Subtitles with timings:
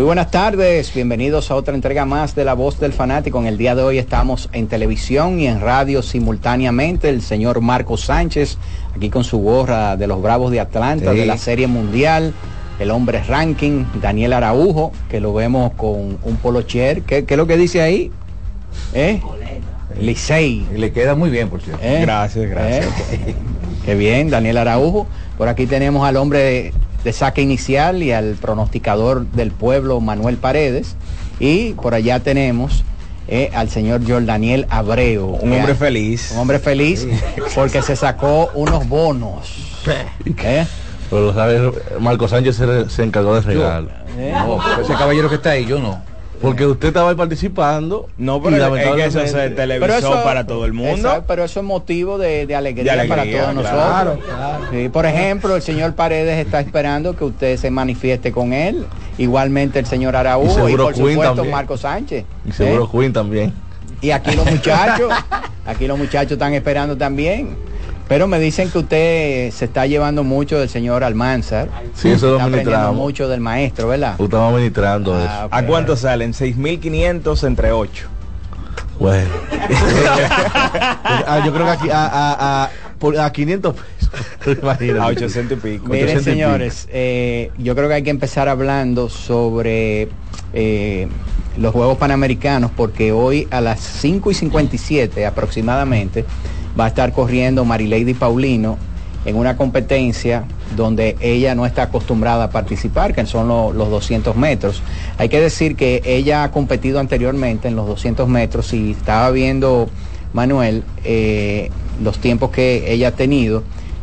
[0.00, 3.38] Muy buenas tardes, bienvenidos a otra entrega más de La Voz del Fanático.
[3.38, 7.10] En el día de hoy estamos en televisión y en radio simultáneamente.
[7.10, 8.56] El señor Marco Sánchez,
[8.96, 12.32] aquí con su gorra de los Bravos de Atlanta, de la Serie Mundial.
[12.78, 17.02] El hombre ranking, Daniel Araujo, que lo vemos con un polocher.
[17.02, 18.10] ¿Qué, ¿Qué es lo que dice ahí?
[18.94, 19.20] ¿Eh?
[20.00, 20.66] Licey.
[20.76, 21.82] Le queda muy bien, por cierto.
[21.84, 21.98] ¿Eh?
[22.00, 22.86] Gracias, gracias.
[23.12, 23.34] ¿Eh?
[23.84, 25.06] Qué bien, Daniel Araujo.
[25.36, 26.72] Por aquí tenemos al hombre
[27.04, 30.96] de saque inicial y al pronosticador del pueblo Manuel Paredes.
[31.38, 32.84] Y por allá tenemos
[33.28, 35.38] eh, al señor Jordaniel Abreu.
[35.40, 36.30] Un hombre feliz.
[36.32, 37.06] Un hombre feliz
[37.54, 39.80] porque se sacó unos bonos.
[40.26, 40.66] ¿Eh?
[41.08, 41.60] Pero sabes,
[41.98, 44.04] Marco Sánchez se, se encargó de regalar.
[44.18, 44.32] ¿Eh?
[44.34, 46.09] No, ese caballero que está ahí, yo no.
[46.40, 48.08] Porque usted estaba ahí participando.
[48.16, 51.24] No, pero es que eso se televisó eso, para todo el mundo.
[51.26, 54.26] Pero eso es motivo de, de, alegría, de alegría, para todos claro, nosotros.
[54.26, 54.64] Claro.
[54.70, 58.86] Sí, por ejemplo, el señor Paredes está esperando que usted se manifieste con él.
[59.18, 61.54] Igualmente el señor Araújo y, y, por Queen supuesto también.
[61.54, 62.24] Marco Sánchez.
[62.46, 62.88] Y seguro ¿eh?
[62.90, 63.52] Queen también.
[64.00, 65.12] Y aquí los muchachos,
[65.66, 67.69] aquí los muchachos están esperando también.
[68.10, 71.68] Pero me dicen que usted se está llevando mucho del señor Almanzar.
[71.94, 74.16] Sí, eso está aprendiendo mucho del maestro, ¿verdad?
[74.20, 75.48] Estamos administrando ah, eso.
[75.52, 76.32] ¿A cuánto salen?
[76.32, 78.08] 6.500 entre 8.
[78.98, 79.30] Bueno.
[80.08, 84.64] ah, yo creo que aquí a, a, a, por, a 500 pesos.
[85.00, 85.86] a 800 y pico.
[85.86, 90.08] Miren, señores, eh, yo creo que hay que empezar hablando sobre
[90.52, 91.06] eh,
[91.56, 96.24] los Juegos Panamericanos porque hoy a las 5 y 57 aproximadamente
[96.80, 98.78] va a estar corriendo Marilady Paulino
[99.26, 100.44] en una competencia
[100.76, 104.82] donde ella no está acostumbrada a participar, que son lo, los 200 metros.
[105.18, 109.90] Hay que decir que ella ha competido anteriormente en los 200 metros y estaba viendo,
[110.32, 111.70] Manuel, eh,
[112.02, 113.62] los tiempos que ella ha tenido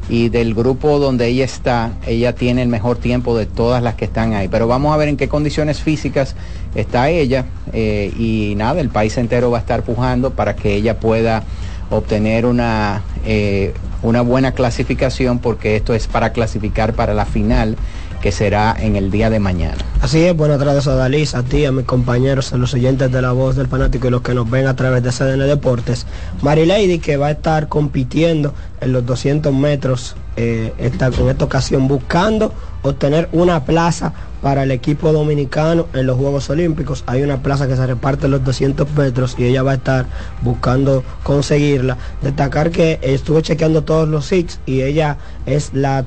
[0.10, 4.06] y del grupo donde ella está, ella tiene el mejor tiempo de todas las que
[4.06, 4.48] están ahí.
[4.48, 6.36] Pero vamos a ver en qué condiciones físicas
[6.76, 11.00] está ella eh, y nada, el país entero va a estar pujando para que ella
[11.00, 11.44] pueda
[11.90, 17.78] obtener una, eh, una buena clasificación porque esto es para clasificar para la final
[18.22, 19.78] que será en el día de mañana.
[20.02, 23.22] Así es, buenas tardes a Dalis, a ti, a mis compañeros, a los oyentes de
[23.22, 26.06] la voz del fanático y los que nos ven a través de CDN Deportes.
[26.42, 31.88] Marilady que va a estar compitiendo en los 200 metros eh, esta, en esta ocasión
[31.88, 32.54] buscando
[32.84, 37.04] obtener una plaza para el equipo dominicano en los Juegos Olímpicos.
[37.08, 40.06] Hay una plaza que se reparte los 200 metros y ella va a estar
[40.44, 41.98] buscando conseguirla.
[42.22, 46.06] Destacar que estuve chequeando todos los hits y ella es la,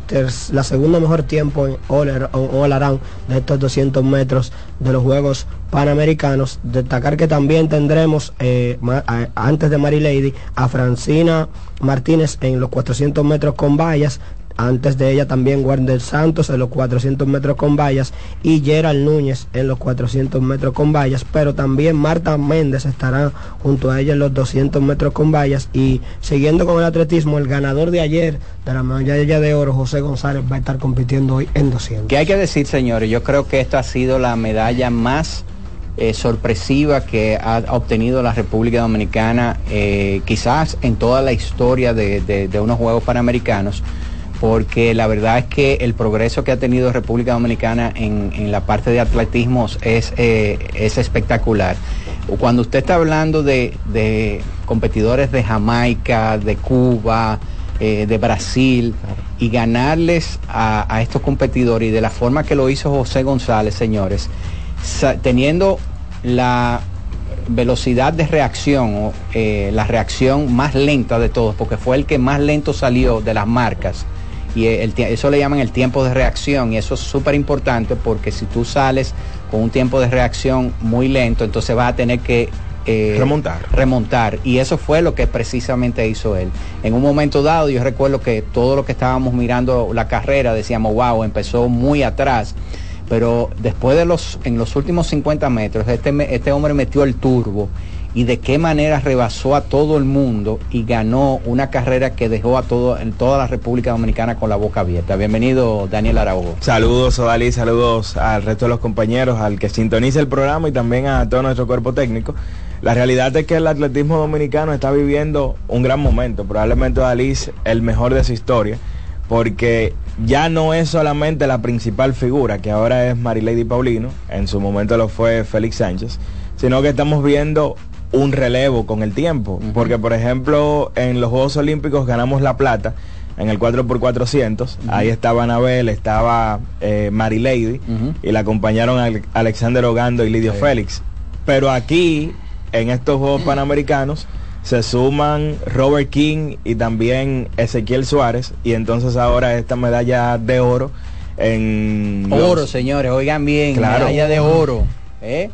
[0.53, 6.59] la segunda mejor tiempo en all, all de estos 200 metros de los Juegos Panamericanos.
[6.63, 8.79] Destacar que también tendremos, eh,
[9.35, 11.49] antes de Mary Lady, a Francina
[11.81, 14.21] Martínez en los 400 metros con vallas,
[14.61, 19.47] antes de ella también Wander Santos en los 400 metros con vallas y Gerald Núñez
[19.55, 23.33] en los 400 metros con vallas, pero también Marta Méndez estará
[23.63, 27.47] junto a ella en los 200 metros con vallas y siguiendo con el atletismo, el
[27.47, 31.49] ganador de ayer de la medalla de oro, José González, va a estar compitiendo hoy
[31.55, 32.09] en 200.
[32.09, 33.09] ¿Qué hay que decir, señores?
[33.09, 35.45] Yo creo que esta ha sido la medalla más
[35.97, 42.49] eh, sorpresiva que ha obtenido la República Dominicana, eh, quizás en toda la historia de,
[42.63, 43.83] unos Juegos Panamericanos
[44.41, 48.91] porque la verdad es que el progreso que ha tenido República Dominicana en, la parte
[48.91, 51.77] de atletismo es, eh, es, espectacular.
[52.39, 57.39] Cuando usted está hablando de, competidores de Jamaica, de Cuba,
[57.79, 58.95] de Brasil,
[59.39, 63.75] y ganarles a, a, estos competidores y de la forma que lo hizo José González,
[63.75, 64.31] señores,
[65.23, 65.79] teniendo
[66.23, 66.81] la
[67.49, 72.41] velocidad de reacción, eh, la reacción más lenta de todos, porque fue el que más
[72.41, 74.07] lento salió de las marcas
[74.55, 78.33] y el, eso le llaman el tiempo de reacción y eso es súper importante porque
[78.33, 79.15] si tú sales
[79.51, 82.49] con un tiempo de reacción muy lento, entonces vas a tener que
[82.87, 83.61] eh, remontar.
[83.73, 84.39] remontar.
[84.43, 86.51] Y eso fue lo que precisamente hizo él.
[86.83, 90.95] En un momento dado, yo recuerdo que todo lo que estábamos mirando la carrera decíamos,
[90.95, 92.55] wow, empezó muy atrás.
[93.11, 97.69] Pero después de los, en los últimos 50 metros, este, este hombre metió el turbo
[98.15, 102.57] y de qué manera rebasó a todo el mundo y ganó una carrera que dejó
[102.57, 105.17] a todo, en toda la República Dominicana con la boca abierta.
[105.17, 106.55] Bienvenido, Daniel Araújo.
[106.61, 111.07] Saludos, Odalí, saludos al resto de los compañeros, al que sintoniza el programa y también
[111.07, 112.37] a todo nuestro cuerpo técnico.
[112.81, 117.35] La realidad es que el atletismo dominicano está viviendo un gran momento, probablemente Odalí
[117.65, 118.79] el mejor de su historia,
[119.31, 119.95] porque
[120.27, 124.97] ya no es solamente la principal figura, que ahora es Marilady Paulino, en su momento
[124.97, 126.19] lo fue Félix Sánchez,
[126.57, 127.77] sino que estamos viendo
[128.11, 129.61] un relevo con el tiempo.
[129.73, 132.95] Porque, por ejemplo, en los Juegos Olímpicos ganamos la plata
[133.39, 134.79] en el 4x400.
[134.89, 137.81] Ahí estaba Anabel, estaba eh, Mary Lady
[138.25, 141.05] y la acompañaron Alexander Ogando y Lidio Félix.
[141.47, 142.33] Pero aquí,
[142.73, 144.27] en estos Juegos Panamericanos,
[144.71, 148.55] se suman Robert King y también Ezequiel Suárez.
[148.63, 150.93] Y entonces ahora esta medalla de oro
[151.39, 152.29] en...
[152.31, 154.85] Oro, señores, oigan bien, medalla de oro.
[155.23, 155.51] ¿eh?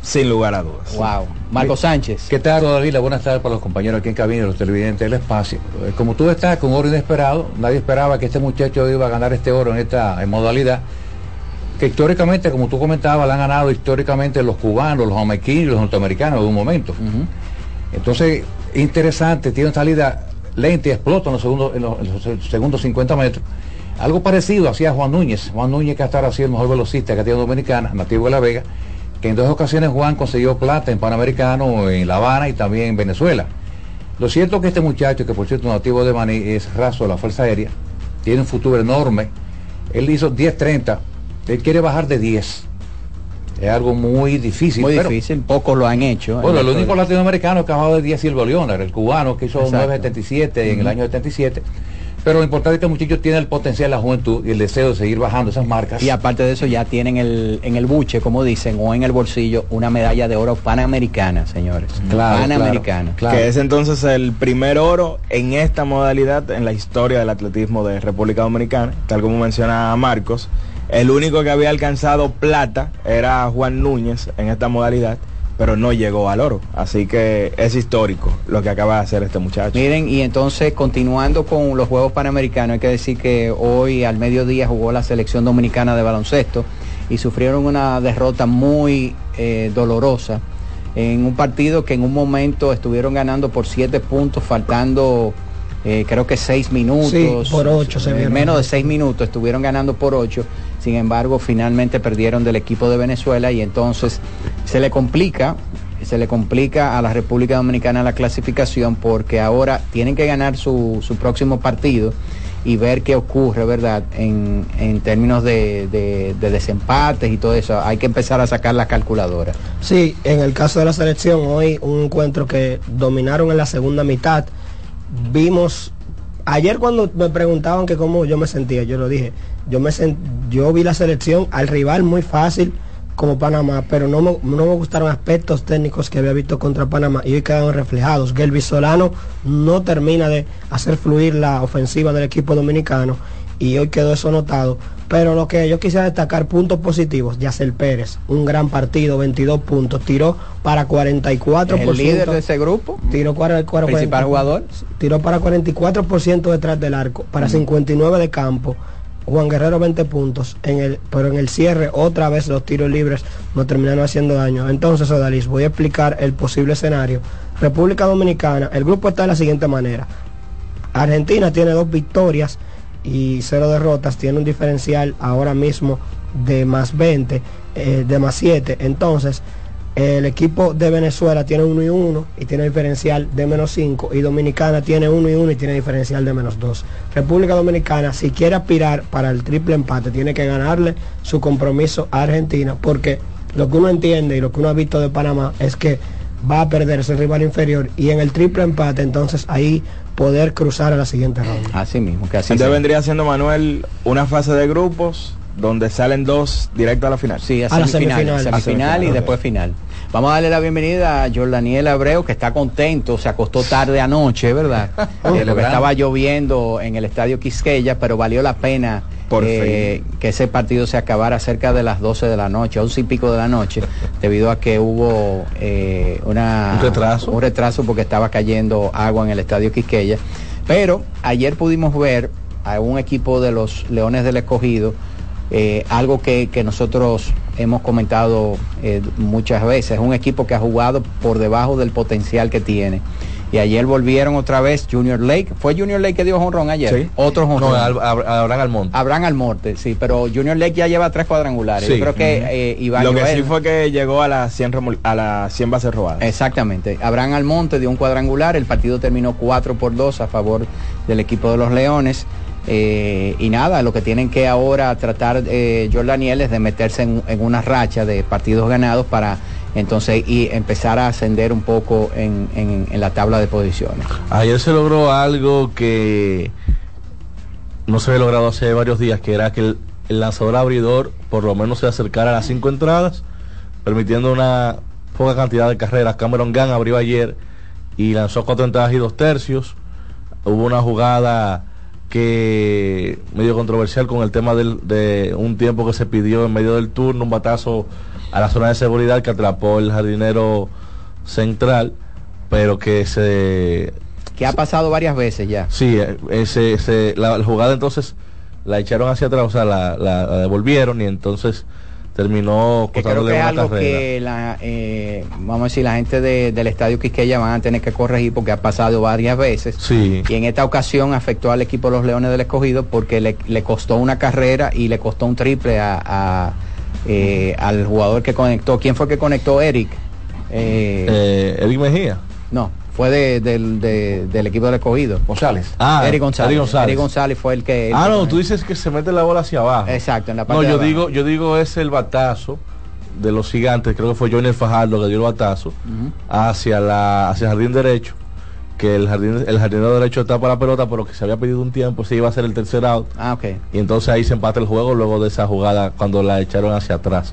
[0.00, 0.96] Sin lugar a dudas.
[0.96, 1.26] Wow.
[1.50, 2.28] Marco Sánchez.
[2.30, 2.96] ¿Qué tal, David?
[3.00, 5.58] Buenas tardes para los compañeros aquí en cabina, los televidentes del espacio.
[5.84, 9.34] Eh, como tú estás con oro inesperado, nadie esperaba que este muchacho iba a ganar
[9.34, 10.80] este oro en esta modalidad.
[11.78, 15.80] Que históricamente, como tú comentabas, la han ganado históricamente los cubanos, los jamaiquinos y los
[15.80, 16.94] norteamericanos en un momento.
[17.92, 18.44] Entonces,
[18.74, 21.96] interesante, tiene una salida lenta y explota en los segundos, en los,
[22.48, 23.44] segundos 50 metros.
[23.98, 25.50] Algo parecido hacía Juan Núñez.
[25.52, 28.40] Juan Núñez que hasta ahora ha el mejor velocista que tiene Dominicana, nativo de La
[28.40, 28.62] Vega
[29.22, 32.96] que en dos ocasiones Juan consiguió plata en Panamericano, en La Habana y también en
[32.96, 33.46] Venezuela.
[34.18, 37.08] Lo cierto es que este muchacho, que por cierto nativo de Maní, es raso de
[37.08, 37.70] la Fuerza Aérea,
[38.24, 39.28] tiene un futuro enorme.
[39.92, 40.98] Él hizo 10.30,
[41.46, 42.64] él quiere bajar de 10.
[43.62, 44.82] Es algo muy difícil.
[44.82, 46.40] Muy difícil, pocos lo han hecho.
[46.40, 49.64] Bueno, el único latinoamericano que ha bajado de 10 Silvio Leonard, el cubano que hizo
[49.70, 51.62] 9.77 en el año 77
[52.24, 54.90] pero lo importante es que el muchacho tiene el potencial, la juventud y el deseo
[54.90, 56.02] de seguir bajando esas marcas.
[56.02, 59.10] Y aparte de eso ya tienen el, en el buche, como dicen, o en el
[59.10, 61.90] bolsillo, una medalla de oro panamericana, señores.
[62.10, 63.12] Claro, panamericana.
[63.16, 67.84] Claro, Que es entonces el primer oro en esta modalidad en la historia del atletismo
[67.84, 70.48] de República Dominicana, tal como menciona Marcos.
[70.88, 75.18] El único que había alcanzado plata era Juan Núñez en esta modalidad
[75.62, 76.60] pero no llegó al oro.
[76.74, 79.78] Así que es histórico lo que acaba de hacer este muchacho.
[79.78, 84.66] Miren, y entonces continuando con los Juegos Panamericanos, hay que decir que hoy al mediodía
[84.66, 86.64] jugó la selección dominicana de baloncesto
[87.08, 90.40] y sufrieron una derrota muy eh, dolorosa
[90.94, 95.32] en un partido que en un momento estuvieron ganando por siete puntos, faltando
[95.84, 97.50] eh, creo que seis minutos.
[97.50, 100.44] por ocho, se eh, menos de seis minutos, estuvieron ganando por ocho
[100.82, 104.18] sin embargo, finalmente perdieron del equipo de Venezuela y entonces
[104.64, 105.54] se le complica,
[106.02, 111.00] se le complica a la República Dominicana la clasificación porque ahora tienen que ganar su,
[111.20, 112.12] próximo partido
[112.64, 114.02] y ver qué ocurre, ¿verdad?
[114.18, 114.66] En,
[115.04, 117.80] términos de, de, desempates y todo eso.
[117.80, 119.52] Hay que empezar a sacar la calculadora.
[119.80, 124.02] Sí, en el caso de la selección, hoy un encuentro que dominaron en la segunda
[124.02, 124.46] mitad.
[125.32, 125.92] Vimos,
[126.46, 129.32] ayer cuando me preguntaban que cómo yo me sentía, yo lo dije,
[129.68, 129.90] yo me
[130.50, 132.72] yo vi la selección al rival muy fácil
[133.14, 137.20] como Panamá, pero no me, no me gustaron aspectos técnicos que había visto contra Panamá
[137.24, 138.32] y hoy quedaron reflejados.
[138.34, 139.12] Gelby Solano
[139.44, 143.18] no termina de hacer fluir la ofensiva del equipo dominicano
[143.58, 144.78] y hoy quedó eso notado.
[145.08, 150.00] Pero lo que yo quisiera destacar, puntos positivos, Yacel Pérez, un gran partido, 22 puntos,
[150.02, 151.78] tiró para 44%.
[151.78, 152.98] ¿El líder de ese grupo?
[153.10, 154.64] Tiró para, principal jugador.
[154.98, 158.76] Tiró para 44% detrás del arco, para 59 de campo
[159.26, 163.24] Juan Guerrero 20 puntos, en el, pero en el cierre otra vez los tiros libres
[163.54, 164.68] no terminaron haciendo daño.
[164.68, 167.20] Entonces, Odalis, voy a explicar el posible escenario.
[167.60, 170.06] República Dominicana, el grupo está de la siguiente manera.
[170.92, 172.58] Argentina tiene dos victorias
[173.04, 175.98] y cero derrotas, tiene un diferencial ahora mismo
[176.46, 177.42] de más 20,
[177.74, 178.78] eh, de más 7.
[178.80, 179.42] Entonces,
[179.94, 184.22] el equipo de Venezuela tiene 1 y 1 y tiene diferencial de menos 5 y
[184.22, 186.84] Dominicana tiene 1 y 1 y tiene diferencial de menos 2.
[187.14, 192.22] República Dominicana, si quiere aspirar para el triple empate, tiene que ganarle su compromiso a
[192.22, 193.18] Argentina porque
[193.54, 195.98] lo que uno entiende y lo que uno ha visto de Panamá es que
[196.50, 199.82] va a perder ese rival inferior y en el triple empate entonces ahí
[200.14, 201.70] poder cruzar a la siguiente ronda.
[201.72, 206.70] Así mismo, que así Entonces vendría siendo Manuel una fase de grupos donde salen dos
[206.74, 207.40] directo a la final.
[207.40, 209.74] Sí, a, semifinal, semifinal, y después final.
[210.12, 214.52] Vamos a darle la bienvenida a Jordaniel Abreu, que está contento, se acostó tarde anoche,
[214.52, 214.90] ¿verdad?
[215.24, 219.02] lo que estaba lloviendo en el estadio Quisqueya, pero valió la pena
[219.32, 223.00] Por eh, que ese partido se acabara cerca de las 12 de la noche, 11
[223.00, 223.80] y pico de la noche,
[224.20, 227.30] debido a que hubo eh, una, ¿Un retraso?
[227.30, 230.18] un retraso porque estaba cayendo agua en el estadio Quisqueya.
[230.66, 232.30] Pero ayer pudimos ver
[232.64, 234.92] a un equipo de los Leones del Escogido,
[235.50, 238.58] eh, algo que, que nosotros hemos comentado
[239.16, 243.00] muchas veces, un equipo que ha jugado por debajo del potencial que tiene.
[243.52, 245.48] Y ayer volvieron otra vez Junior Lake.
[245.60, 247.02] ¿Fue Junior Lake que dio jonrón ayer?
[247.02, 247.10] Sí.
[247.16, 247.70] Otro jonrón.
[247.72, 248.96] No, Al- Ab- Abraham Almonte.
[248.96, 251.86] Abraham Almonte, sí, pero Junior Lake ya lleva tres cuadrangulares.
[251.86, 251.94] Sí.
[251.98, 254.72] Yo creo que eh, Iván Lo que Joel- sí fue que llegó a las 100,
[254.72, 256.22] remol- a las 100 bases robadas.
[256.22, 256.98] Exactamente.
[257.02, 260.66] Abraham Almonte dio un cuadrangular, el partido terminó 4 por 2 a favor
[261.06, 262.26] del equipo de los Leones.
[262.68, 267.02] Eh, y nada, lo que tienen que ahora tratar eh, Jordan Daniel es de meterse
[267.02, 269.36] en, en una racha de partidos ganados para
[269.74, 274.06] entonces y empezar a ascender un poco en, en- la tabla de posiciones.
[274.30, 276.50] Ayer se logró algo que
[277.86, 281.44] no se había logrado hace varios días, que era que el, el lanzador abridor por
[281.44, 283.24] lo menos se acercara a las cinco entradas,
[283.84, 284.76] permitiendo una
[285.16, 286.16] poca cantidad de carreras.
[286.16, 287.36] Cameron Gunn abrió ayer
[287.96, 289.74] y lanzó cuatro entradas y dos tercios.
[290.44, 291.64] Hubo una jugada
[292.08, 296.74] que medio controversial con el tema del- de un tiempo que se pidió en medio
[296.74, 297.86] del turno, un batazo
[298.32, 300.68] a la zona de seguridad que atrapó el jardinero
[301.24, 301.92] central,
[302.50, 303.92] pero que se
[304.36, 305.66] Que ha pasado varias veces ya.
[305.70, 308.14] Sí, eh, ese, ese- la, la jugada entonces
[308.64, 311.64] la echaron hacia atrás, o sea, la, la- la devolvieron y entonces
[312.14, 313.80] terminó Que creo que es algo carrera.
[313.98, 317.80] que la, eh, vamos a decir, la gente de- del estadio Quisqueya van a tener
[317.80, 319.76] que corregir porque ha pasado varias veces.
[319.78, 323.36] Sí, Y en esta ocasión afectó al equipo de los Leones del Escogido porque le,
[323.46, 326.52] le costó una carrera y le costó un triple a, a,
[327.06, 328.78] eh, al jugador que conectó.
[328.78, 329.60] ¿Quién fue que conectó?
[329.60, 329.90] Eric.
[330.50, 332.18] Eh, eh, Eric Mejía.
[332.50, 335.18] no, fue de- del, de- del equipo del Escogido.
[335.26, 335.74] González.
[335.78, 336.50] Ah, Eric González.
[336.50, 336.88] Eric González.
[336.88, 337.88] Eric González fue el que...
[337.88, 338.30] el Ah, que no, conectó.
[338.34, 339.88] tú dices que se mete la bola hacia abajo.
[339.88, 340.86] Exacto, en la parte No, de yo abajo.
[340.86, 342.58] digo, yo digo es el batazo
[343.20, 345.72] de los gigantes, creo que fue Johnny Fajardo que dio el batazo
[346.28, 348.14] hacia la hacia el jardín derecho,
[348.82, 351.60] que el jardín el jardinero derecho está para la pelota, pero que se había pedido
[351.62, 353.44] un tiempo, se iba a hacer el tercer out Ah, ok.
[353.72, 356.96] y entonces ahí se empata el juego luego de esa jugada cuando la echaron hacia
[356.96, 357.32] atrás.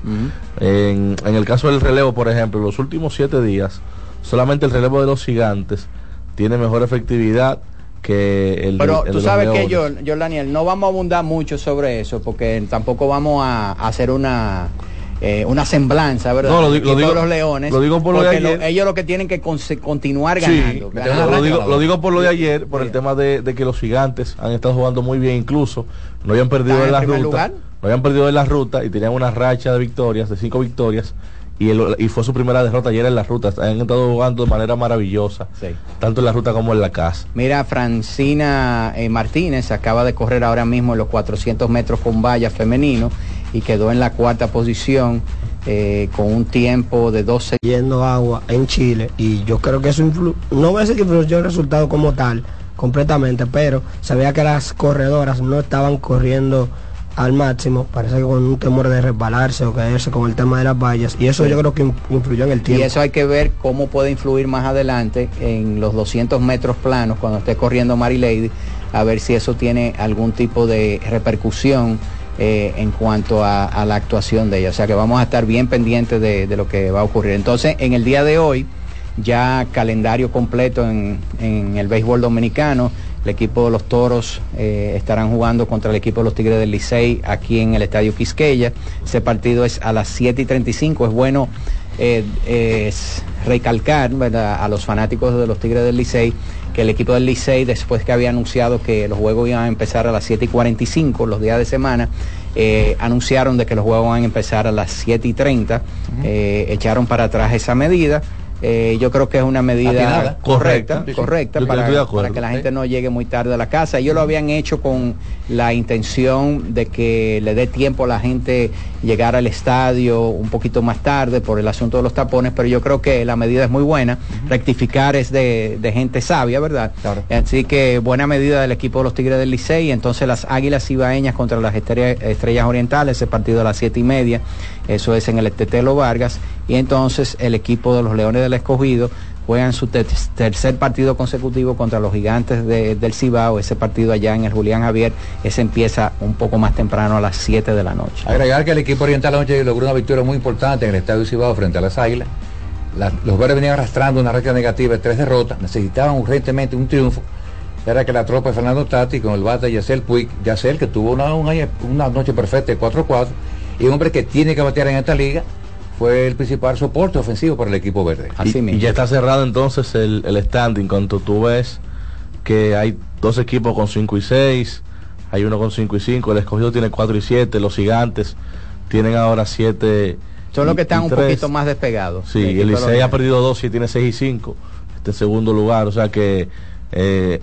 [0.60, 3.80] En, en el caso del relevo, por ejemplo, los últimos siete días,
[4.22, 5.88] solamente el relevo de los gigantes
[6.36, 7.58] tiene mejor efectividad
[8.00, 10.90] que el de- Pero el tú los sabes que yo, yo, Daniel, no vamos a
[10.92, 14.68] abundar mucho sobre eso porque tampoco vamos a hacer una
[15.20, 16.50] eh, una semblanza, ¿verdad?
[16.50, 17.72] No, lo lo digo- de los Leones.
[17.72, 18.62] lo digo por lo de ayer.
[18.62, 20.44] ellos lo que tienen que continuar Sí,
[20.92, 21.30] ganando.
[21.30, 24.36] lo, digo, lo por lo de ayer, por el tema de, de que los gigantes
[24.38, 25.86] han estado jugando muy bien, incluso
[26.24, 27.50] no habían perdido ¿Están en la ruta, lugar?
[27.82, 31.14] no habían perdido en la ruta y tenían una racha de victorias, de cinco victorias,
[31.58, 33.52] y, el- y fue su primera derrota ayer en la ruta.
[33.58, 35.66] Han estado jugando de manera maravillosa, Sí.
[35.98, 37.26] tanto en la ruta como en la casa.
[37.34, 42.48] Mira, Francina eh, Martínez acaba de correr ahora mismo en los 400 metros con valla
[42.50, 43.10] femenino
[43.52, 45.22] y quedó en la cuarta posición
[45.66, 50.02] eh, con un tiempo de 12 yendo agua en Chile y yo creo que eso
[50.02, 52.44] influ no voy a decir que influyó el resultado como tal
[52.76, 56.68] completamente, pero se veía que las corredoras no estaban corriendo
[57.16, 60.64] al máximo, parece que con un temor de resbalarse o caerse con el tema de
[60.64, 62.84] las vallas y eso yo creo que in- influyó en el Y tiempo.
[62.86, 67.38] eso hay que ver cómo puede influir más adelante en los 200 metros planos cuando
[67.40, 68.50] esté corriendo Mary Lady,
[68.94, 71.98] a ver si eso tiene algún tipo de repercusión
[72.42, 74.70] eh, en cuanto a, a la actuación de ella.
[74.70, 77.32] O sea que vamos a estar bien pendientes de, lo que va a ocurrir.
[77.32, 78.64] Entonces, en el día de hoy,
[79.18, 82.92] ya calendario completo en, el béisbol dominicano.
[83.24, 86.70] El equipo de los Toros eh, estarán jugando contra el equipo de los Tigres del
[86.70, 88.72] Licey aquí en el Estadio Quisqueya.
[89.04, 91.08] Ese partido es a las 7 y 35.
[91.08, 91.50] Es bueno
[91.98, 92.90] eh,
[93.44, 96.32] recalcar a los fanáticos de los Tigres del Licey
[96.72, 100.06] que el equipo del Licey, después que había anunciado que los juegos iban a empezar
[100.06, 102.08] a las 7 y 45 los días de semana,
[102.54, 105.82] eh, anunciaron de que los juegos van a empezar a las 7 y 30.
[106.24, 108.22] Eh, echaron para atrás esa medida.
[108.62, 110.38] Eh, yo creo que es una medida Atinada.
[110.42, 111.60] correcta, Correcta.
[112.02, 112.28] acuerdo.
[112.28, 113.98] para que la gente no llegue muy tarde a la casa.
[114.00, 115.14] Ellos lo habían hecho con
[115.48, 118.70] la intención de que le dé tiempo a la gente
[119.02, 122.80] llegar al estadio un poquito más tarde por el asunto de los tapones, pero yo
[122.80, 124.18] creo que la medida es muy buena.
[124.48, 126.92] Rectificar es de, de gente sabia, ¿verdad?
[127.00, 127.22] Claro.
[127.30, 129.90] Así que buena medida del equipo de los Tigres del Licey.
[129.90, 134.04] Entonces las Águilas Ibaeñas contra las Estrellas, Estrellas Orientales, ese partido a las siete y
[134.04, 134.40] media,
[134.88, 136.38] eso es en el Tetelo Vargas.
[136.68, 139.10] Y entonces el equipo de los Leones del Escogido
[139.50, 140.04] juegan su te-
[140.36, 144.82] tercer partido consecutivo contra los gigantes de- del Cibao, ese partido allá en el Julián
[144.82, 148.22] Javier, ese empieza un poco más temprano a las 7 de la noche.
[148.26, 151.52] Agregar que el equipo oriental anoche logró una victoria muy importante en el Estadio Cibao
[151.56, 152.28] frente a las Águilas.
[152.96, 157.20] La- los verdes venían arrastrando una racha negativa de tres derrotas, necesitaban urgentemente un triunfo
[157.86, 160.86] era que la tropa de Fernando Tati con el bate de Yacel Puig, Yacel que
[160.86, 161.52] tuvo una, una,
[161.90, 163.26] una noche perfecta de 4-4,
[163.80, 165.42] y un hombre que tiene que batear en esta liga,
[166.00, 168.30] fue el principal soporte ofensivo para el equipo verde.
[168.42, 171.78] y, y ya está cerrado entonces el, el standing, cuando tú ves
[172.42, 174.82] que hay dos equipos con 5 y 6,
[175.30, 178.34] hay uno con 5 y 5, el escogido tiene 4 y 7, los gigantes
[178.88, 180.16] tienen ahora 7
[180.52, 182.30] son los que están un poquito más despegados.
[182.30, 184.56] Sí, el Licey ha perdido 2 y tiene 6 y 5,
[184.96, 186.48] este segundo lugar, o sea que
[186.92, 187.42] eh,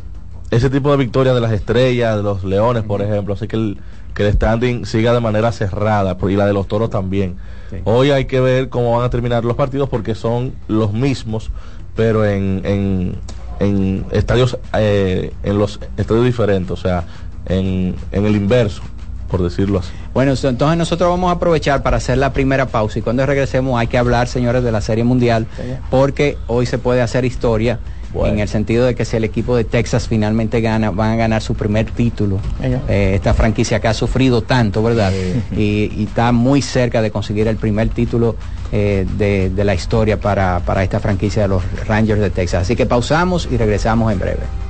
[0.49, 3.77] ese tipo de victorias de las estrellas, de los leones, por ejemplo, hace que el,
[4.17, 7.35] que el standing siga de manera cerrada y la de los toros también.
[7.69, 7.75] Sí.
[7.83, 11.51] Hoy hay que ver cómo van a terminar los partidos porque son los mismos,
[11.95, 13.15] pero en, en,
[13.59, 17.03] en estadios eh, en los estadios diferentes, o sea,
[17.45, 18.81] en, en el inverso
[19.27, 19.91] por decirlo así.
[20.13, 23.87] Bueno, entonces nosotros vamos a aprovechar para hacer la primera pausa y cuando regresemos hay
[23.87, 25.47] que hablar, señores, de la Serie Mundial,
[25.89, 27.79] porque hoy se puede hacer historia.
[28.13, 28.35] Bueno.
[28.35, 31.41] en el sentido de que si el equipo de Texas finalmente gana, van a ganar
[31.41, 32.39] su primer título.
[32.63, 35.11] Eh, esta franquicia que ha sufrido tanto, ¿verdad?
[35.51, 38.37] Y, y, está muy cerca de conseguir el primer título
[38.71, 42.61] eh, de, de, la historia para, para esta franquicia de los Rangers de Texas.
[42.61, 44.66] Así que pausamos y regresamos en breve.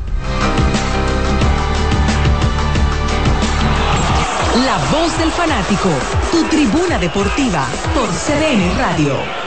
[5.27, 5.89] Del fanático,
[6.31, 9.47] tu tribuna deportiva por CDN Radio.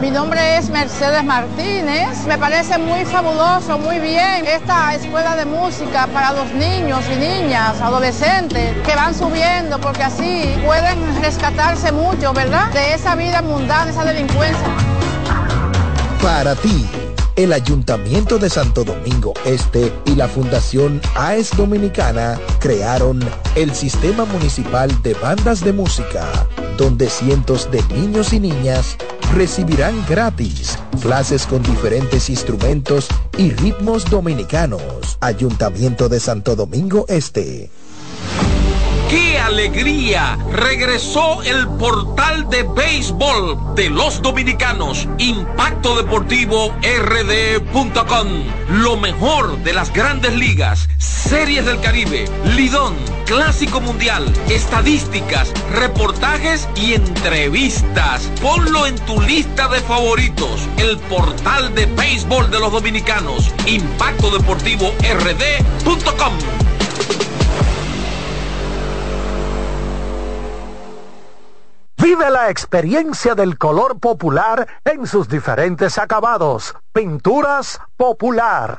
[0.00, 2.26] Mi nombre es Mercedes Martínez.
[2.26, 7.80] Me parece muy fabuloso, muy bien esta escuela de música para los niños y niñas,
[7.80, 12.70] adolescentes que van subiendo porque así pueden rescatarse mucho, ¿verdad?
[12.72, 14.68] De esa vida mundana, esa delincuencia.
[16.22, 16.86] Para ti,
[17.36, 23.20] el Ayuntamiento de Santo Domingo Este y la Fundación AES Dominicana crearon
[23.54, 26.26] el Sistema Municipal de Bandas de Música,
[26.76, 28.98] donde cientos de niños y niñas
[29.34, 34.82] recibirán gratis clases con diferentes instrumentos y ritmos dominicanos.
[35.20, 37.70] Ayuntamiento de Santo Domingo Este.
[39.10, 40.38] ¡Qué alegría!
[40.52, 48.28] Regresó el portal de béisbol de los dominicanos, Impacto Deportivo RD.com.
[48.68, 52.94] Lo mejor de las grandes ligas, series del Caribe, Lidón,
[53.26, 58.30] Clásico Mundial, estadísticas, reportajes y entrevistas.
[58.40, 60.68] Ponlo en tu lista de favoritos.
[60.76, 66.69] El portal de béisbol de los dominicanos, Impacto Deportivo RD.com.
[72.02, 76.74] Vive la experiencia del color popular en sus diferentes acabados.
[76.94, 78.78] Pinturas Popular.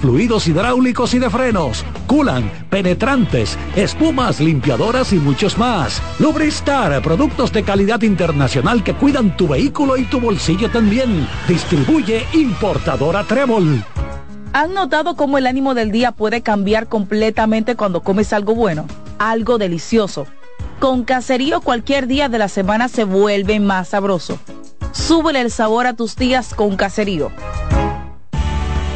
[0.00, 6.02] fluidos hidráulicos y de frenos, culan, penetrantes, espumas, limpiadoras y muchos más.
[6.18, 11.26] Lubristar, productos de calidad internacional que cuidan tu vehículo y tu bolsillo también.
[11.48, 13.84] Distribuye importadora Trébol.
[14.52, 18.86] ¿Han notado cómo el ánimo del día puede cambiar completamente cuando comes algo bueno?
[19.18, 20.26] Algo delicioso.
[20.78, 24.38] Con caserío cualquier día de la semana se vuelve más sabroso.
[24.92, 27.32] Súbele el sabor a tus días con caserío.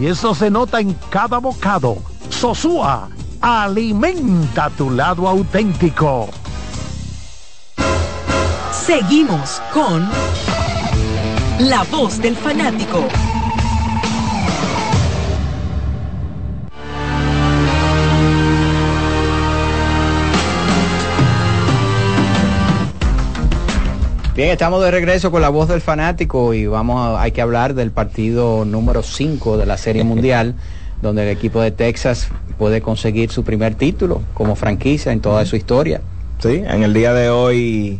[0.00, 1.96] y eso se nota en cada bocado.
[2.28, 3.08] Sosúa,
[3.40, 6.28] alimenta tu lado auténtico.
[8.72, 10.08] Seguimos con
[11.58, 13.08] La Voz del Fanático.
[24.36, 27.72] Bien, estamos de regreso con la voz del fanático y vamos a, hay que hablar
[27.74, 30.54] del partido número 5 de la Serie Mundial,
[31.02, 35.56] donde el equipo de Texas puede conseguir su primer título como franquicia en toda su
[35.56, 36.02] historia.
[36.38, 37.98] Sí, en el día de hoy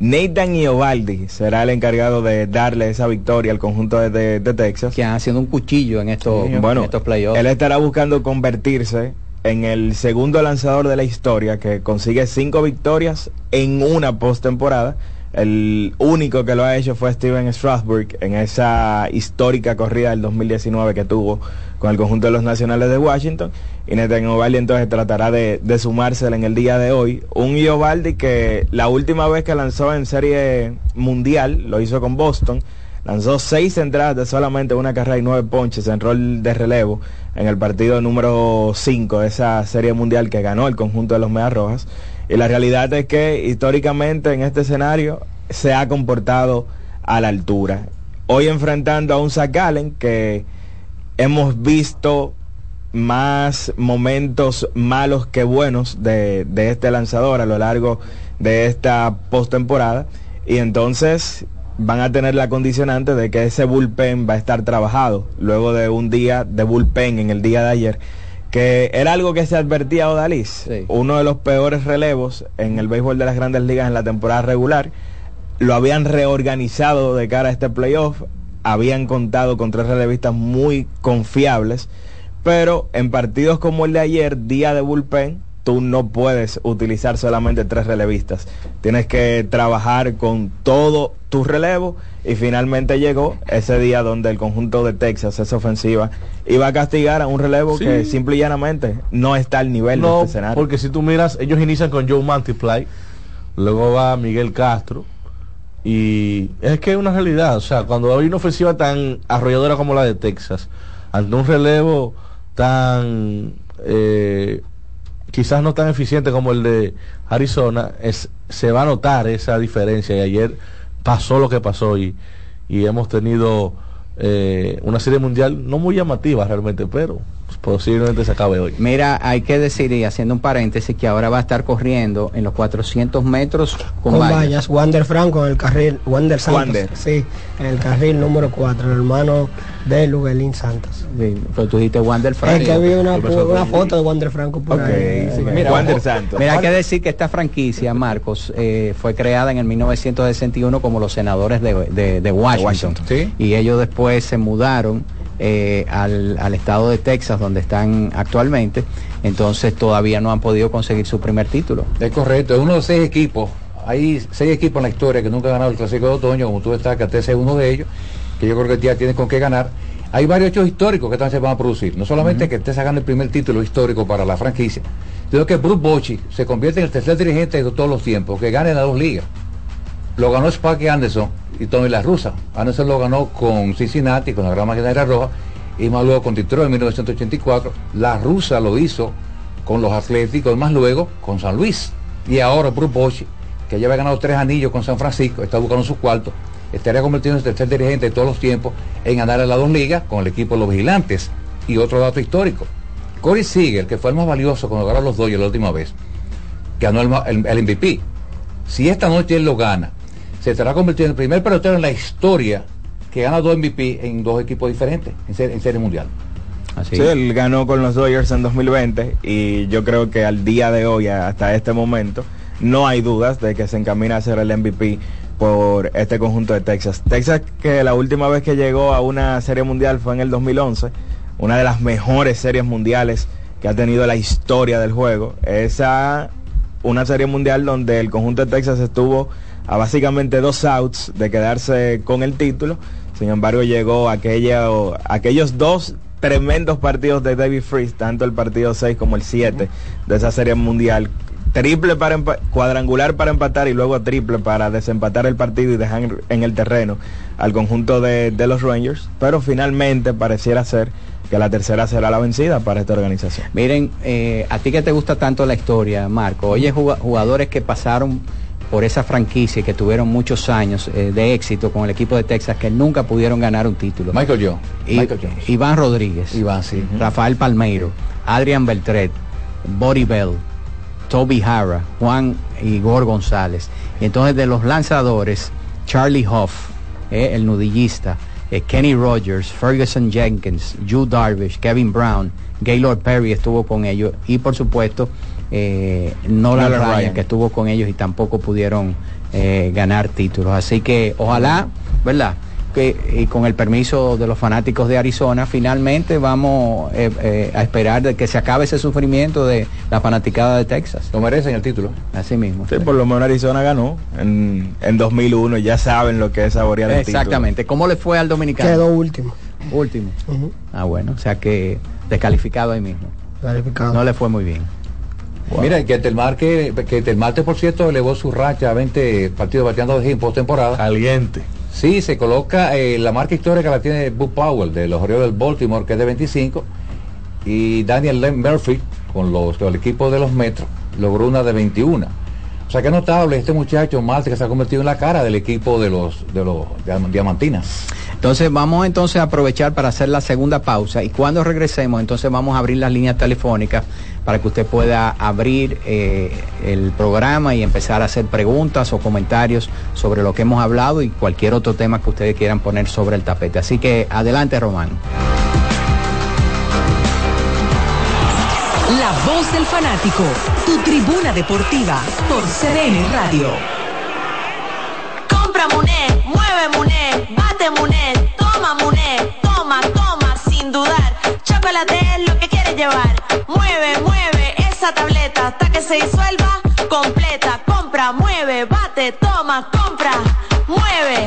[0.00, 4.94] Nathan Iovaldi será el encargado de darle esa victoria al conjunto de, de- de Texas.
[4.94, 7.38] Que han sido un cuchillo en estos, Sí, en bueno, estos playoffs.
[7.38, 9.12] Él estará buscando convertirse
[9.44, 14.96] en el segundo lanzador de la historia que consigue cinco victorias en una postemporada.
[15.32, 20.94] El único que lo ha hecho fue Steven Strasburg en esa histórica corrida del 2019
[20.94, 21.38] que tuvo
[21.78, 23.52] con el conjunto de los nacionales de Washington.
[23.86, 27.22] Y Nathan Ovaldi entonces tratará de, de sumársela en el día de hoy.
[27.34, 32.62] Un Iovaldi que la última vez que lanzó en serie mundial lo hizo con Boston.
[33.04, 37.00] Lanzó seis entradas de solamente una carrera y nueve ponches en rol de relevo
[37.34, 41.30] en el partido número 5 de esa serie mundial que ganó el conjunto de los
[41.30, 41.88] Medias Rojas.
[42.28, 46.66] Y la realidad es que históricamente en este escenario se ha comportado
[47.02, 47.86] a la altura.
[48.26, 49.56] Hoy enfrentando a un Zach
[49.98, 50.44] que
[51.16, 52.34] hemos visto
[52.92, 58.00] más momentos malos que buenos de, de este lanzador a lo largo
[58.38, 60.06] de esta postemporada.
[60.46, 61.46] Y entonces
[61.78, 65.88] van a tener la condicionante de que ese bullpen va a estar trabajado luego de
[65.88, 67.98] un día de bullpen en el día de ayer
[68.50, 72.88] que era algo que se advertía a Odalis, uno de los peores relevos en el
[72.88, 74.90] béisbol de las grandes ligas en la temporada regular.
[75.58, 78.22] Lo habían reorganizado de cara a este playoff,
[78.62, 81.88] habían contado con tres relevistas muy confiables,
[82.42, 87.66] pero en partidos como el de ayer, día de bullpen, tú no puedes utilizar solamente
[87.66, 88.48] tres relevistas.
[88.80, 94.82] Tienes que trabajar con todo tu relevo y finalmente llegó ese día donde el conjunto
[94.82, 96.10] de Texas, esa ofensiva,
[96.46, 97.84] iba a castigar a un relevo Sí.
[97.84, 100.54] que simple y llanamente no está al nivel de No, este escenario.
[100.54, 102.86] porque si tú miras, ellos inician con Joe Multiply,
[103.56, 105.04] luego va Miguel Castro,
[105.84, 109.92] y es que es una realidad, o sea, cuando hay una ofensiva tan arrolladora como
[109.92, 110.70] la de Texas,
[111.12, 112.14] ante un relevo
[112.54, 113.52] tan,
[113.84, 114.62] eh,
[115.30, 116.94] quizás no tan eficiente como el de
[117.28, 120.56] Arizona, es, se va a notar esa diferencia, y ayer
[121.02, 122.14] pasó lo que pasó, y,
[122.68, 123.74] y hemos tenido
[124.16, 127.20] eh, una serie mundial no muy llamativa realmente, pero
[127.60, 128.74] posiblemente se acabe hoy.
[128.78, 132.44] Mira, hay que decir, y haciendo un paréntesis, que ahora va a estar corriendo en
[132.44, 134.36] los 400 metros con, con vallas.
[134.38, 134.68] vallas.
[134.68, 136.62] Wander Franco en el carril, Wander Santos.
[136.64, 136.90] Wander.
[136.94, 137.24] Sí,
[137.58, 139.50] en el carril número 4, el hermano
[139.86, 141.06] de Luguelín Santos.
[141.18, 142.62] Sí, pero tú dijiste Wander Franco.
[142.62, 145.30] Es que vi una, una foto de Wander Franco por ahí.
[145.34, 146.38] Sí, Mira, Wander Santos.
[146.38, 151.00] Mira, hay que decir que esta franquicia, Marcos, eh, fue creada en el 1961 como
[151.00, 152.94] los senadores de, de- de Washington.
[153.38, 155.04] Y ellos después se mudaron
[155.38, 158.84] eh, al, al estado de Texas, donde están actualmente.
[159.22, 161.84] Entonces todavía no han podido conseguir su primer título.
[162.00, 163.50] Es correcto, es uno de seis equipos.
[163.86, 166.60] Hay seis equipos en la historia que nunca han ganado el Clásico de Otoño, como
[166.60, 167.88] tú destacas, este es uno de ellos,
[168.38, 169.70] que yo creo que ya tienes con qué ganar.
[170.12, 171.96] Hay varios hechos históricos que también se van a producir.
[171.96, 174.82] No solamente que esté sacando el primer título histórico para la franquicia,
[175.30, 178.50] sino que Bruce Bochy se convierte en el tercer dirigente de todos los tiempos, que
[178.50, 179.24] gane las dos ligas.
[180.18, 182.32] Lo ganó Sparky Anderson y Tommy La Russa.
[182.56, 185.28] Anderson lo ganó con Cincinnati, con la Gran Maquinaria Roja,
[185.78, 187.72] y más luego con Detroit en 1984.
[187.94, 189.12] La Russa lo hizo
[189.64, 191.92] con los Atléticos, más luego con San Luis.
[192.26, 193.26] Y ahora Bruce Bochy,
[193.70, 196.32] que ya había ganado tres anillos con San Francisco, está buscando su cuarto,
[196.72, 198.72] estaría convertido en el tercer dirigente de todos los tiempos
[199.04, 201.30] en ganar las dos ligas con el equipo de los vigilantes.
[201.68, 202.66] Y otro dato histórico.
[203.20, 205.94] Corey Seager, que fue el más valioso cuando ganó los Dodgers la última vez,
[206.80, 208.00] ganó el MVP.
[208.66, 209.92] Si esta noche él lo gana,
[210.40, 212.64] se estará convirtiendo en el primer pelotero en la historia
[213.12, 216.06] que gana dos MVP en dos equipos diferentes, en, ser- en serie mundial.
[216.88, 220.86] Sí, él ganó con los Dodgers en 2020 y yo creo que al día de
[220.86, 222.24] hoy, hasta este momento,
[222.60, 224.98] no hay dudas de que se encamina a ser el MVP
[225.38, 227.02] por este conjunto de Texas.
[227.08, 230.88] Texas que la última vez que llegó a una serie mundial fue en el 2011,
[231.38, 233.26] una de las mejores series mundiales
[233.60, 235.34] que ha tenido la historia del juego.
[235.44, 236.30] Esa,
[236.84, 239.30] una serie mundial donde el conjunto de Texas estuvo
[239.68, 242.78] a básicamente dos outs de quedarse con el título.
[243.18, 244.66] Sin embargo, llegó aquella,
[245.04, 249.68] aquellos dos tremendos partidos de David Freeze, tanto el partido 6 como el 7
[250.06, 251.08] de esa serie mundial.
[251.52, 252.18] Triple para
[252.50, 256.98] cuadrangular para empatar y luego triple para desempatar el partido y dejar en- el terreno
[257.38, 259.08] al conjunto de, los Rangers.
[259.18, 260.90] Pero finalmente pareciera ser
[261.30, 263.46] que la tercera será la vencida para esta organización.
[263.54, 267.60] Miren, eh, a ti que te gusta tanto la historia, Marco, oye juga- jugadores que
[267.60, 268.20] pasaron
[268.70, 272.56] por esa franquicia que tuvieron muchos años eh, de éxito con el equipo de Texas
[272.58, 274.12] que nunca pudieron ganar un título.
[274.12, 274.60] Michael Jones.
[274.86, 275.48] I- Michael Jones.
[275.48, 276.34] Iván Rodríguez.
[276.34, 276.84] Iván, sí.
[276.98, 277.90] Rafael Palmeiro,
[278.26, 279.10] Adrian Beltret,
[279.78, 280.32] Body Bell,
[281.08, 283.68] Toby Hara, Juan Igor González.
[284.00, 285.50] Y entonces de los lanzadores,
[285.86, 286.68] Charlie Hoff,
[287.10, 288.18] eh, el nudillista,
[288.50, 294.38] eh, Kenny Rogers, Ferguson Jenkins, Drew Darvish, Kevin Brown, Gaylord Perry estuvo con ellos y
[294.38, 295.08] por supuesto
[295.50, 297.14] eh, Nolan, Nolan Ryan, Ryan.
[297.14, 298.94] que estuvo con ellos y tampoco pudieron
[299.32, 300.52] eh, ganar títulos.
[300.52, 301.68] Así que ojalá,
[302.04, 302.34] ¿verdad?
[302.74, 307.62] Que, y con el permiso de los fanáticos de Arizona, finalmente vamos eh, eh, a
[307.62, 311.10] esperar de que se acabe ese sufrimiento de la fanaticada de Texas.
[311.12, 311.90] Lo merecen el título.
[312.14, 312.66] Así mismo.
[312.68, 316.90] Sí, por lo menos Arizona ganó en, en 2001, ya saben lo que es saborear
[316.90, 317.18] el título.
[317.18, 317.66] Exactamente.
[317.66, 318.70] ¿Cómo le fue al dominicano?
[318.70, 319.34] Quedó último.
[319.72, 320.10] Último.
[320.72, 323.08] Ah, bueno, o sea que descalificado ahí mismo.
[323.42, 323.92] Calificado.
[323.92, 324.62] No le fue muy bien.
[325.60, 329.98] Mira, que Telmar, que, que Telmarte, por cierto, elevó su racha a 20 partidos bateando
[330.00, 330.76] de en postemporada.
[330.76, 331.42] Caliente.
[331.72, 335.36] Sí, se coloca, eh, la marca histórica la tiene Bob Powell de los Orioles del
[335.38, 336.64] Baltimore, que es de 25,
[337.46, 338.80] y Daniel Len Murphy,
[339.12, 342.06] con, los, con el equipo de los Metros, logró una de 21.
[342.66, 345.34] O sea, que notable este muchacho Marte que se ha convertido en la cara del
[345.36, 347.86] equipo de los, de los Diam- Diamantinas.
[348.12, 352.56] Entonces vamos entonces a aprovechar para hacer la segunda pausa y cuando regresemos entonces vamos
[352.56, 353.84] a abrir las líneas telefónicas
[354.28, 356.30] para que usted pueda abrir eh,
[356.62, 361.08] el programa y empezar a hacer preguntas o comentarios sobre lo que hemos hablado y
[361.08, 363.58] cualquier otro tema que ustedes quieran poner sobre el tapete.
[363.58, 364.90] Así que adelante Román.
[369.00, 370.24] La voz del fanático,
[370.66, 373.48] tu tribuna deportiva por CDN Radio.
[375.30, 381.16] Compra Muné, mueve Muné, bate Muné, toma Muné, toma, toma, sin dudar.
[381.44, 383.17] Chocolate es lo que quieres llevar.
[384.94, 387.60] Tableta hasta que se disuelva completa.
[387.66, 390.12] Compra, mueve, bate, toma, compra,
[390.66, 391.26] mueve,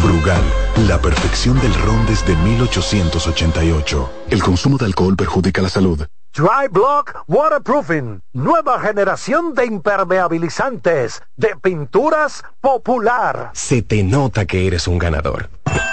[0.00, 0.42] Brugal,
[0.88, 4.10] la perfección del ron desde 1888.
[4.30, 6.06] El consumo de alcohol perjudica la salud.
[6.34, 13.50] Dry Block Waterproofing, nueva generación de impermeabilizantes, de pinturas popular.
[13.52, 15.50] Se te nota que eres un ganador.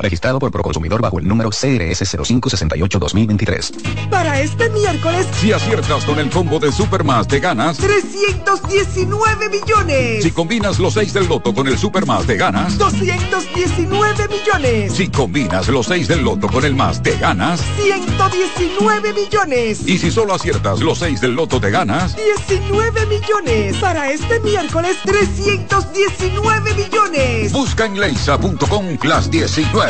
[0.00, 4.08] Registrado por Proconsumidor bajo el número CRS 0568-2023.
[4.08, 7.76] Para este miércoles, Si aciertas con el combo de Supermas, te ganas.
[7.76, 10.24] 319 millones.
[10.24, 12.78] Si combinas los 6 del loto con el Supermas, te ganas.
[12.78, 14.92] 219 millones.
[14.94, 17.60] Si combinas los 6 del loto con el más, te ganas.
[17.76, 19.86] 119 millones.
[19.86, 22.16] Y si solo aciertas los 6 del loto, te ganas.
[22.48, 23.76] 19 millones.
[23.76, 27.52] Para este miércoles, 319 millones.
[27.52, 29.89] Busca en leisa.com las 19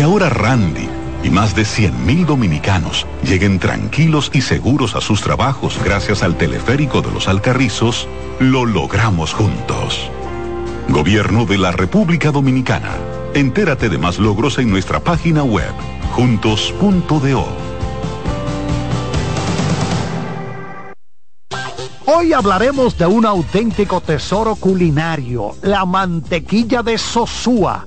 [0.00, 0.88] Que ahora Randy
[1.22, 7.02] y más de 100.000 dominicanos lleguen tranquilos y seguros a sus trabajos gracias al teleférico
[7.02, 8.08] de los Alcarrizos,
[8.38, 10.10] lo logramos juntos.
[10.88, 12.94] Gobierno de la República Dominicana.
[13.34, 15.70] Entérate de más logros en nuestra página web,
[16.12, 17.46] juntos.do.
[22.06, 27.86] Hoy hablaremos de un auténtico tesoro culinario, la mantequilla de Sosúa.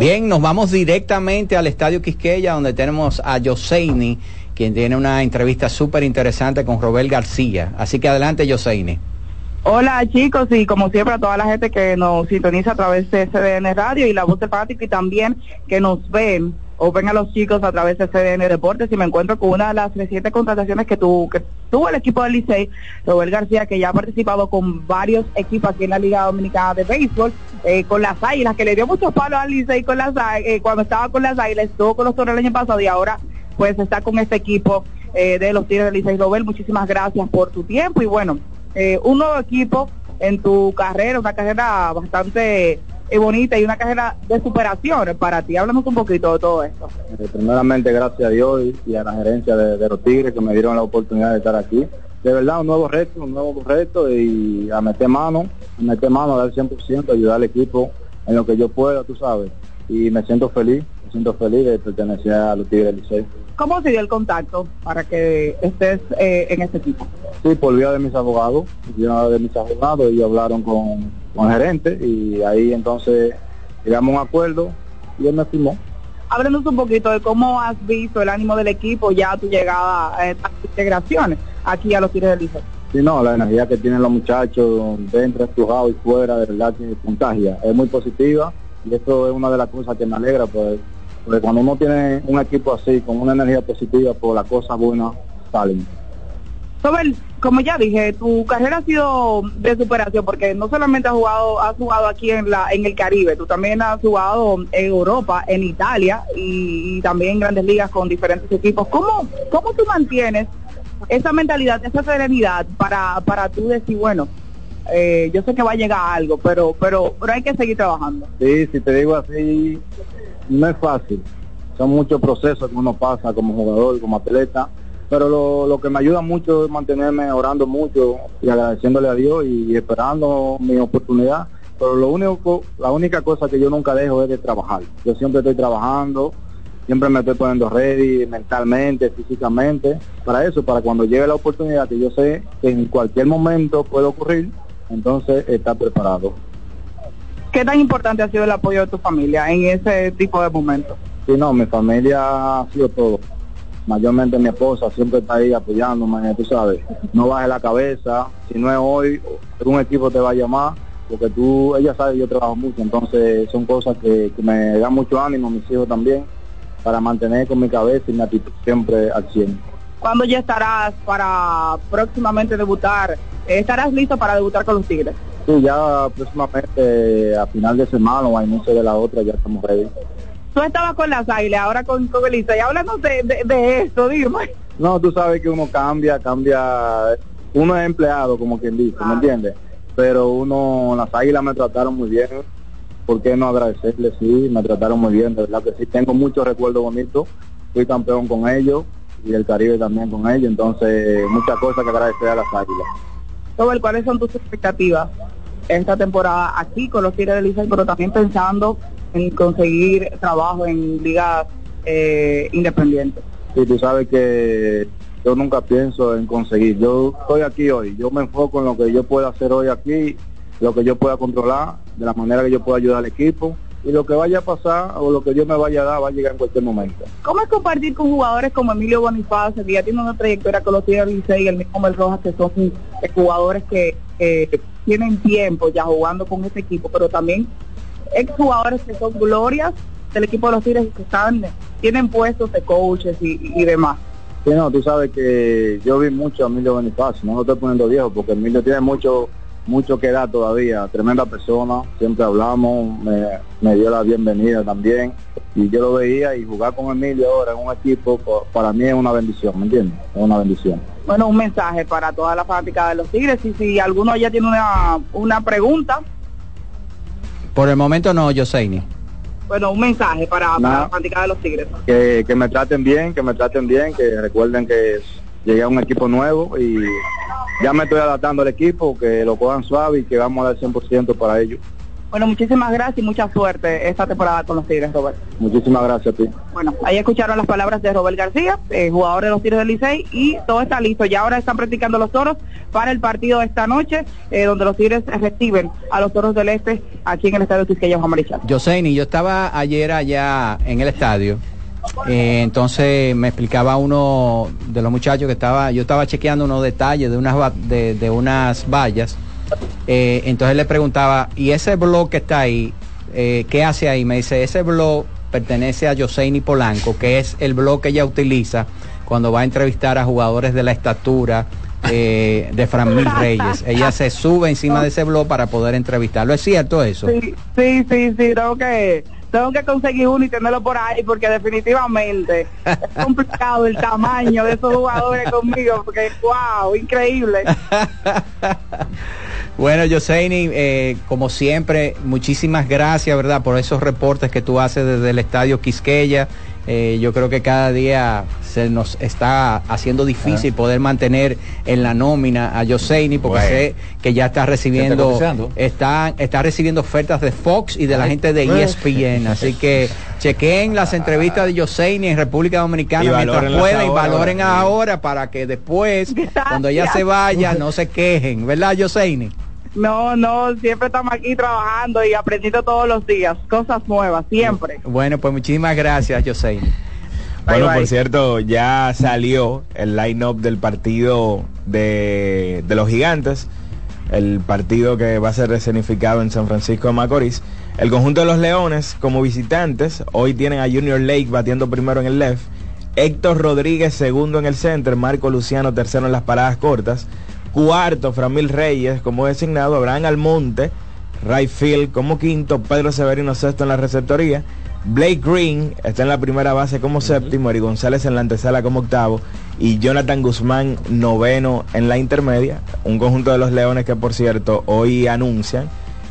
[0.00, 4.18] Bien, nos vamos directamente al Estadio Quisqueya, donde tenemos a Yoseini,
[4.54, 7.74] quien tiene una entrevista súper interesante con Robel García.
[7.76, 8.98] Así que adelante, Yoseini.
[9.62, 13.26] Hola chicos y como siempre a toda la gente que nos sintoniza a través de
[13.26, 15.36] CDN Radio y la voz de fanático y también
[15.68, 19.04] que nos ven o ven a los chicos a través de CDN Deportes y me
[19.04, 22.70] encuentro con una de las recientes contrataciones que, tu, que tuvo el equipo del Licey,
[23.04, 26.84] Robert García, que ya ha participado con varios equipos aquí en la Liga Dominicana de
[26.84, 30.60] Béisbol, eh, con las Águilas, que le dio muchos palos al Licey con las, eh,
[30.62, 33.20] cuando estaba con las Águilas, estuvo con los Toros el año pasado y ahora
[33.58, 36.16] pues está con este equipo eh, de los Tigres del Licey.
[36.16, 38.38] Robert, muchísimas gracias por tu tiempo y bueno,
[38.74, 42.80] eh, un nuevo equipo en tu carrera, una carrera bastante
[43.10, 45.56] eh, bonita y una carrera de superación para ti.
[45.56, 46.88] Háblanos un poquito de todo esto.
[47.18, 50.76] Eh, primeramente, gracias a Dios y- a la gerencia de, los Tigres que me dieron
[50.76, 51.86] la oportunidad de estar aquí.
[52.22, 55.48] de verdad un nuevo reto, un nuevo reto y a meter mano,
[55.78, 57.92] a meter mano, a dar el 100%, ayudar al equipo
[58.26, 59.50] en lo que yo pueda, tú sabes.
[59.88, 63.26] Y me siento feliz, siento feliz de pertenecer a los Tigres del Licey.
[63.56, 67.06] ¿Cómo se dio el contacto para que estés eh, en este equipo?
[67.42, 68.64] Sí, por vía de mis abogados,
[68.96, 73.34] vía de mis abogados, ellos hablaron con, con el gerente y ahí entonces
[73.84, 74.70] llegamos a un acuerdo
[75.18, 75.76] y él me firmó.
[76.28, 80.16] Háblanos un poquito de cómo has visto el ánimo del equipo ya a tu llegada
[80.16, 82.62] a estas integraciones aquí a los Tigres del Licey.
[82.92, 86.94] Sí, no, la energía que tienen los muchachos dentro, estrujado y fuera, de verdad que
[87.04, 87.58] contagia.
[87.62, 88.52] Es muy positiva
[88.84, 90.80] y esto es una de las cosas que me alegra, pues,
[91.24, 95.12] porque cuando uno tiene un equipo así, con una energía positiva, pues las cosas buenas
[95.52, 95.86] salen.
[96.82, 101.60] Sobel, como ya dije, tu carrera ha sido de superación porque no solamente has jugado,
[101.60, 105.62] has jugado aquí en la en el Caribe, tú también has jugado en Europa, en
[105.62, 108.88] Italia y, y también en grandes ligas con diferentes equipos.
[108.88, 110.48] ¿Cómo, cómo tú mantienes
[111.08, 114.26] esa mentalidad, esa serenidad para, para tú decir, bueno,
[114.92, 118.26] eh, yo sé que va a llegar algo, pero, pero, pero hay que seguir trabajando?
[118.38, 119.78] Sí, si te digo así,
[120.50, 121.22] no es fácil.
[121.78, 124.68] Son muchos procesos que uno pasa como jugador, como atleta,
[125.08, 129.44] pero lo, lo que me ayuda mucho es mantenerme orando mucho y agradeciéndole a Dios
[129.46, 131.48] y esperando mi oportunidad.
[131.78, 134.82] Pero lo único, la única cosa que yo nunca dejo es de trabajar.
[135.04, 136.34] Yo siempre estoy trabajando,
[136.84, 141.98] siempre me estoy poniendo ready mentalmente, físicamente, para eso, para cuando llegue la oportunidad que
[141.98, 144.50] yo sé que en cualquier momento puede ocurrir,
[144.90, 146.34] entonces estar preparado.
[147.52, 150.96] ¿Qué tan importante ha sido el apoyo de tu familia en ese tipo de momentos?
[151.26, 152.20] Sí, no, mi familia
[152.60, 153.18] ha sido todo.
[153.86, 156.80] Mayormente mi esposa siempre está ahí apoyándome, tú sabes.
[157.12, 159.20] No baje la cabeza, si no es hoy,
[159.64, 160.74] un equipo te va a llamar,
[161.08, 165.20] porque tú, ella sabe yo trabajo mucho, entonces son cosas que, que me dan mucho
[165.20, 166.24] ánimo, mis hijos también,
[166.84, 169.60] para mantener con mi cabeza y mi actitud siempre al 100.
[169.98, 173.18] ¿Cuándo ya estarás para próximamente debutar?
[173.46, 175.14] ¿Estarás listo para debutar con los Tigres?
[175.46, 179.62] Sí, ya próximamente a final de semana o a inicio de la otra ya estamos
[179.64, 179.88] ready.
[180.54, 182.60] Tú estabas con las águilas, ahora con, con el Licey.
[182.60, 184.50] Háblanos de, de, de esto, dime.
[184.78, 187.16] No, tú sabes que uno cambia, cambia,
[187.54, 189.54] uno es empleado, como quien dice, ¿me entiendes?
[189.94, 192.28] Pero uno, las águilas me trataron muy bien,
[193.04, 194.14] ¿por qué no agradecerles?
[194.18, 197.28] Sí, me trataron muy bien, de verdad que sí, tengo muchos recuerdos bonitos,
[197.74, 198.84] fui campeón con ellos
[199.24, 202.88] y el Caribe también con ellos, entonces muchas cosas que agradecer a las águilas.
[203.56, 205.08] ¿Cuáles son tus expectativas
[205.68, 208.78] esta temporada aquí con los Tigres del Licey, pero también pensando
[209.14, 211.46] en conseguir trabajo en ligas
[211.84, 213.22] eh, independientes?
[213.54, 214.88] Sí, tú sabes que
[215.24, 216.78] yo nunca pienso en conseguir.
[216.78, 220.16] Yo estoy aquí hoy, yo me enfoco en lo que yo pueda hacer hoy aquí,
[220.60, 223.92] lo que yo pueda controlar, de la manera que yo pueda ayudar al equipo y
[223.92, 226.10] lo que vaya a pasar o lo que Dios me vaya a dar va a
[226.10, 227.04] llegar en cualquier momento.
[227.22, 230.84] ¿Cómo es compartir con jugadores como Emilio Bonifacio, que ya tiene una trayectoria con los
[230.84, 231.08] Tigres
[231.38, 232.72] y el mismo Mel Rojas, que son eh,
[233.14, 237.46] jugadores que eh, tienen tiempo ya jugando con este equipo, pero también
[238.14, 239.72] exjugadores que son glorias
[240.12, 241.42] del equipo de los Tigres y que están,
[241.80, 243.98] tienen puestos de coaches y, y demás?
[244.44, 247.88] Sí, no, tú sabes que yo vi mucho a Emilio Bonifacio, no lo estoy poniendo
[247.88, 249.28] viejo porque Emilio tiene mucho
[249.70, 253.24] mucho que dar todavía, tremenda persona, siempre hablamos, me,
[253.60, 255.12] me, dio la bienvenida también
[255.54, 258.20] y yo lo veía y jugar con Emilio ahora en un equipo
[258.52, 259.98] para mí es una bendición, ¿me entiendes?
[260.14, 260.80] Es una bendición.
[261.06, 264.48] Bueno, un mensaje para toda la fanática de los Tigres y si alguno ya tiene
[264.48, 266.00] una, una pregunta.
[267.54, 268.82] Por el momento no, Joseini.
[269.46, 271.66] Bueno, un mensaje para, para la fanática de los Tigres.
[271.86, 275.00] Que, que me traten bien, que me traten bien, que recuerden que
[275.44, 276.78] llegué a un equipo nuevo y
[277.62, 280.56] ya me estoy adaptando al equipo, que lo cojan suave y que vamos a dar
[280.58, 281.60] 100% para ellos.
[282.10, 285.16] Bueno, muchísimas gracias y mucha suerte esta temporada con los Tigres, Robert.
[285.38, 286.28] Muchísimas gracias a ti.
[286.52, 290.06] Bueno, ahí escucharon las palabras de Robert García, eh, jugador de los Tigres del Licey,
[290.10, 291.04] y todo está listo.
[291.04, 292.36] Ya ahora están practicando los toros
[292.72, 296.48] para el partido de esta noche, eh, donde los Tigres reciben a los toros del
[296.48, 298.40] Este aquí en el Estadio Quisqueya Juan Marichal.
[298.48, 301.38] Joseini, yo estaba ayer allá en el estadio
[302.08, 307.10] eh, entonces me explicaba uno de los muchachos que estaba, yo estaba chequeando unos detalles
[307.10, 309.16] de unas, de, de unas vallas.
[309.86, 312.72] Eh, entonces le preguntaba, ¿y ese blog que está ahí,
[313.14, 314.04] eh, qué hace ahí?
[314.04, 318.66] Me dice, ese blog pertenece a Joseini Polanco, que es el blog que ella utiliza
[319.04, 321.46] cuando va a entrevistar a jugadores de la estatura
[321.90, 323.64] eh, de Fran Mil Reyes.
[323.66, 326.32] Ella se sube encima de ese blog para poder entrevistarlo.
[326.32, 327.08] ¿Es cierto eso?
[327.08, 332.46] Sí, sí, sí, sí, que tengo que conseguir uno y tenerlo por ahí porque definitivamente
[332.64, 337.44] es complicado el tamaño de esos jugadores conmigo porque wow, increíble.
[339.60, 345.10] Bueno, Joseini, eh, como siempre, muchísimas gracias, ¿verdad?, por esos reportes que tú haces desde
[345.10, 346.28] el Estadio Quisqueya
[346.66, 351.94] Eh, yo creo que cada día se nos está haciendo difícil poder mantener en la
[351.94, 353.48] nómina a Joseini porque Bueno.
[353.56, 355.18] sé que ya está recibiendo
[355.56, 358.10] está, está recibiendo ofertas de Fox y de la Ay.
[358.10, 358.60] gente de E Bueno.
[358.62, 359.26] ESPN.
[359.28, 359.88] Así que
[360.18, 365.46] chequen las entrevistas de Joseini en República Dominicana mientras puedan y valoren ahora para que
[365.46, 366.14] después,
[366.48, 369.30] cuando ella se vaya, no se quejen, ¿verdad, Joseini?
[369.74, 374.80] No, no, siempre estamos aquí trabajando y aprendiendo todos los días, cosas nuevas, siempre.
[374.84, 376.72] Bueno, pues muchísimas gracias, Joseini.
[377.46, 377.76] Bueno, bye.
[377.76, 383.48] por cierto, ya salió el line-up del partido de, de los gigantes,
[384.10, 387.42] el partido que va a ser escenificado en San Francisco de Macorís.
[387.78, 392.06] El conjunto de los Leones, como visitantes, hoy tienen a Junior Lake batiendo primero en
[392.08, 392.42] el left,
[392.96, 397.06] Héctor Rodríguez segundo en el center, Marco Luciano tercero en las paradas cortas,
[397.52, 400.70] cuarto Framil Reyes como designado, Abraham Almonte,
[401.28, 404.44] right field como quinto, Pedro Severino sexto en la receptoría,
[404.84, 408.80] Blake Green está en la primera base como séptimo, Eri González en la antesala como
[408.80, 409.20] octavo
[409.58, 412.62] y Jonathan Guzmán noveno en la intermedia.
[412.84, 415.68] Un conjunto de los Leones que por cierto hoy anuncian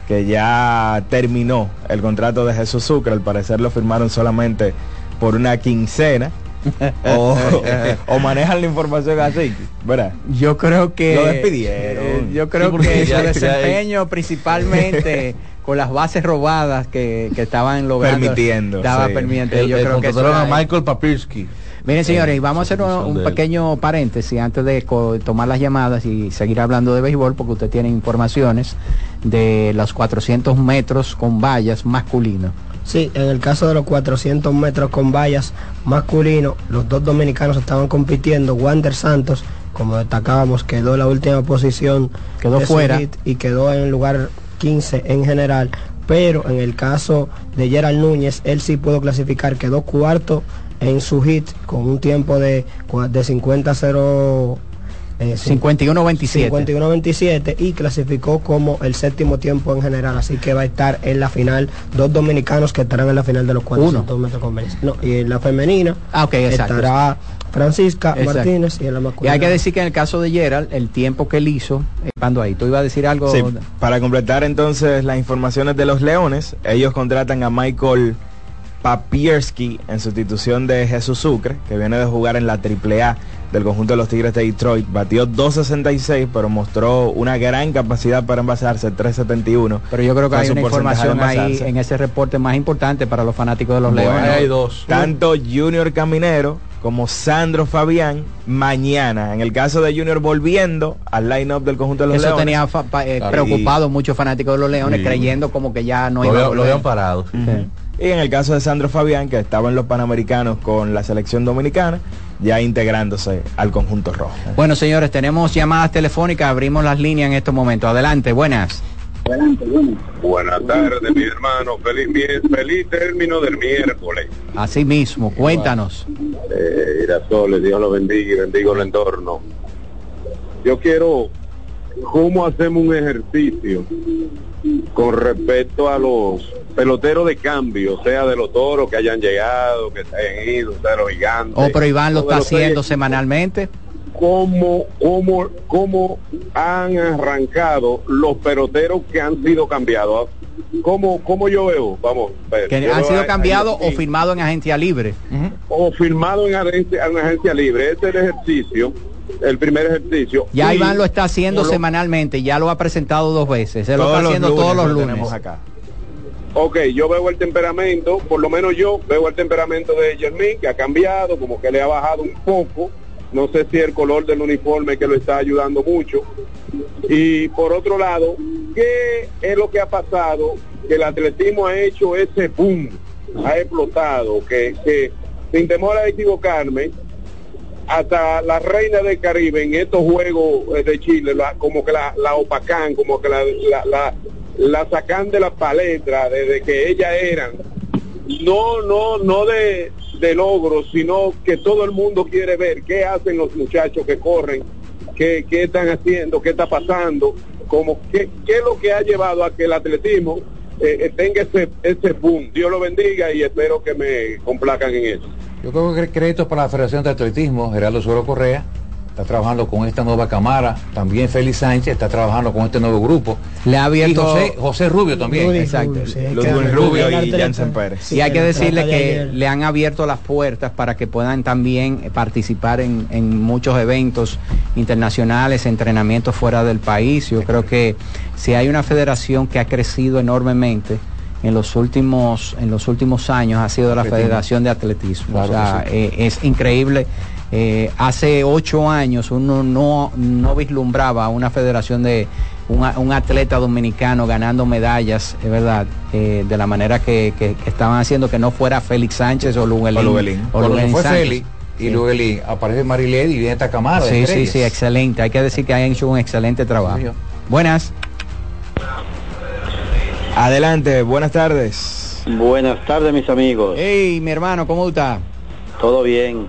[0.07, 4.73] que ya terminó el contrato de Jesús Sucre, al parecer lo firmaron solamente
[5.19, 6.31] por una quincena.
[7.05, 7.37] o,
[8.07, 9.53] o manejan la información así,
[9.85, 10.13] ¿verdad?
[10.37, 12.31] Yo creo que Lo despidieron.
[12.31, 18.19] yo creo Sí, que su desempeño principalmente con las bases robadas que, que estaban logrando
[18.19, 19.13] Permitiendo, estaba sí.
[19.13, 19.55] permitiendo.
[19.55, 21.47] El- yo el creo que a Michael Papirski.
[21.85, 24.81] Miren señores, y vamos a hacer un, pequeño paréntesis antes de
[25.23, 28.75] tomar las llamadas y seguir hablando de béisbol porque usted tiene informaciones
[29.23, 32.51] de los 400 metros con vallas masculinos.
[32.89, 35.53] Sí, en el caso de los 400 metros con vallas
[35.85, 38.55] masculino, los dos dominicanos estaban compitiendo.
[38.55, 42.09] Wander Santos, como destacábamos, quedó en la última posición.
[42.41, 42.97] Quedó fuera.
[42.97, 45.69] hit Y quedó en el lugar 15 en general.
[46.07, 50.41] Pero en el caso de Gerald Núñez, él sí pudo clasificar, quedó cuarto
[50.79, 52.65] en su hit con un tiempo de,
[53.11, 54.57] de 50-0.
[55.19, 56.49] Eh, 51-27.
[56.49, 61.19] 51-27 y clasificó como el séptimo tiempo en general, así que va a estar en
[61.19, 64.77] la final dos dominicanos que estarán en la final de los 400 metros con vallas.
[64.81, 66.75] No, y en la femenina Ah, exacto.
[66.75, 67.17] estará
[67.51, 68.33] Francisca Exacto.
[68.35, 69.33] Martínez y en la Y masculina.
[69.33, 72.11] hay que decir que en el caso de Gerald, el tiempo que él hizo, eh,
[72.19, 73.31] cuando ahí, tú ibas a decir algo.
[73.31, 73.43] Sí,
[73.79, 78.15] para completar entonces las informaciones de los Leones, ellos contratan a Michael
[78.83, 83.17] Papierski en sustitución de Jesús Sucre, que viene de jugar en la AAA
[83.51, 84.85] del conjunto de los Tigres de Detroit.
[84.91, 89.79] Batió 2.66, pero mostró una gran capacidad para envasarse, 3.71.
[89.89, 93.35] Pero yo creo que hay una información ahí en ese reporte más importante para los
[93.35, 94.29] fanáticos de los Bueno, Leones.
[94.31, 94.85] hay dos.
[94.87, 99.33] Tanto Junior Caminero como Sandro Fabián mañana.
[99.33, 102.45] En el caso de Junior volviendo al line-up del conjunto de los Eso Leones.
[102.45, 105.05] tenía fa- pa- eh, preocupado muchos fanáticos de los Leones, Sí.
[105.05, 107.25] creyendo como que ya no Lo iba a lo habían parado.
[107.99, 111.43] Y en el caso de Sandro Fabián, que estaba en los Panamericanos con la selección
[111.43, 111.99] dominicana,
[112.39, 114.33] ya integrándose al conjunto rojo.
[114.55, 117.89] Bueno, señores, tenemos llamadas telefónicas, abrimos las líneas en estos momentos.
[117.89, 118.81] Adelante, buenas.
[120.21, 121.77] Buenas tardes, mi hermano.
[121.77, 124.27] Feliz, feliz término del miércoles.
[124.55, 126.07] Así mismo, cuéntanos.
[126.49, 129.41] Eh, Irasoles, Dios lo bendiga y bendiga el entorno.
[130.63, 131.29] Yo quiero,
[132.03, 133.85] ¿cómo hacemos un ejercicio
[134.93, 140.03] con respecto a los peloteros de cambio, sea de los toros que hayan llegado, que
[140.05, 141.53] se hayan ido, sea de los gigantes?
[141.57, 143.69] Oh, pero Iván lo está haciendo semanalmente.
[144.17, 146.19] cómo, cómo, cómo
[146.53, 150.29] han arrancado los peloteros que han sido cambiados.
[150.81, 151.97] ¿Cómo, cómo yo veo?
[152.01, 155.13] Vamos, ver, Que han sido cambiados o firmados en agencia libre.
[155.69, 157.91] o firmado en agencia, en agencia libre.
[157.91, 158.93] Ese es el ejercicio,
[159.41, 160.47] el primer ejercicio.
[160.53, 163.85] Ya Y Iván lo está haciendo lo- semanalmente, ya lo ha presentado dos veces.
[163.85, 165.07] Se lo está los haciendo lunes todos los lo lunes.
[165.09, 165.59] tenemos acá.
[166.55, 170.67] Ok, yo veo el temperamento, por lo menos yo veo el temperamento de Jermín, que
[170.67, 172.89] ha cambiado, como que le ha bajado un poco.
[173.31, 176.21] No sé si el color del uniforme que lo está ayudando mucho.
[177.07, 178.35] Y por otro lado,
[178.73, 180.55] ¿qué es lo que ha pasado?
[180.87, 182.89] Que el atletismo ha hecho ese boom,
[183.45, 185.11] ha explotado, que, que
[185.53, 186.89] sin temor a equivocarme,
[187.89, 192.35] hasta la reina del Caribe en estos juegos eh, de Chile, como que la, la
[192.35, 193.43] opacan, como que la,
[193.85, 194.13] la,
[194.57, 197.53] la, sacan de la palestra desde que ellas eran.
[198.41, 203.37] No, no, no de, de logros, sino que todo el mundo quiere ver qué hacen
[203.37, 204.63] los muchachos que corren,
[205.15, 207.35] qué, qué están haciendo, qué está pasando,
[207.67, 210.41] como qué, qué es lo que ha llevado a que el atletismo
[210.79, 212.51] eh, eh, tenga ese, ese boom.
[212.53, 215.38] Dios lo bendiga y espero que me complacan en eso.
[215.63, 218.63] Yo creo que crédito para la Federación de Atletismo, Gerardo Suero Correa,
[219.09, 223.37] está trabajando con esta nueva cámara, también Félix Sánchez está trabajando con este nuevo grupo.
[223.65, 225.47] Le ha abierto Y José, José Rubio también.
[225.47, 225.91] Rudy Exacto.
[225.95, 227.99] Rubio, sí, Ludwig que- Rubio y Jansen Pérez.
[228.01, 229.33] sí, y hay que decirle que ayer.
[229.33, 234.39] le han abierto las puertas para que puedan también eh, participar en, en muchos eventos
[234.77, 237.29] internacionales, entrenamientos fuera del país.
[237.29, 237.97] Yo creo que
[238.37, 240.97] si hay una federación que ha crecido enormemente
[241.43, 244.17] en los últimos en los últimos años ha sido la Atletismo.
[244.25, 245.33] Federación de Atletismo.
[245.33, 245.95] Claro o sea, sí.
[245.95, 247.07] eh, es increíble.
[247.51, 252.27] Eh, hace ocho años uno no, no vislumbraba una federación de
[252.67, 257.99] un, atleta dominicano ganando medallas, es verdad, eh, de la manera que, que- que estaban
[257.99, 259.97] haciendo, que no fuera Félix Sánchez o Luguelín.
[259.99, 260.41] O Luguelín.
[260.53, 261.01] o Luguelín fue.
[261.01, 261.47] Félix
[261.79, 261.89] y Sí.
[261.89, 264.05] Luguelín, aparece Marilady y viene esta cámara.
[264.05, 265.23] Sí, sí, sí, excelente.
[265.23, 266.99] Hay que decir que han hecho un excelente trabajo.
[266.99, 267.05] Sí.
[267.49, 267.91] Buenas.
[270.41, 272.23] Adelante, buenas tardes.
[272.25, 273.75] Buenas tardes, mis amigos.
[273.77, 275.19] Hey, mi hermano, ¿cómo está?
[275.81, 276.47] Todo bien.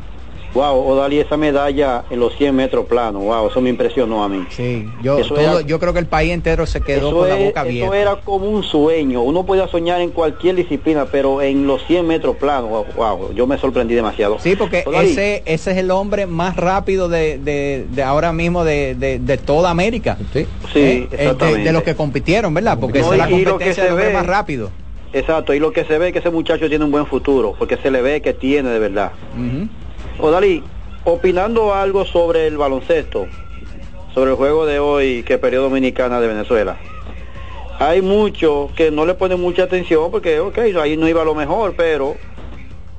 [0.52, 4.44] Wow, Odali, esa medalla en los 100 metros plano, wow, eso me impresionó a mí.
[4.50, 7.28] Sí, yo, Eso todo- era- yo creo que el país entero se quedó Eso, con
[7.28, 7.96] la es- boca eso abierta.
[7.98, 9.22] era como un sueño.
[9.22, 13.46] Uno podía soñar en cualquier disciplina, pero en los 100 metros plano, wow, wow, yo
[13.46, 14.38] me sorprendí demasiado.
[14.40, 18.64] Sí, porque Odali, ese, ese es el hombre más rápido de, de- de ahora mismo
[18.64, 20.16] de, de- de toda América.
[20.32, 20.46] Sí.
[20.72, 21.60] Sí, Eh, eh, de, exactamente.
[21.62, 22.76] de los que compitieron, ¿verdad?
[22.80, 24.70] Porque No, esa es la competencia se de hombre ve- más rápido.
[25.12, 27.76] Exacto, y lo que se ve es que ese muchacho tiene un buen futuro, porque
[27.76, 29.10] se le ve que tiene de verdad.
[30.18, 30.62] Odali,
[31.04, 33.26] opinando algo sobre el baloncesto,
[34.12, 36.76] sobre el juego de hoy que perdió Dominicana de Venezuela.
[37.78, 41.74] Hay muchos que no le ponen mucha atención porque, ok, ahí no iba lo mejor,
[41.76, 42.16] pero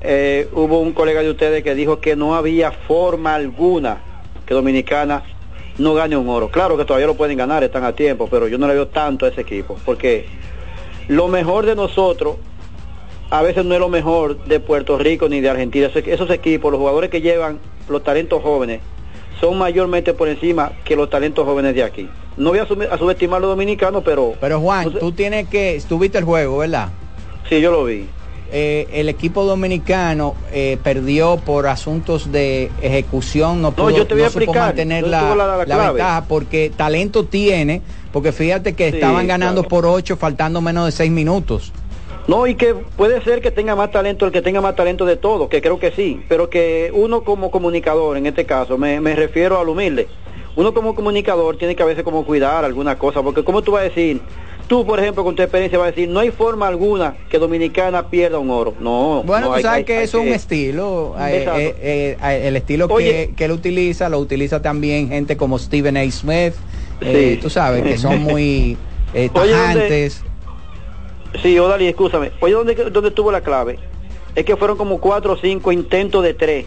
[0.00, 4.02] eh, hubo un colega de ustedes que dijo que no había forma alguna
[4.44, 5.22] que Dominicana
[5.78, 6.48] no gane un oro.
[6.48, 9.24] Claro que todavía lo pueden ganar, están a tiempo, pero yo no le veo tanto
[9.24, 10.26] a ese equipo, porque
[11.08, 12.36] lo mejor de nosotros
[13.32, 15.88] a veces no es lo mejor de Puerto Rico ni de Argentina.
[16.04, 17.58] Esos, equipos, los jugadores que llevan
[17.88, 18.82] los talentos jóvenes,
[19.40, 22.10] son mayormente por encima que los talentos jóvenes de aquí.
[22.36, 25.82] No voy a, sub- a subestimar a los dominicanos, pero Pero Juan, tú tienes que,
[25.88, 26.90] tú viste el juego, ¿verdad?
[27.48, 28.06] sí, yo lo vi.
[28.54, 34.24] Eh, el equipo dominicano eh, perdió por asuntos de ejecución, no pudo, yo te voy
[34.24, 37.80] a no supo mantener la, la- la ventaja porque talento tiene,
[38.12, 39.68] porque fíjate que Sí, estaban ganando claro.
[39.70, 41.72] por ocho faltando menos de seis minutos.
[42.28, 45.16] No, y que puede ser que tenga más talento el que tenga más talento de
[45.16, 49.16] todo, que creo que sí, pero que uno como comunicador, en este caso, me, me
[49.16, 50.06] refiero al humilde,
[50.54, 53.80] uno como comunicador tiene que a veces como cuidar alguna cosa, porque como tú vas
[53.80, 54.20] a decir,
[54.68, 58.08] tú por ejemplo con tu experiencia vas a decir, no hay forma alguna que Dominicana
[58.08, 59.24] pierda un oro, no.
[59.26, 61.16] Bueno, no, tú sabes hay- que hay es un estilo.
[61.18, 63.30] eh, eh, eh, el estilo que, Oye.
[63.36, 66.08] que él utiliza, lo utiliza también gente como Stephen A.
[66.10, 66.54] Smith.
[67.02, 67.38] Sí.
[67.42, 68.76] tú sabes que son muy
[69.12, 70.24] eh, Oye, ¿dónde- tajantes.
[71.40, 72.32] Sí, Odali, escúchame.
[72.40, 73.78] Oye, ¿dónde, ¿dónde estuvo la clave?
[74.34, 76.66] Es que fueron como cuatro o cinco intentos de tres,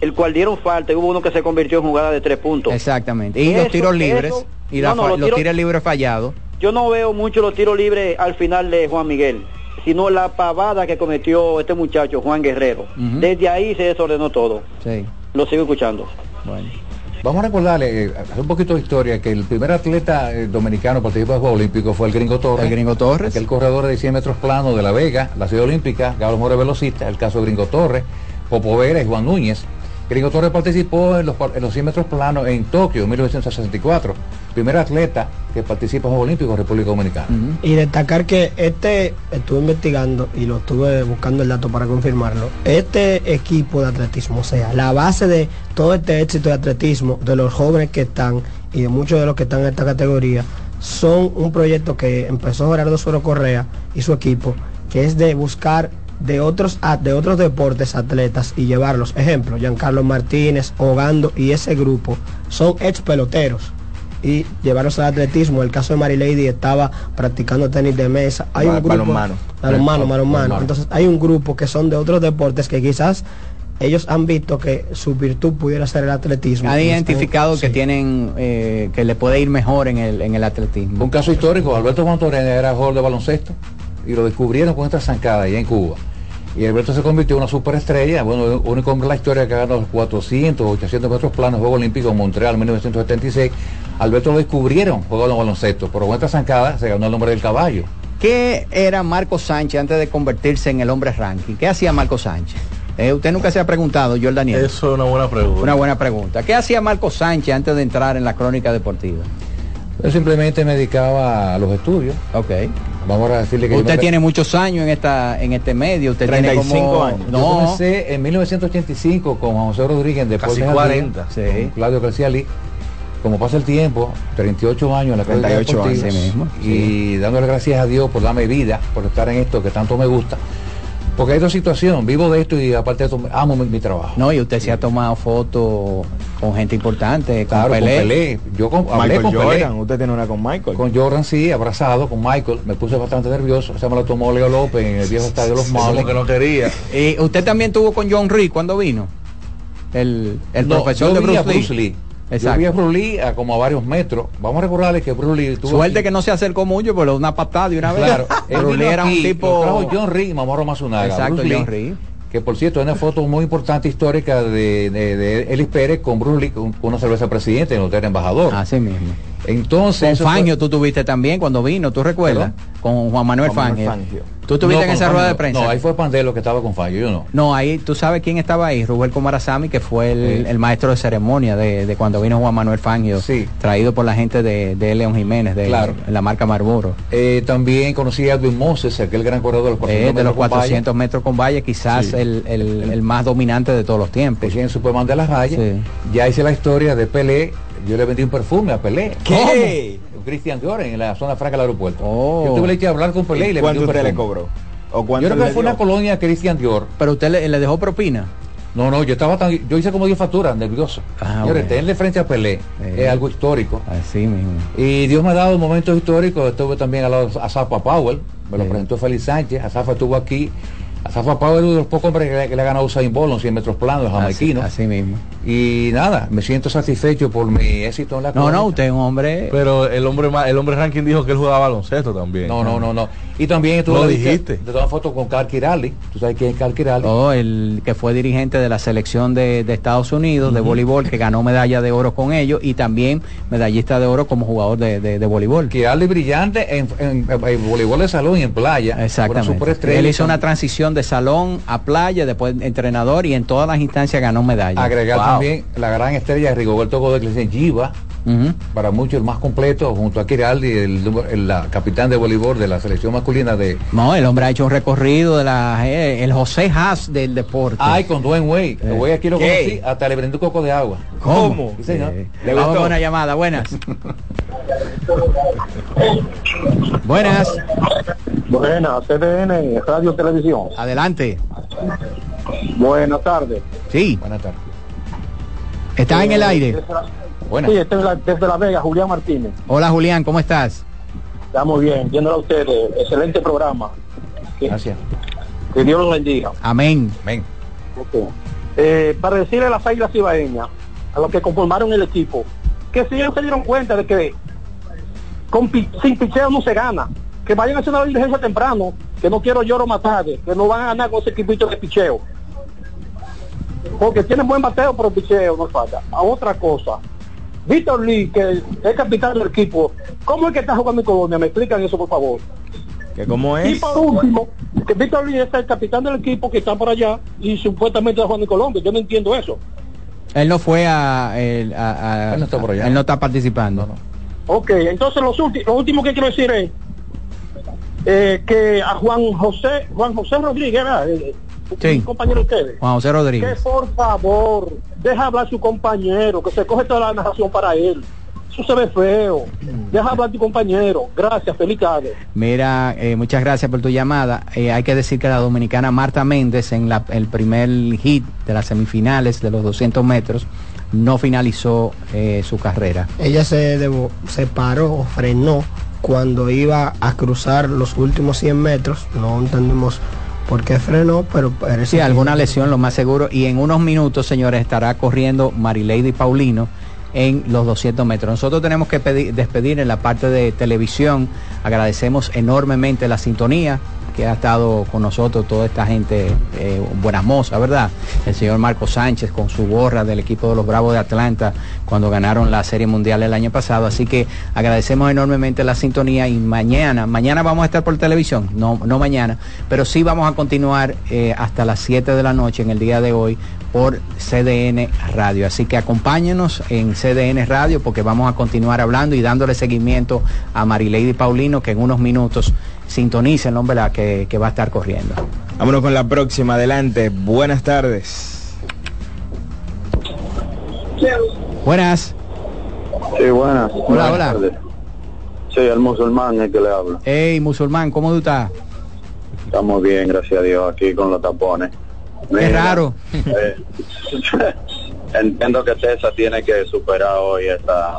[0.00, 2.72] el cual dieron falta y hubo uno que se convirtió en jugada de tres puntos.
[2.72, 3.40] Exactamente.
[3.40, 4.32] Y los Eso- tiros libres.
[4.32, 6.34] eso- y la no, no, los los tiros- libres fallados.
[6.60, 9.44] Yo no veo mucho los tiros libres al final de Juan Miguel,
[9.84, 12.86] sino la pavada que cometió este muchacho, Juan Guerrero.
[12.96, 14.62] Desde ahí se desordenó todo.
[14.82, 15.04] Sí.
[15.34, 16.06] Lo sigo escuchando.
[16.44, 16.68] Bueno.
[17.24, 21.02] Vamos a recordarle, eh, hacer un poquito de historia, que el primer atleta eh, dominicano
[21.02, 22.66] participó en los Juegos Olímpicos fue el Gringo Torres.
[22.66, 23.34] El Gringo Torres.
[23.34, 27.08] Aquel corredor de 100 metros plano de La Vega, la ciudad olímpica, Gablo More velocista,
[27.08, 28.04] el caso de Gringo Torres,
[28.50, 29.64] Popo Vera y Juan Núñez.
[30.08, 34.14] Gringo Torres participó en los, en los 100 metros planos en Tokio en 1964.
[34.52, 37.26] Primer atleta que participa en Juegos Olímpicos en República Dominicana.
[37.62, 43.32] Y destacar que este, estuve investigando y lo estuve buscando el dato para confirmarlo, este
[43.32, 47.52] equipo de atletismo, o sea, la base de todo este éxito de atletismo, de los
[47.52, 48.42] jóvenes que están
[48.72, 50.44] y de muchos de los que están en esta categoría,
[50.80, 54.54] son un proyecto que empezó Gerardo Suero Correa y su equipo,
[54.90, 55.90] que es de buscar
[56.20, 59.12] de otros a- de otros deportes atletas y llevarlos.
[59.16, 62.16] Ejemplo, Giancarlo Martínez, Hogando y ese grupo
[62.48, 63.72] son ex peloteros
[64.22, 65.62] y llevarlos al atletismo.
[65.62, 68.46] El caso de Marilady estaba practicando tenis de mesa.
[68.54, 69.34] Hay un grupo balonmano.
[69.60, 70.32] balonmano, balonmano.
[70.32, 70.60] Balonmano.
[70.62, 73.24] Entonces hay un grupo que son de otros deportes que quizás
[73.80, 76.70] ellos han visto que su virtud pudiera ser el atletismo.
[76.70, 77.72] Han están- identificado que sí.
[77.72, 81.04] tienen eh, que le puede ir mejor en el, en el atletismo.
[81.04, 83.52] Un caso histórico, Alberto Juan Torena era jugador de baloncesto
[84.06, 85.96] y lo descubrieron con esta zancada allá en Cuba.
[86.56, 89.58] Y Alberto se convirtió en una superestrella, bueno, único hombre en la historia que ha
[89.58, 93.50] ganado los 400, 800 metros planos, Juegos Olímpicos en Montreal 1976.
[93.98, 97.84] Alberto lo descubrieron jugando baloncesto, pero con esta zancada se ganó el nombre del caballo.
[98.20, 101.56] ¿Qué era Marco Sánchez antes de convertirse en el hombre ranking?
[101.56, 102.60] ¿Qué hacía Marco Sánchez?
[102.96, 104.64] Eh, usted nunca se ha preguntado, Joel Daniel.
[104.64, 105.60] Eso es una buena pregunta.
[105.60, 106.42] Una buena pregunta.
[106.44, 109.24] ¿Qué hacía Marco Sánchez antes de entrar en la crónica deportiva?
[110.02, 112.14] Yo simplemente me dedicaba a los estudios.
[112.32, 112.50] Ok.
[113.06, 116.12] Vamos a decirle que yo Usted me- tiene muchos años en esta en este medio,
[116.12, 120.68] usted tiene como Yo no, comencé en 1985 con José Rodríguez en Deportes Casi al
[120.68, 121.26] Día, 40.
[121.30, 121.40] sí.
[121.42, 122.46] con Claudio Lee.
[123.22, 127.16] Como pasa el tiempo, 38 años en la crónica 38 deportiva, años, sí mismo, y
[127.16, 130.36] dándole gracias a Dios por darme vida, por estar en esto que tanto me gusta.
[131.16, 134.14] Porque hay otra situación, vivo de esto y aparte de esto amo mi, mi trabajo.
[134.16, 136.04] no, y usted se ha tomado fotos
[136.40, 137.98] con gente importante, con Claro, con Pelé.
[137.98, 138.40] Pelé.
[138.58, 139.44] Yo con, hablé Michael con Pelé.
[139.62, 140.76] Jordan, usted tiene una con Michael.
[140.76, 144.48] Con Jordan sí, abrazado con Michael, me puse bastante nervioso, se me lo tomó Leo
[144.48, 146.06] López en el viejo estadio de los Como Marlins.
[146.06, 146.70] que no quería.
[146.92, 149.06] Y usted también tuvo con John Reed cuando vino.
[149.92, 151.94] El, el No, profesor yo de vi a Bruce Lee.
[152.30, 152.54] Exacto.
[152.54, 154.26] Yo vi a Bruce Lee a como a varios metros.
[154.40, 157.16] Vamos a recordarle que Bruce Lee tuvo Suerte aquí- que no se acercó mucho, pero
[157.16, 158.04] una patada de una vez.
[158.04, 161.06] Claro, Bruce Lee era un tipo John Reed y Matsunaga.
[161.06, 161.94] Exacto, Bruce John Reed.
[162.32, 166.18] Que por cierto, hay una foto muy importante histórica de, de, de Elis Pérez con
[166.18, 168.52] Bruce Lee con una cerveza presidente en el hotel embajador.
[168.54, 169.06] Así mismo.
[169.46, 172.52] Entonces, Con fue- Fangio tú tuviste también cuando vino, ¿tú recuerdas?
[172.80, 174.04] Con Juan Manuel Juan Manuel Fangio.
[174.20, 174.34] Fangio.
[174.46, 175.60] ¿Tú estuviste No, en esa Fangio rueda de prensa?
[175.62, 177.24] No, ahí fue Pandelo que estaba con Fangio, yo no.
[177.32, 180.50] No, ahí tú sabes quién estaba ahí, Rubén Comarazami, que fue el, Sí.
[180.50, 183.48] el maestro de ceremonia de, de cuando vino Juan Manuel Fangio, Sí.
[183.58, 185.94] traído por la gente de, de León Jiménez, de Claro.
[186.08, 186.94] la marca Marlboro.
[187.10, 190.32] Eh, también conocí a Edwin Moses, aquel gran corredor de los 400 Eh, de los
[190.32, 190.50] metros con valla.
[190.60, 192.16] 400 metros con valla, quizás Sí.
[192.16, 194.40] el, el- el más dominante de todos los tiempos.
[194.42, 195.48] Pues en Superman de las.
[195.48, 195.56] Sí.
[196.12, 197.54] Ya hice la historia de Pelé.
[197.86, 199.16] Yo le vendí un perfume a Pelé.
[199.24, 199.98] ¿Qué?
[200.16, 202.02] Un Christian Dior en la zona franca del aeropuerto.
[202.04, 202.44] Oh.
[202.46, 204.10] Yo tuve idea de hablar con Pelé y, le vendí ¿Cuánto un usted perfume.
[204.12, 204.48] le cobró?
[204.92, 205.70] ¿O cuánto Yo creo que fue dio?
[205.70, 206.86] una colonia Christian Dior.
[206.98, 208.26] Pero usted le, le dejó propina.
[208.74, 211.00] No, no, yo estaba tan, yo hice como 10 facturas, nervioso.
[211.20, 212.94] Ah, Señores, tenerle frente a Pelé Eh.
[213.04, 213.80] es algo histórico.
[213.88, 214.52] Así mismo.
[214.76, 216.50] Y Dios me ha dado momentos históricos.
[216.50, 218.20] Estuve también al lado de Azafa Powell,
[218.50, 218.70] me lo Sí.
[218.70, 219.62] presentó Félix Sánchez.
[219.62, 220.50] Azafa estuvo aquí.
[221.04, 223.12] Azafa Powell es uno de los pocos hombres que, le- que le ha ganado Usain
[223.12, 224.62] Bolt en 100 metros planos, el Así, jamaiquino.
[224.62, 225.16] así mismo.
[225.46, 229.00] Y nada, me siento satisfecho por mi éxito en la No, no, usted es un
[229.00, 229.48] hombre...
[229.52, 232.48] Pero el hombre más, el hombre ranking dijo que él jugaba baloncesto también.
[232.48, 233.08] No, no, no, no.
[233.36, 234.58] Y también No lo la- dijiste.
[234.58, 235.92] De todas fotos con Carl Kirali.
[236.12, 237.04] ¿Tú sabes quién es Carl Kirali?
[237.06, 241.16] Oh, el que fue dirigente de la selección de, de Estados Unidos de voleibol, que
[241.16, 245.18] ganó medalla de oro con ellos y también medallista de oro como jugador de, de,
[245.18, 245.68] de voleibol.
[245.68, 249.04] Kirali brillante en, en- en voleibol de salón y en playa.
[249.04, 249.52] Exactamente.
[249.52, 249.98] superestrella.
[249.98, 254.22] Él hizo una transición de salón a playa, después entrenador y en todas las instancias
[254.22, 254.80] ganó medalla.
[254.82, 255.26] Agregar Wow.
[255.26, 257.32] también la gran estrella de Rigoberto Godoy, que le
[258.72, 262.66] Para muchos el más completo, junto a Kiraldi, el, el- la capitán de voleibol de
[262.68, 263.76] la selección masculina de...
[263.92, 267.76] No, el hombre ha hecho un recorrido de la eh, el José Haas del deporte.
[267.80, 268.78] Ay, con Dwayne Wade.
[268.82, 268.92] Eh.
[268.92, 269.58] Wade aquí lo ¿Qué?
[269.64, 270.96] conocí, hasta le brindé un coco de agua.
[271.20, 271.74] ¿Cómo?
[271.76, 272.12] Sí, señor.
[272.14, 272.80] Eh, ¿Le Vamos gustó?
[272.80, 273.68] con una llamada, buenas.
[277.04, 277.52] buenas.
[278.48, 280.68] Buenas, CDN, Radio Televisión.
[280.78, 281.38] Adelante.
[282.76, 283.60] Buenas tardes.
[283.90, 284.58] Sí, Buenas tardes.
[285.96, 286.72] estás en el aire.
[286.72, 287.04] Desde la-
[287.48, 287.70] Buenas.
[287.70, 289.52] Sí, este es la- desde La Vega, Julián Martínez.
[289.68, 290.84] Hola Julián, ¿cómo estás?
[291.46, 292.90] Estamos bien, viéndolo a ustedes.
[292.98, 293.90] Excelente programa.
[294.58, 294.96] Que, Gracias.
[295.72, 296.52] que Dios los bendiga.
[296.62, 297.12] Amén.
[297.24, 297.44] Ven.
[298.00, 298.28] Ok.
[298.76, 300.68] Eh, para decirle a las águilas ibaeñas,
[301.14, 302.44] a los que conformaron el equipo,
[302.92, 304.34] que si ellos se dieron cuenta de que
[305.50, 305.70] con
[306.02, 307.08] sin picheo no se gana,
[307.46, 310.66] que vayan a hacer una diligencia temprano, que no quiero lloro más tarde, que no
[310.66, 312.20] van a ganar con ese equipito de picheo.
[313.98, 316.02] Porque tienen buen bateo, pero picheo no falta.
[316.10, 316.98] A otra cosa,
[317.66, 319.92] Víctor Lee, que es capitán del equipo,
[320.24, 321.38] ¿cómo es que está jugando en Colombia?
[321.38, 322.40] Me explican eso, por favor.
[323.14, 323.78] ¿Que cómo Y es?
[323.80, 324.48] por último,
[324.86, 328.26] que Víctor Lee es el capitán del equipo que está por allá y supuestamente está
[328.26, 328.82] jugando en Colombia.
[328.84, 329.58] Yo no entiendo eso.
[330.34, 332.86] Él no fue a, el- a- a- Él no está por allá.
[332.88, 333.88] Él no está participando.
[334.46, 336.70] Ok, entonces los lo último que quiero decir es
[338.04, 341.08] eh, que a Juan José, Juan José Rodríguez, ¿verdad?
[341.08, 341.34] Eh,
[341.80, 342.00] Sí.
[342.00, 343.60] compañero de ustedes, Juan José que Rodríguez.
[343.62, 344.72] por favor,
[345.02, 348.04] deja hablar a su compañero, que se coge toda la narración para él.
[348.52, 349.46] Eso se ve feo.
[349.90, 351.06] Deja hablar a tu compañero.
[351.16, 352.14] Gracias, feliz tarde.
[352.34, 354.46] Mira, eh, muchas gracias por tu llamada.
[354.54, 357.68] Eh, hay que decir que la dominicana Marta Méndez en la- el primer
[357.98, 360.46] hit de las semifinales de los 200 metros
[360.92, 363.08] no finalizó eh, su carrera.
[363.18, 365.64] Ella se, devo- se paró o frenó
[366.00, 369.04] cuando iba a cruzar los últimos 100 metros.
[369.16, 369.98] No entendemos
[370.48, 373.28] por qué frenó, pero parece Sí, que- alguna lesión, lo más seguro.
[373.30, 376.68] Y en unos minutos, señores, estará corriendo Marileidy Paulino
[377.14, 378.30] en los 200 metros.
[378.32, 381.28] Nosotros tenemos que pedir- despedir en la parte de televisión.
[381.62, 383.78] Agradecemos enormemente la sintonía
[384.14, 387.90] que ha estado con nosotros toda esta gente, eh, buenas mozas, ¿verdad?
[388.24, 391.52] El señor Marco Sánchez con su gorra del equipo de los Bravos de Atlanta
[391.84, 393.86] cuando ganaron la Serie Mundial el año pasado.
[393.86, 398.80] Así que agradecemos enormemente la sintonía y mañana, mañana vamos a estar por televisión, no,
[398.84, 399.38] no mañana,
[399.68, 403.00] pero sí vamos a continuar eh, hasta las 7 de la noche en el día
[403.00, 403.36] de hoy
[403.72, 405.48] por CDN Radio.
[405.48, 410.22] Así que acompáñenos en CDN Radio porque vamos a continuar hablando y dándole seguimiento
[410.54, 412.52] a Marilady Paulino que en unos minutos
[412.94, 415.14] sintonicen, hombre, la que, que va a estar corriendo.
[415.58, 416.54] Vámonos con la próxima.
[416.54, 417.08] Adelante.
[417.10, 418.54] Buenas tardes.
[421.64, 422.14] Buenas.
[423.18, 423.70] Sí, buenas.
[423.72, 424.32] Hola, Buenas hola.
[424.32, 424.52] tardes.
[425.52, 426.98] Sí, el musulmán es que le habla.
[427.04, 428.50] Hey, musulmán, ¿cómo tú estás?
[429.46, 431.70] Estamos bien, gracias a Dios, aquí con los tapones.
[432.28, 432.94] Qué Mira, raro.
[433.12, 433.56] eh,
[435.14, 437.98] entiendo que Tessa tiene que superar hoy esta,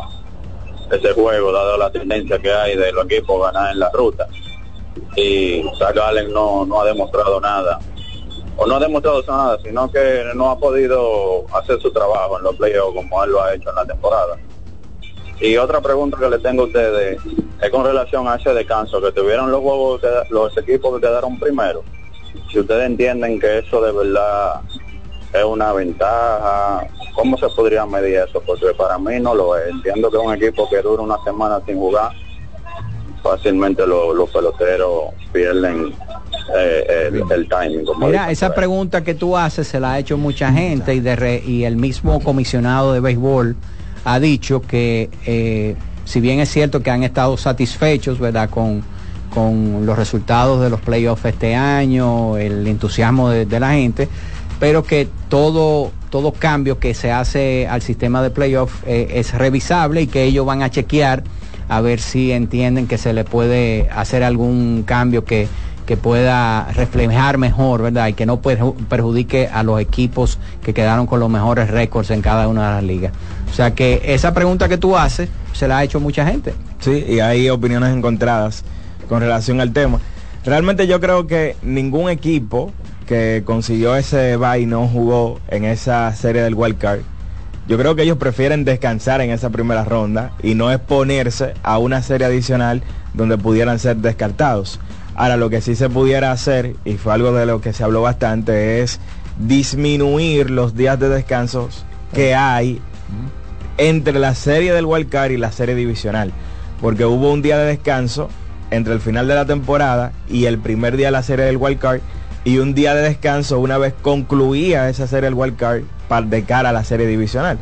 [0.92, 4.28] ese juego, dado la tendencia que hay de los equipos ganar en la ruta.
[5.16, 7.80] Y Zach Allen no, no ha demostrado nada.
[8.58, 12.56] O no ha demostrado nada, sino que no ha podido hacer su trabajo en los
[12.56, 14.38] playoffs como él lo ha hecho en la temporada.
[15.40, 17.20] Y otra pregunta que le tengo a ustedes
[17.62, 21.84] es con relación a ese descanso que tuvieron los juegos, los equipos que quedaron primero.
[22.52, 24.62] Si ustedes entienden que eso de verdad
[25.34, 28.42] es una ventaja, ¿cómo se podría medir eso?
[28.46, 29.70] Porque para mí no lo es.
[29.70, 32.12] Entiendo que un equipo que dura una semana sin jugar,
[33.30, 35.92] fácilmente lo- los peloteros pierden
[36.56, 37.84] eh, el, el timing.
[37.86, 41.16] Como Mira, esa pregunta que tú haces se la ha hecho mucha gente y, de
[41.16, 43.56] re- y el mismo comisionado de béisbol
[44.06, 48.48] ha dicho que eh, si bien es cierto que han estado satisfechos, ¿verdad?
[48.52, 48.84] Con,
[49.34, 54.08] con los resultados de los playoffs este año, el entusiasmo de, de la gente,
[54.60, 60.04] pero que todo, todo cambio que se hace al sistema de playoff eh, es revisable
[60.04, 61.24] y que ellos van a chequear
[61.70, 65.48] a ver si entienden que se le puede hacer algún cambio que,
[65.86, 68.08] que pueda reflejar mejor, ¿verdad?
[68.08, 72.22] Y que no perju- perjudique a los equipos que quedaron con los mejores récords en
[72.22, 73.14] cada una de las ligas.
[73.52, 76.54] O sea que esa pregunta que tú haces se la ha hecho mucha gente.
[76.80, 78.64] Sí, y hay opiniones encontradas
[79.08, 80.00] con relación al tema.
[80.44, 82.72] Realmente yo creo que ningún equipo
[83.08, 87.00] que consiguió ese bye no jugó en esa serie del wild card.
[87.68, 92.04] Yo creo que ellos prefieren descansar en esa primera ronda y no exponerse a una
[92.04, 92.84] serie adicional
[93.16, 94.80] donde pudieran ser descartados.
[95.16, 98.04] Ahora, lo que sí se pudiera hacer, y fue algo de lo que se habló
[98.04, 99.00] bastante, es
[99.40, 102.82] disminuir los días de descansos que hay
[103.78, 106.32] entre la serie del wild card y la serie divisional.
[106.82, 108.30] Porque hubo un día de descanso
[108.70, 111.80] entre el final de la temporada y el primer día de la serie del wild
[111.80, 112.02] card
[112.44, 115.95] y un día de descanso una vez concluía esa serie del wild card para
[116.26, 117.58] de cara a la serie divisional.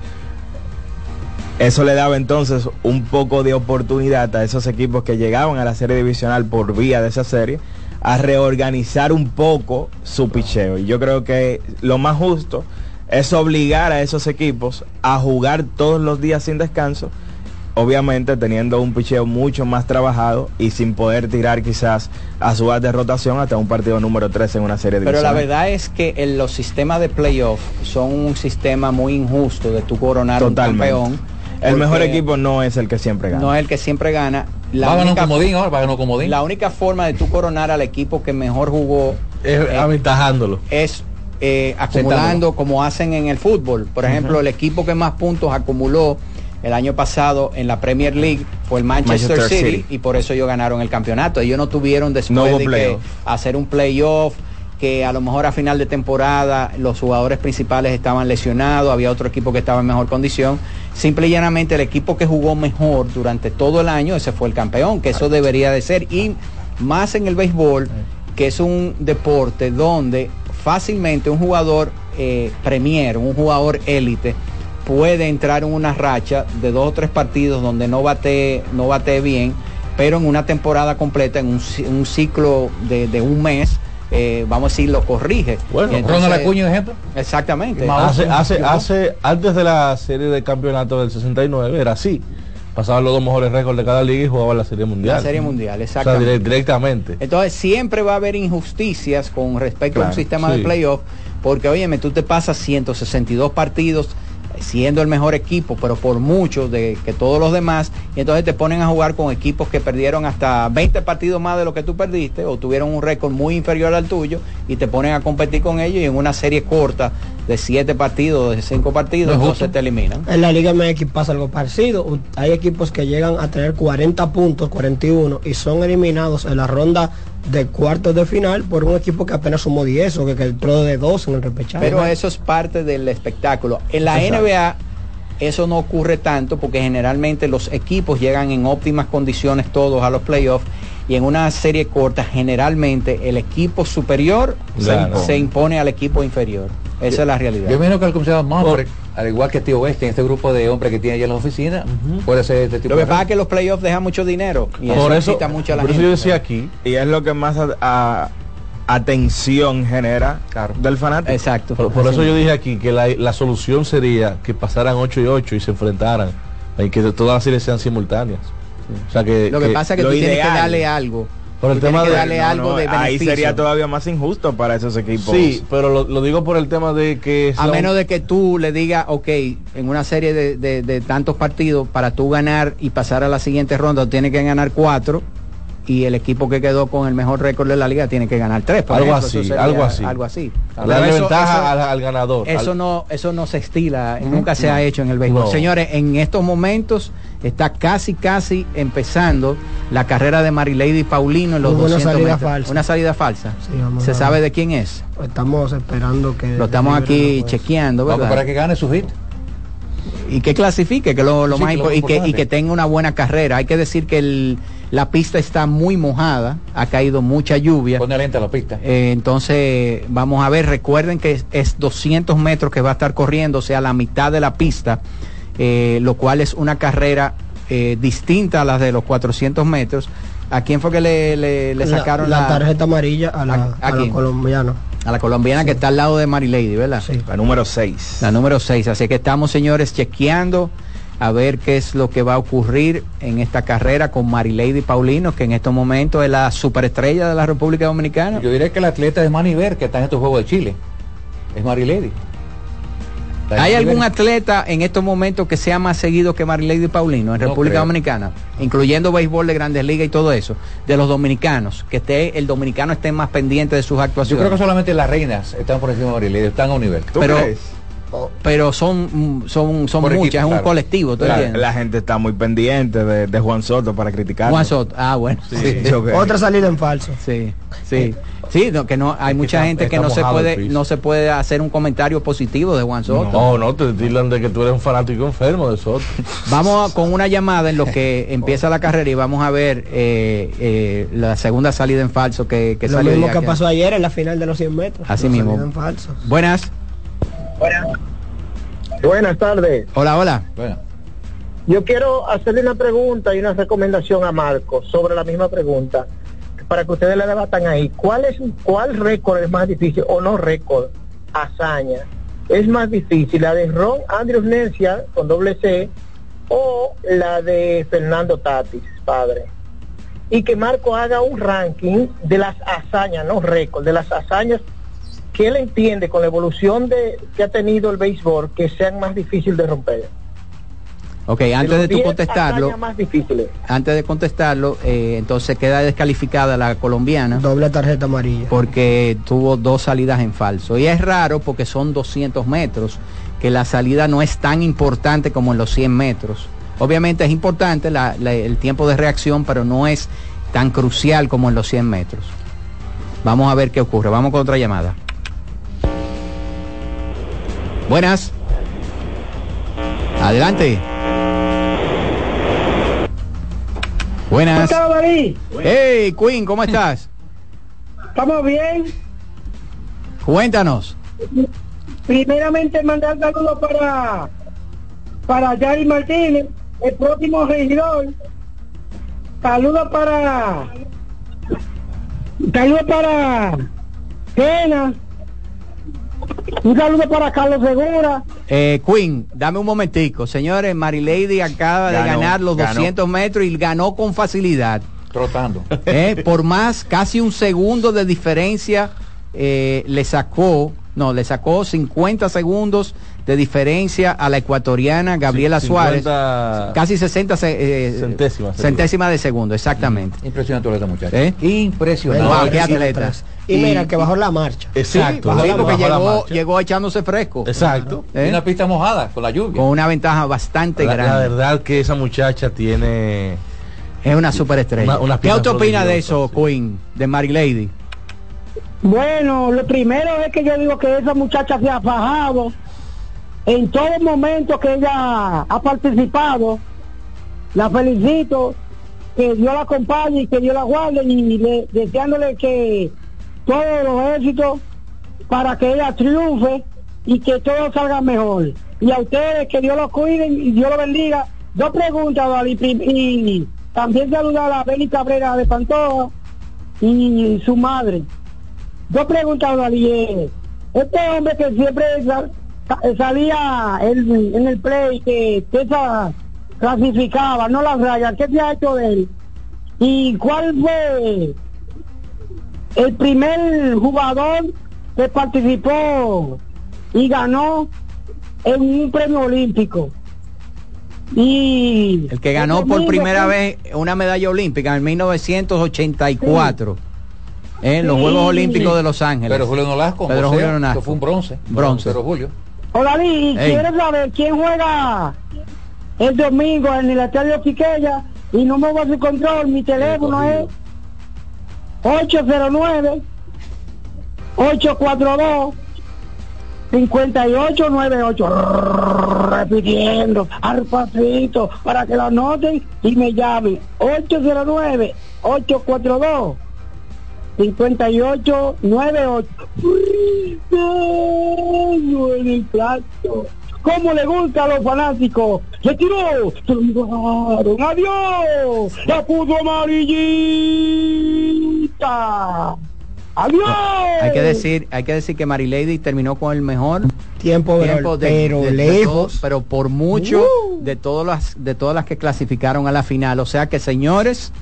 [1.59, 5.75] Eso le daba entonces un poco de oportunidad a esos equipos que llegaban a la
[5.75, 7.59] serie divisional por vía de esa serie
[8.01, 10.77] a reorganizar un poco su picheo.
[10.77, 12.65] Y yo creo que lo más justo
[13.07, 17.11] es obligar a esos equipos a jugar todos los días sin descanso,
[17.75, 22.09] obviamente teniendo un picheo mucho más trabajado y sin poder tirar quizás
[22.39, 25.33] a su haz de rotación hasta un partido número 3 en una serie Pero la
[25.33, 29.97] verdad es que en los sistemas de playoff son un sistema muy injusto de tu
[29.97, 30.93] coronar Totalmente.
[30.93, 31.33] un campeón.
[31.61, 33.41] El mejor equipo no es el que siempre gana.
[33.41, 34.45] No es el que siempre gana.
[34.75, 36.29] Va a ganar un comodín ahora, va comodín.
[36.29, 40.59] La única forma de tú coronar al equipo que mejor jugó Es eh, aventajándolo.
[40.69, 41.03] es
[41.39, 43.87] eh, acumulando como hacen en el fútbol.
[43.93, 46.17] Por ejemplo, el equipo que más puntos acumuló
[46.63, 49.85] el año pasado en la Premier League fue el Manchester, Manchester City, City.
[49.89, 51.41] y por eso ellos ganaron el campeonato.
[51.41, 54.33] Ellos no tuvieron después No de que hacer un playoff
[54.79, 59.27] que a lo mejor a final de temporada los jugadores principales estaban lesionados, había otro
[59.27, 60.59] equipo que estaba en mejor condición.
[60.93, 64.53] Simple y llanamente el equipo que jugó mejor durante todo el año, ese fue el
[64.53, 66.11] campeón, que eso debería de ser.
[66.11, 66.35] Y
[66.79, 67.89] más en el béisbol,
[68.35, 70.29] que es un deporte donde
[70.63, 74.35] fácilmente un jugador eh, premier, un jugador élite,
[74.85, 79.21] puede entrar en una racha de dos o tres partidos donde no bate, no bate
[79.21, 79.53] bien,
[79.97, 83.77] pero en una temporada completa, en un, un ciclo de, de un mes,
[84.11, 85.57] eh, vamos a decir, lo corrige.
[85.71, 86.93] Bueno, entonces- Ronald Acuña, ejemplo.
[87.15, 87.87] Exactamente.
[87.89, 92.21] Hace, hace, hace, antes de la serie de campeonato del 69 era así.
[92.75, 95.17] Pasaban los dos mejores récords de cada liga y jugaban la serie mundial.
[95.17, 96.25] La serie mundial, O sea, exactamente.
[96.39, 97.17] dire- directamente.
[97.19, 101.01] Entonces siempre va a haber injusticias con respecto a un sistema de playoff,
[101.43, 104.09] porque óyeme, tú te pasas 162 partidos
[104.59, 108.53] siendo el mejor equipo, pero por mucho de que todos los demás, y entonces te
[108.53, 111.95] ponen a jugar con equipos que perdieron hasta 20 partidos más de lo que tú
[111.95, 115.79] perdiste, o tuvieron un récord muy inferior al tuyo, y te ponen a competir con
[115.79, 117.11] ellos, y en una serie corta
[117.47, 120.23] de 7 partidos, de 5 partidos, No es entonces te eliminan.
[120.27, 122.19] En la Liga MX pasa algo parecido.
[122.35, 127.11] Hay equipos que llegan a tener 40 puntos, 41, y son eliminados en la ronda
[127.51, 130.81] de cuartos de final por un equipo que apenas sumó 10 o que, que entró
[130.83, 131.83] de 2 en el repechaje.
[131.85, 133.79] Pero eso es parte del espectáculo.
[133.89, 134.45] En la Exacto.
[134.47, 134.75] NBA
[135.39, 140.21] eso no ocurre tanto porque generalmente los equipos llegan en óptimas condiciones todos a los
[140.21, 140.65] playoffs
[141.09, 145.19] y en una serie corta generalmente el equipo superior se- Claro.
[145.25, 146.69] se, impone al equipo inferior.
[147.01, 147.69] Esa es la realidad.
[147.69, 150.69] Yo imagino que el comisionado Manfred al igual que Tío Oeste, en este grupo de
[150.69, 151.85] hombres que tiene allá en la oficina,
[152.25, 154.69] puede ser este tipo Lo que de pasa es que los playoffs dejan mucho dinero
[154.81, 156.05] y eso, Por eso- excita mucho a la por eso gente.
[156.11, 158.29] yo decía aquí y es lo que más a- a-
[158.87, 160.39] atención genera
[160.79, 161.31] del fanático.
[161.31, 161.75] Exacto.
[161.75, 165.27] Por, por eso yo dije aquí que la, la solución sería que pasaran 8 y
[165.27, 166.31] 8 y se enfrentaran
[166.77, 168.39] y que todas las series sean simultáneas.
[169.07, 171.27] O sea que, Lo que pasa es que tú tienes que darle algo.
[171.63, 174.75] Por el tema de- darle No, algo no, de ahí sería todavía más injusto para
[174.75, 177.53] esos equipos Sí, pero lo, lo digo por el tema de que...
[177.55, 181.37] A menos de que tú le digas, ok, en una serie de, de- de tantos
[181.37, 185.23] partidos, para tú ganar y pasar a la siguiente ronda, tienes que ganar cuatro
[185.87, 188.61] y el equipo que quedó con el mejor récord de la liga tiene que ganar
[188.63, 188.83] tres.
[188.83, 189.27] por Algo ejemplo.
[189.27, 190.03] así, sería algo así.
[190.03, 190.51] Algo así.
[190.77, 192.49] Ventaja eso- al, al ganador.
[192.49, 195.43] Eso al- no, eso no se estila, Mm, nunca se ha hecho en el béisbol.
[195.45, 195.47] No.
[195.51, 197.11] Señores, en estos momentos
[197.43, 199.57] está casi, casi empezando
[199.91, 202.51] la carrera de Marilady Paulino en los Hubo una 200 salida metros.
[202.51, 202.71] falsa.
[202.71, 203.53] Una salida falsa.
[203.99, 205.03] Sí, ¿Se sabe de quién es?
[205.21, 206.57] Estamos esperando que...
[206.57, 208.29] Lo estamos aquí chequeando, Vamos ¿verdad?
[208.35, 209.05] para que gane su hit.
[210.29, 212.15] y que clasifique, que lo, lo Sí, más que lo impo- más y, que, y
[212.15, 212.37] importante.
[212.37, 213.57] que tenga una buena carrera.
[213.57, 214.57] Hay que decir que el-
[214.89, 217.97] la pista está muy mojada, ha caído mucha lluvia.
[217.99, 218.79] Pone lenta la pista.
[218.83, 223.13] Eh, entonces, vamos a ver, recuerden que es, es 200 metros que va a estar
[223.13, 225.01] corriendo, o sea, la mitad de la pista,
[225.57, 227.33] eh, lo cual es una carrera
[227.69, 230.09] eh, distinta a las de los 400 metros.
[230.51, 233.53] ¿A quién fue que le, le- le La- sacaron la, la, tarjeta amarilla a la,
[233.53, 234.09] ¿A- a a la quién?
[234.11, 234.73] colombiana.
[235.05, 237.01] a la colombiana que está al lado de Mary Lady, ¿verdad?
[237.27, 238.87] la número 6 La número 6.
[238.89, 240.69] Así que estamos, señores, chequeando
[241.19, 245.33] a ver qué es lo que va a ocurrir en esta carrera con Marilady Paulino,
[245.33, 248.41] que en estos momentos es la superestrella de la República Dominicana.
[248.41, 250.75] Yo diría que el atleta es Maniver, que está en estos Juegos de Chile.
[251.55, 252.11] Es Marilady.
[253.49, 257.47] ¿Hay algún atleta en estos momentos que sea más seguido que Marilady Paulino en No
[257.47, 257.81] República creo.
[257.81, 258.31] Dominicana?
[258.59, 260.55] Incluyendo béisbol de grandes ligas y todo eso.
[260.87, 261.85] De los dominicanos.
[261.89, 264.41] Que esté, el dominicano esté más pendiente de sus Yo actuaciones.
[264.41, 267.03] creo que solamente las reinas están por encima de Marilady, están a un nivel.
[267.19, 267.37] pero,
[268.41, 270.63] pero son, son, son Por muchas, equipo, es un claro.
[270.63, 271.17] colectivo.
[271.17, 271.61] ¿tú la, entiendes?
[271.61, 274.93] la gente está muy pendiente de, de Juan Soto para criticar Juan Soto.
[274.97, 275.41] Ah, bueno.
[275.49, 275.83] Sí.
[276.15, 277.11] Otra salida en falso.
[277.25, 277.53] Sí,
[277.87, 278.13] sí.
[278.49, 280.73] Sí, no, que no, hay mucha está- gente que no se puede, piso.
[280.73, 283.31] no se puede hacer un comentario positivo de Juan Soto.
[283.31, 286.03] No, no, te tildan de que tú eres un fanático enfermo de Soto.
[286.51, 289.85] Vamos a- con una llamada en lo que empieza la carrera y vamos a ver
[289.91, 293.45] eh, eh, la segunda salida en falso que, que Lo salió mismo ya que que-
[293.47, 295.09] pasó ayer en la final de los 100 metros.
[295.09, 295.55] Así mismo.
[295.55, 296.09] en falso.
[296.25, 296.71] Buenas.
[299.01, 299.87] Buenas tardes.
[299.93, 300.43] Hola, hola.
[301.65, 306.07] Yo quiero hacerle una pregunta y una recomendación a Marcos sobre la misma pregunta
[306.67, 307.89] para que ustedes la debatan ahí.
[307.89, 310.89] ¿Cuál es cuál récord es más difícil o no récord?
[311.33, 311.99] Hazaña.
[312.49, 315.89] Es más difícil la de Ron Andrews Nencia con doble C
[316.49, 319.45] o la de Fernando Tatis, padre.
[320.29, 324.61] Y que Marco haga un ranking de las hazañas, no récord, de las hazañas
[325.33, 329.13] que él entiende con la evolución de que ha tenido el béisbol que sean más
[329.15, 330.09] difíciles de romper.
[331.25, 333.47] Ok, antes de tú 10 contestarlo, más difíciles.
[333.67, 337.37] antes de contestarlo, eh, entonces queda descalificada la colombiana.
[337.39, 338.49] Doble tarjeta amarilla.
[338.49, 340.77] Porque tuvo dos salidas en falso.
[340.77, 342.99] Y es raro porque son 200 metros,
[343.39, 346.47] que la salida no es tan importante como en los 100 metros.
[346.79, 350.09] Obviamente es importante la- la- el tiempo de reacción, pero no es
[350.51, 352.25] tan crucial como en los 100 metros.
[353.23, 354.09] Vamos a ver qué ocurre.
[354.09, 354.93] Vamos con otra llamada.
[357.89, 358.31] Buenas.
[360.21, 360.79] Adelante.
[364.29, 364.71] Buenas.
[365.61, 367.09] Hey, Queen, ¿cómo estás?
[368.07, 368.85] ¿Estamos bien?
[370.25, 370.95] Cuéntanos.
[372.07, 374.29] Primeramente mandar saludos para
[375.27, 376.47] para Yari Martínez,
[376.81, 378.07] el próximo regidor.
[379.41, 380.67] Saludos para
[382.53, 383.57] saludos para
[384.35, 384.93] Pena.
[386.63, 388.23] Un saludo para Carlos Segura.
[388.47, 390.25] Eh, Queen, dame un momentico.
[390.25, 392.75] Señores, Marilady acaba de ganar los ganó.
[392.75, 394.81] 200 metros y ganó con facilidad.
[395.11, 395.63] Trotando.
[395.85, 398.91] Eh, por más, casi un segundo de diferencia,
[399.33, 402.93] eh, le sacó, no, le sacó 50 segundos
[403.25, 406.03] de diferencia a la ecuatoriana Gabriela Sí, Suárez.
[406.03, 407.99] 50 Casi 60 se- eh,
[408.55, 410.17] Centésimas, de segundo, exactamente.
[410.27, 411.17] Impresionante esta muchacha.
[411.21, 411.33] ¿Eh?
[411.41, 412.27] Impresionante.
[412.27, 413.11] Wow, qué atleta.
[413.47, 414.69] Y mira, que bajó la marcha.
[414.75, 415.31] Exacto.
[415.33, 416.33] Sí, bajó porque la llegó, marcha.
[416.33, 417.43] llegó echándose fresco.
[417.47, 418.05] Exacto.
[418.13, 418.25] ¿Eh?
[418.27, 419.59] Y Una pista mojada con la lluvia.
[419.61, 421.27] Con una ventaja bastante La, la grande.
[421.29, 423.35] verdad que esa muchacha tiene...
[424.03, 424.83] Es una superestrella.
[424.97, 427.69] Una- una ¿Qué pista usted opina de eso, Queen, de Mary Lady?
[428.83, 432.51] Bueno, lo primero es que yo digo que esa muchacha se ha fajado
[433.45, 436.59] en todo momento que ella ha participado.
[437.55, 438.55] La felicito,
[439.15, 442.91] que Dios la acompañe y que Dios la guarde y le- deseándole que
[443.45, 444.59] todos los éxitos
[445.29, 446.63] para que ella triunfe
[447.05, 448.51] y que todo salga mejor.
[448.81, 451.25] y a ustedes que Dios los cuide y Dios los bendiga.
[451.53, 456.09] Dos preguntas, Dalí, y también saludar a Beni Cabrera de Pantoja
[456.81, 458.03] y su madre.
[458.93, 460.29] Dos preguntas, Dalí.
[460.73, 462.31] Este hombre que siempre sal-
[462.67, 465.43] sa- salía en, en el play, que,
[466.59, 469.09] clasificaba, no las rayas, ¿qué se ha hecho de él?
[469.79, 471.33] ¿Y cuál fue
[472.75, 474.53] el primer jugador
[474.95, 476.37] que participó
[476.93, 477.67] y ganó
[478.45, 479.89] en un premio olímpico?
[481.15, 486.77] Y El que ganó por primera vez una medalla olímpica en 1984
[487.63, 488.01] en los Sí.
[488.03, 489.31] Juegos Olímpicos de Los Ángeles.
[489.31, 490.79] Pero Julio Nolasco, Pedro Julio Nolasco.
[490.79, 491.39] que fue un bronce.
[491.49, 491.89] Bronce.
[491.89, 492.29] Pero Julio.
[492.73, 493.51] Hola, Lee, ¿y Ey.
[493.53, 495.13] quieres saber quién juega
[495.99, 498.03] el domingo en el Estadio Quiqueya?
[498.31, 500.45] Y no me voy a su control, mi teléfono es
[501.83, 503.01] 809
[504.35, 505.53] 842
[506.71, 516.35] 5898 repitiendo al pasito para que lo anoten y me llamen 809 842
[517.37, 519.23] 5898 Bueno,
[522.15, 523.25] en el plato
[523.61, 525.41] ¿Cómo le gusta a los fanáticos?
[525.63, 525.95] ¡Se tiró!
[526.45, 527.61] ¡Se lo llevaron!
[527.61, 528.73] ¡Adiós!
[528.85, 529.37] ¡La puso
[531.23, 532.55] amarillita!
[533.15, 533.43] ¡Adiós!
[534.01, 536.81] Hay que decir, hay que decir que Marilady terminó con el mejor
[537.19, 539.13] Tiempo, pero- pero lejos.
[539.13, 540.25] todo- pero por mucho
[540.59, 543.21] de todas las de todas las que clasificaron a la final.
[543.21, 544.33] O sea que señores,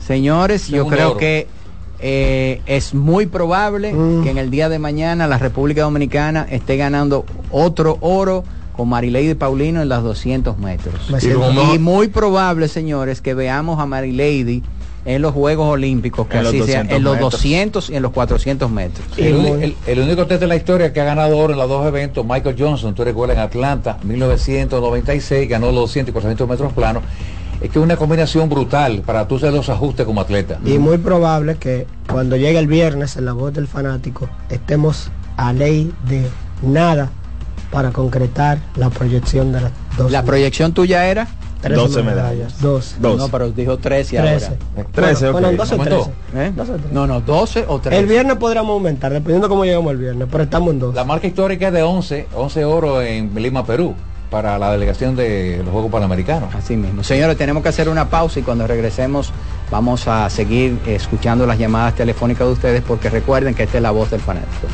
[0.00, 1.16] señores, yo creo oro.
[1.18, 1.46] que
[2.00, 3.92] eh, es muy probable
[4.22, 8.44] que en el día de mañana la República Dominicana esté ganando otro oro
[8.76, 10.94] con Marilady Paulino en las 200 metros.
[11.74, 14.62] Y muy probable, señores, que veamos a Marilady
[15.04, 17.32] en los Juegos Olímpicos, que En así sea, 200 en los metros.
[17.32, 19.06] 200 y en los 400 metros.
[19.62, 22.24] El- el único test de la historia que ha ganado oro en los dos eventos,
[22.26, 27.02] Michael Johnson, tú recuerdas en Atlanta, 1996, ganó los 200 y 400 metros planos.
[27.60, 30.58] Es que es una combinación brutal para tú hacer los ajustes como atleta.
[30.64, 35.52] Y muy probable que cuando llegue el viernes en la voz del fanático estemos a
[35.52, 36.28] ley de
[36.62, 37.10] nada
[37.70, 40.10] para concretar la proyección de las dos.
[40.10, 41.26] La proyección tuya era
[41.62, 42.60] 12 medallas.
[42.60, 42.96] 12.
[43.00, 44.38] No, pero dijo 13 ahora.
[44.38, 44.58] 13.
[44.92, 45.54] 13, Bueno, ok.
[45.56, 46.10] 12 o 13.
[46.36, 46.52] ¿Eh?
[46.54, 46.94] 12 o 13.
[46.94, 47.98] No, no, 12 o 13.
[47.98, 50.94] El viernes podríamos aumentar, dependiendo cómo lleguemos el viernes, pero estamos en dos.
[50.94, 53.94] La marca histórica es de 11, 11 oro en Lima, Perú,
[54.30, 56.54] para la delegación de los Juegos Panamericanos.
[56.54, 57.02] Así mismo.
[57.02, 59.32] Señores, tenemos que hacer una pausa y cuando regresemos
[59.70, 63.90] vamos a seguir escuchando las llamadas telefónicas de ustedes porque recuerden que esta es la
[63.90, 64.68] voz del fanático.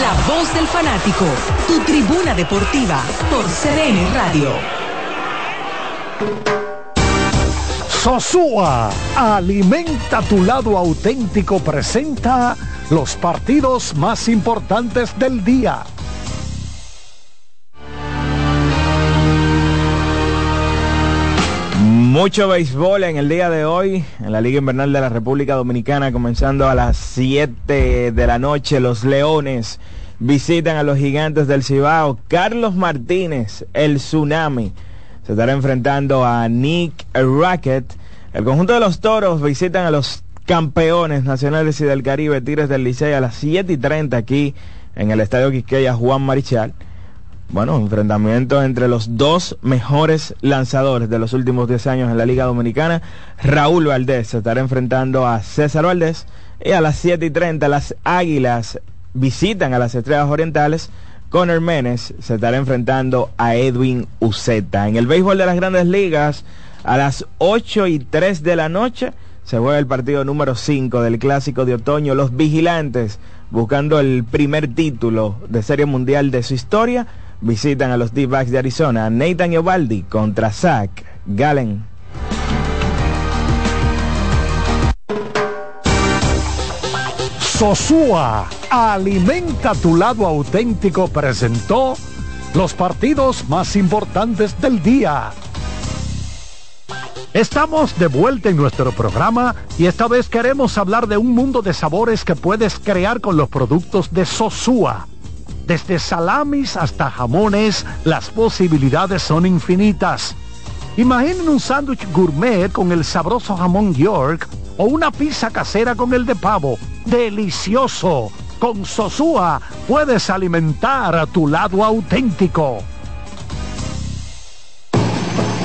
[0.00, 1.26] La voz del fanático,
[1.66, 4.52] tu tribuna deportiva por CDN Radio.
[8.02, 12.56] Sosúa, alimenta tu lado auténtico, presenta
[12.90, 15.84] los partidos más importantes del día.
[21.78, 26.10] Mucho béisbol en el día de hoy en la Liga Invernal de la República Dominicana
[26.10, 28.80] comenzando a las 7 de la noche.
[28.80, 29.78] Los Leones
[30.18, 32.18] visitan a los Gigantes del Cibao.
[32.26, 34.72] Carlos Martínez, el Tsunami,
[35.24, 37.94] se estará enfrentando a Nick Rackett.
[38.32, 42.84] El conjunto de los Toros visitan a los campeones nacionales y del Caribe, Tigres del
[42.84, 44.54] Licey a las 7 y 30 aquí
[44.96, 46.74] en el Estadio Quisqueya Juan Marichal
[47.52, 52.44] bueno, enfrentamiento entre los dos mejores lanzadores de los últimos 10 años en la Liga
[52.44, 53.02] Dominicana.
[53.42, 56.26] Raúl Valdés se estará enfrentando a César Valdés.
[56.64, 58.80] Y a las 7 y 30 las Águilas
[59.12, 60.88] visitan a las Estrellas Orientales.
[61.32, 64.86] Conor Menes se estará enfrentando a Edwin Uceta.
[64.86, 66.44] En el béisbol de las grandes ligas,
[66.84, 71.18] a las 8 y 3 de la noche, se juega el partido número 5 del
[71.18, 72.14] Clásico de Otoño.
[72.14, 73.18] Los vigilantes,
[73.50, 77.06] buscando el primer título de Serie Mundial de su historia,
[77.40, 79.08] visitan a los D-Backs de Arizona.
[79.08, 80.90] Nathan Eovaldi contra Zach
[81.24, 81.91] Gallen.
[87.62, 91.94] Sosúa, alimenta tu lado auténtico, presentó
[92.54, 95.30] los partidos más importantes del día.
[97.32, 101.72] Estamos de vuelta en nuestro programa y esta vez queremos hablar de un mundo de
[101.72, 105.06] sabores que puedes crear con los productos de Sosúa.
[105.64, 110.34] Desde salamis hasta jamones, las posibilidades son infinitas.
[110.98, 114.46] Imaginen un sándwich gourmet con el sabroso jamón York
[114.76, 116.78] o una pizza casera con el de pavo.
[117.06, 118.30] ¡Delicioso!
[118.58, 122.84] Con Sosúa puedes alimentar a tu lado auténtico.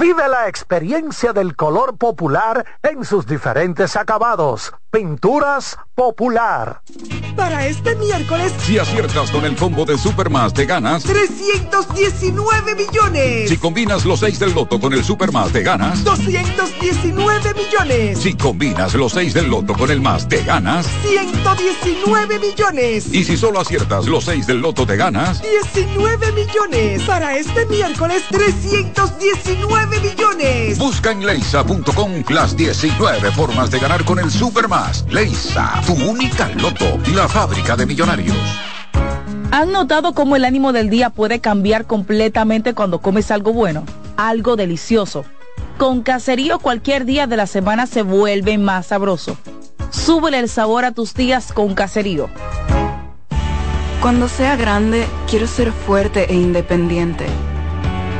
[0.00, 4.72] Vive la experiencia del color popular en sus diferentes acabados.
[4.90, 6.80] Pinturas Popular.
[7.36, 11.04] Para este miércoles, Si aciertas con el combo de Supermas, te ganas.
[11.04, 13.50] 319 millones.
[13.50, 16.02] Si combinas los 6 del loto con el Supermas, te ganas.
[16.02, 18.18] 219 millones.
[18.18, 20.86] Si combinas los 6 del loto con el más, te ganas.
[21.02, 23.12] 119 millones.
[23.12, 25.42] Y si solo aciertas los 6 del loto, te ganas.
[25.74, 27.02] 19 millones.
[27.02, 30.78] Para este miércoles, 319 millones.
[30.78, 35.04] Busca en leisa.com las 19 formas de ganar con el Supermas.
[35.08, 38.36] Leisa, tu única loto, la fábrica de millonarios.
[39.52, 43.84] ¿Han notado cómo el ánimo del día puede cambiar completamente cuando comes algo bueno?
[44.16, 45.24] Algo delicioso.
[45.76, 49.36] Con caserío cualquier día de la semana se vuelve más sabroso.
[49.90, 52.28] Súbele el sabor a tus días con caserío.
[54.00, 57.26] Cuando sea grande, quiero ser fuerte e independiente.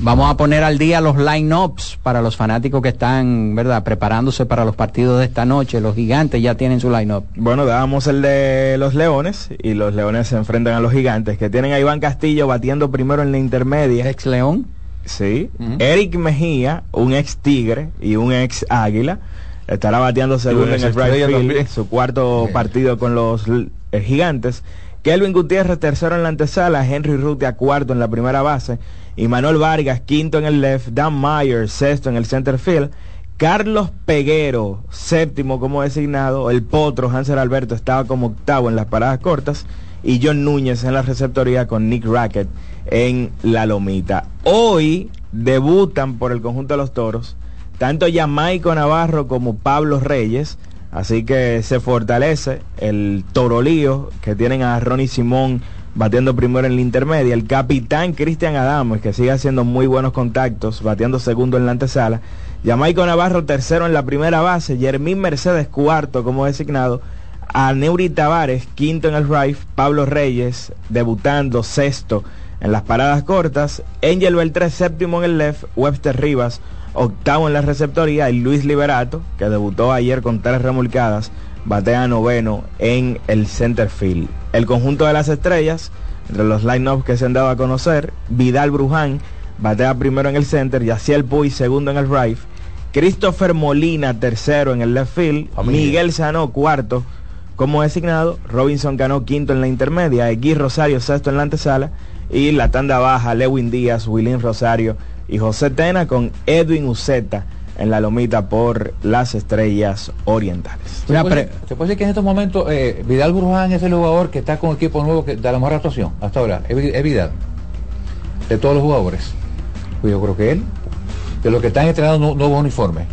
[0.00, 4.64] Vamos a poner al día los line-ups para los fanáticos que están, ¿verdad?, preparándose para
[4.64, 5.80] los partidos de esta noche.
[5.80, 7.24] Los gigantes ya tienen su line-up.
[7.34, 11.50] Bueno, dábamos el de los Leones y los Leones se enfrentan a los Gigantes que
[11.50, 14.08] tienen a Iván Castillo batiendo primero en la intermedia.
[14.08, 14.66] Ex León.
[15.04, 15.50] Sí.
[15.80, 19.18] Eric Mejía, un ex Tigre y un ex Águila,
[19.66, 24.62] estará bateando segundo en el right field, su cuarto partido con los eh, Gigantes.
[25.02, 28.78] Kelvin Gutiérrez tercero en la antesala, Henry Rutia cuarto en la primera base
[29.18, 32.90] y Manuel Vargas quinto en el left, Dan Myers sexto en el center field.
[33.36, 39.18] Carlos Peguero, séptimo como designado, el potro Hansel Alberto estaba como octavo en las paradas
[39.18, 39.66] cortas
[40.04, 42.48] y John Núñez en la receptoría con Nick Rackett
[42.86, 44.24] en la lomita.
[44.44, 47.36] Hoy debutan por el conjunto de los toros
[47.76, 50.58] tanto Jamaico Navarro como Pablo Reyes,
[50.92, 55.60] así que se fortalece el torolío que tienen a Ronnie Simón
[55.94, 57.34] bateando primero en la intermedia.
[57.34, 62.20] El capitán Cristian Adames, que sigue haciendo muy buenos contactos, bateando segundo en la antesala.
[62.64, 64.76] Jamaico Navarro tercero en la primera base.
[64.76, 67.00] Jermín Mercedes cuarto como designado.
[67.52, 69.56] A Neuri Tavares quinto en el right.
[69.74, 72.24] Pablo Reyes debutando sexto
[72.60, 73.82] en las paradas cortas.
[74.02, 75.64] Angel Beltré séptimo en el left.
[75.76, 76.60] Webster Rivas
[76.94, 78.30] octavo en la receptoría.
[78.30, 81.30] Y Luis Liberato, que debutó ayer con tres remolcadas,
[81.64, 84.28] batea noveno en el center field.
[84.58, 85.92] El conjunto de las estrellas,
[86.28, 89.20] entre los line-ups que se han dado a conocer, Vidal Bruján
[89.58, 92.36] batea primero en el center, Yaciel Puy segundo en el right,
[92.92, 97.04] Christopher Molina tercero en el left field, Miguel Sanó cuarto
[97.54, 101.92] como designado, Robinson ganó quinto en la intermedia, Egui Rosario sexto en la antesala
[102.28, 104.96] y la tanda baja, Lewin Díaz, Willín Rosario
[105.28, 107.44] y José Tena con Edwin Uceta
[107.78, 111.04] en la lomita por las estrellas orientales.
[111.06, 114.30] ¿Se puede, se puede decir que en estos momentos eh, Vidal Bruján es el jugador
[114.30, 116.62] que está con equipo nuevo que da la mejor actuación hasta ahora?
[116.68, 117.30] ¿Es, Vi- es Vidal?
[118.48, 119.30] De todos los jugadores.
[120.00, 120.62] Pues yo creo que él.
[121.42, 123.04] De los que están estrenando nu- nuevos uniformes.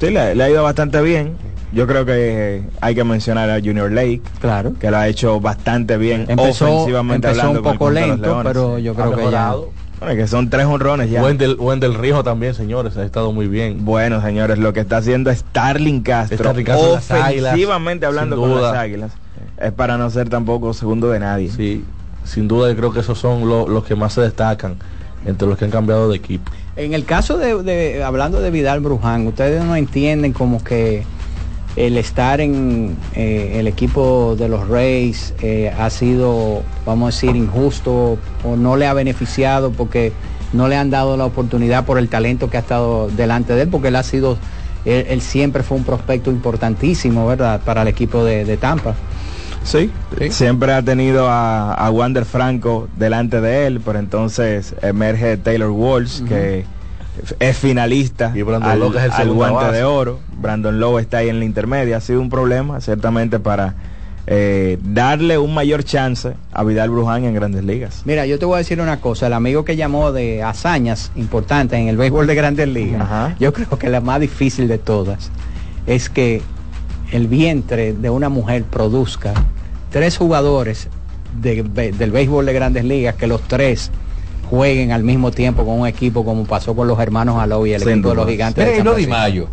[0.00, 1.36] Sí, le, le ha ido bastante bien.
[1.72, 5.96] Yo creo que hay que mencionar a Junior Lake, claro, que lo ha hecho bastante
[5.96, 8.94] bien Empezó- ofensivamente empezó hablando un con el poco conjunto de los lento, pero yo
[8.94, 9.54] creo Ha que ya-.
[10.00, 11.22] Bueno, que son tres honrones ya.
[11.22, 13.84] Wendell, Wendell Rijo también, señores, ha estado muy bien.
[13.84, 18.74] Bueno, señores, lo que está haciendo Starling Castro, Starling Castro ofensivamente Águilas, hablando con las
[18.74, 19.12] águilas,
[19.58, 21.50] es para no ser tampoco segundo de nadie.
[21.50, 21.84] Sí,
[22.24, 24.76] sin duda yo creo que esos son lo- los que más se destacan
[25.26, 26.50] entre los que han cambiado de equipo.
[26.76, 31.04] En el caso de, de- hablando de Vidal Bruján, ustedes no entienden como que
[31.76, 37.36] el estar en eh, el equipo de los Rays eh, ha sido, vamos a decir,
[37.36, 40.12] injusto o no le ha beneficiado porque
[40.52, 43.68] no le han dado la oportunidad por el talento que ha estado delante de él,
[43.68, 44.38] porque él ha sido,
[44.84, 48.94] él, él siempre fue un prospecto importantísimo, ¿verdad?, para el equipo de, de Tampa.
[49.64, 49.90] Sí,
[50.30, 56.22] siempre ha tenido a, a Wander Franco delante de él, pero entonces emerge Taylor Walsh,
[56.22, 56.66] que
[57.38, 59.76] es finalista Brandon al, Lowe es el al guante base.
[59.76, 60.20] de oro.
[60.36, 61.98] Brandon Lowe está ahí en la intermedia.
[61.98, 63.74] Ha sido un problema, ciertamente, para
[64.26, 68.02] eh, darle un mayor chance a Vidal Bruján en grandes ligas.
[68.04, 71.78] Mira, yo te voy a decir una cosa, el amigo que llamó de hazañas importantes
[71.78, 75.30] en el béisbol de grandes ligas, yo creo que la más difícil de todas
[75.86, 76.40] es que
[77.12, 79.34] el vientre de una mujer produzca
[79.90, 80.88] tres jugadores
[81.40, 83.90] de del béisbol de grandes ligas, que los tres
[84.44, 87.80] jueguen al mismo tiempo con un equipo como pasó con los hermanos Alou y el
[87.80, 88.64] Sin equipo de los gigantes.
[88.78, 89.10] Mira, de y San.
[89.12, 89.48] Mayo.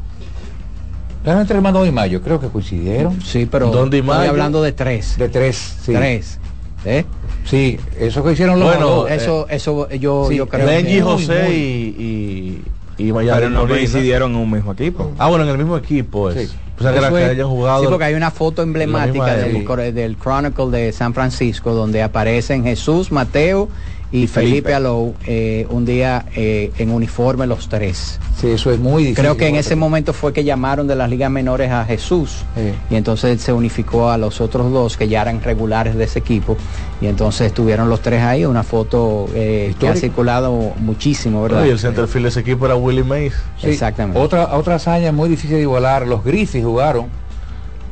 [1.23, 3.21] Realmente hermano Di Mayo, creo que coincidieron.
[3.21, 5.17] Sí, pero Don Di estoy hablando de tres.
[5.17, 5.93] De tres, sí.
[5.93, 6.39] Tres.
[6.83, 7.05] ¿Eh?
[7.45, 9.11] Sí, eso que hicieron los Bueno, dos.
[9.11, 11.55] eso, eso yo, Sí, yo creo Benji que- José Muy, muy.
[11.55, 12.63] y,
[12.97, 15.11] y, y Pero no coincidieron en un mismo equipo.
[15.19, 16.55] Ah, bueno, en el mismo equipo es.
[16.79, 17.81] O sea, que, Eso que hayan jugado.
[17.81, 19.63] Sí, porque hay una foto emblemática del,
[19.93, 23.69] del Chronicle de San Francisco donde aparecen Jesús, Mateo
[24.11, 24.73] y, Felipe, Felipe.
[24.73, 28.19] Alou eh, un día eh, en uniforme los tres.
[28.37, 29.23] Sí, eso es muy difícil.
[29.23, 32.73] Creo que en ese momento fue que llamaron de las ligas menores a Jesús Sí.
[32.89, 36.19] y entonces él se unificó a los otros dos que ya eran regulares de ese
[36.19, 36.57] equipo
[36.99, 41.65] y entonces estuvieron los tres ahí, una foto eh, que ha circulado muchísimo, ¿verdad?
[41.65, 43.33] y el centerfield de ese equipo era Willie Mays.
[43.59, 43.69] Sí.
[43.69, 44.19] Exactamente.
[44.19, 46.05] Otra, otra hazaña muy difícil de igualar.
[46.05, 47.07] Los Grizzlies jugaron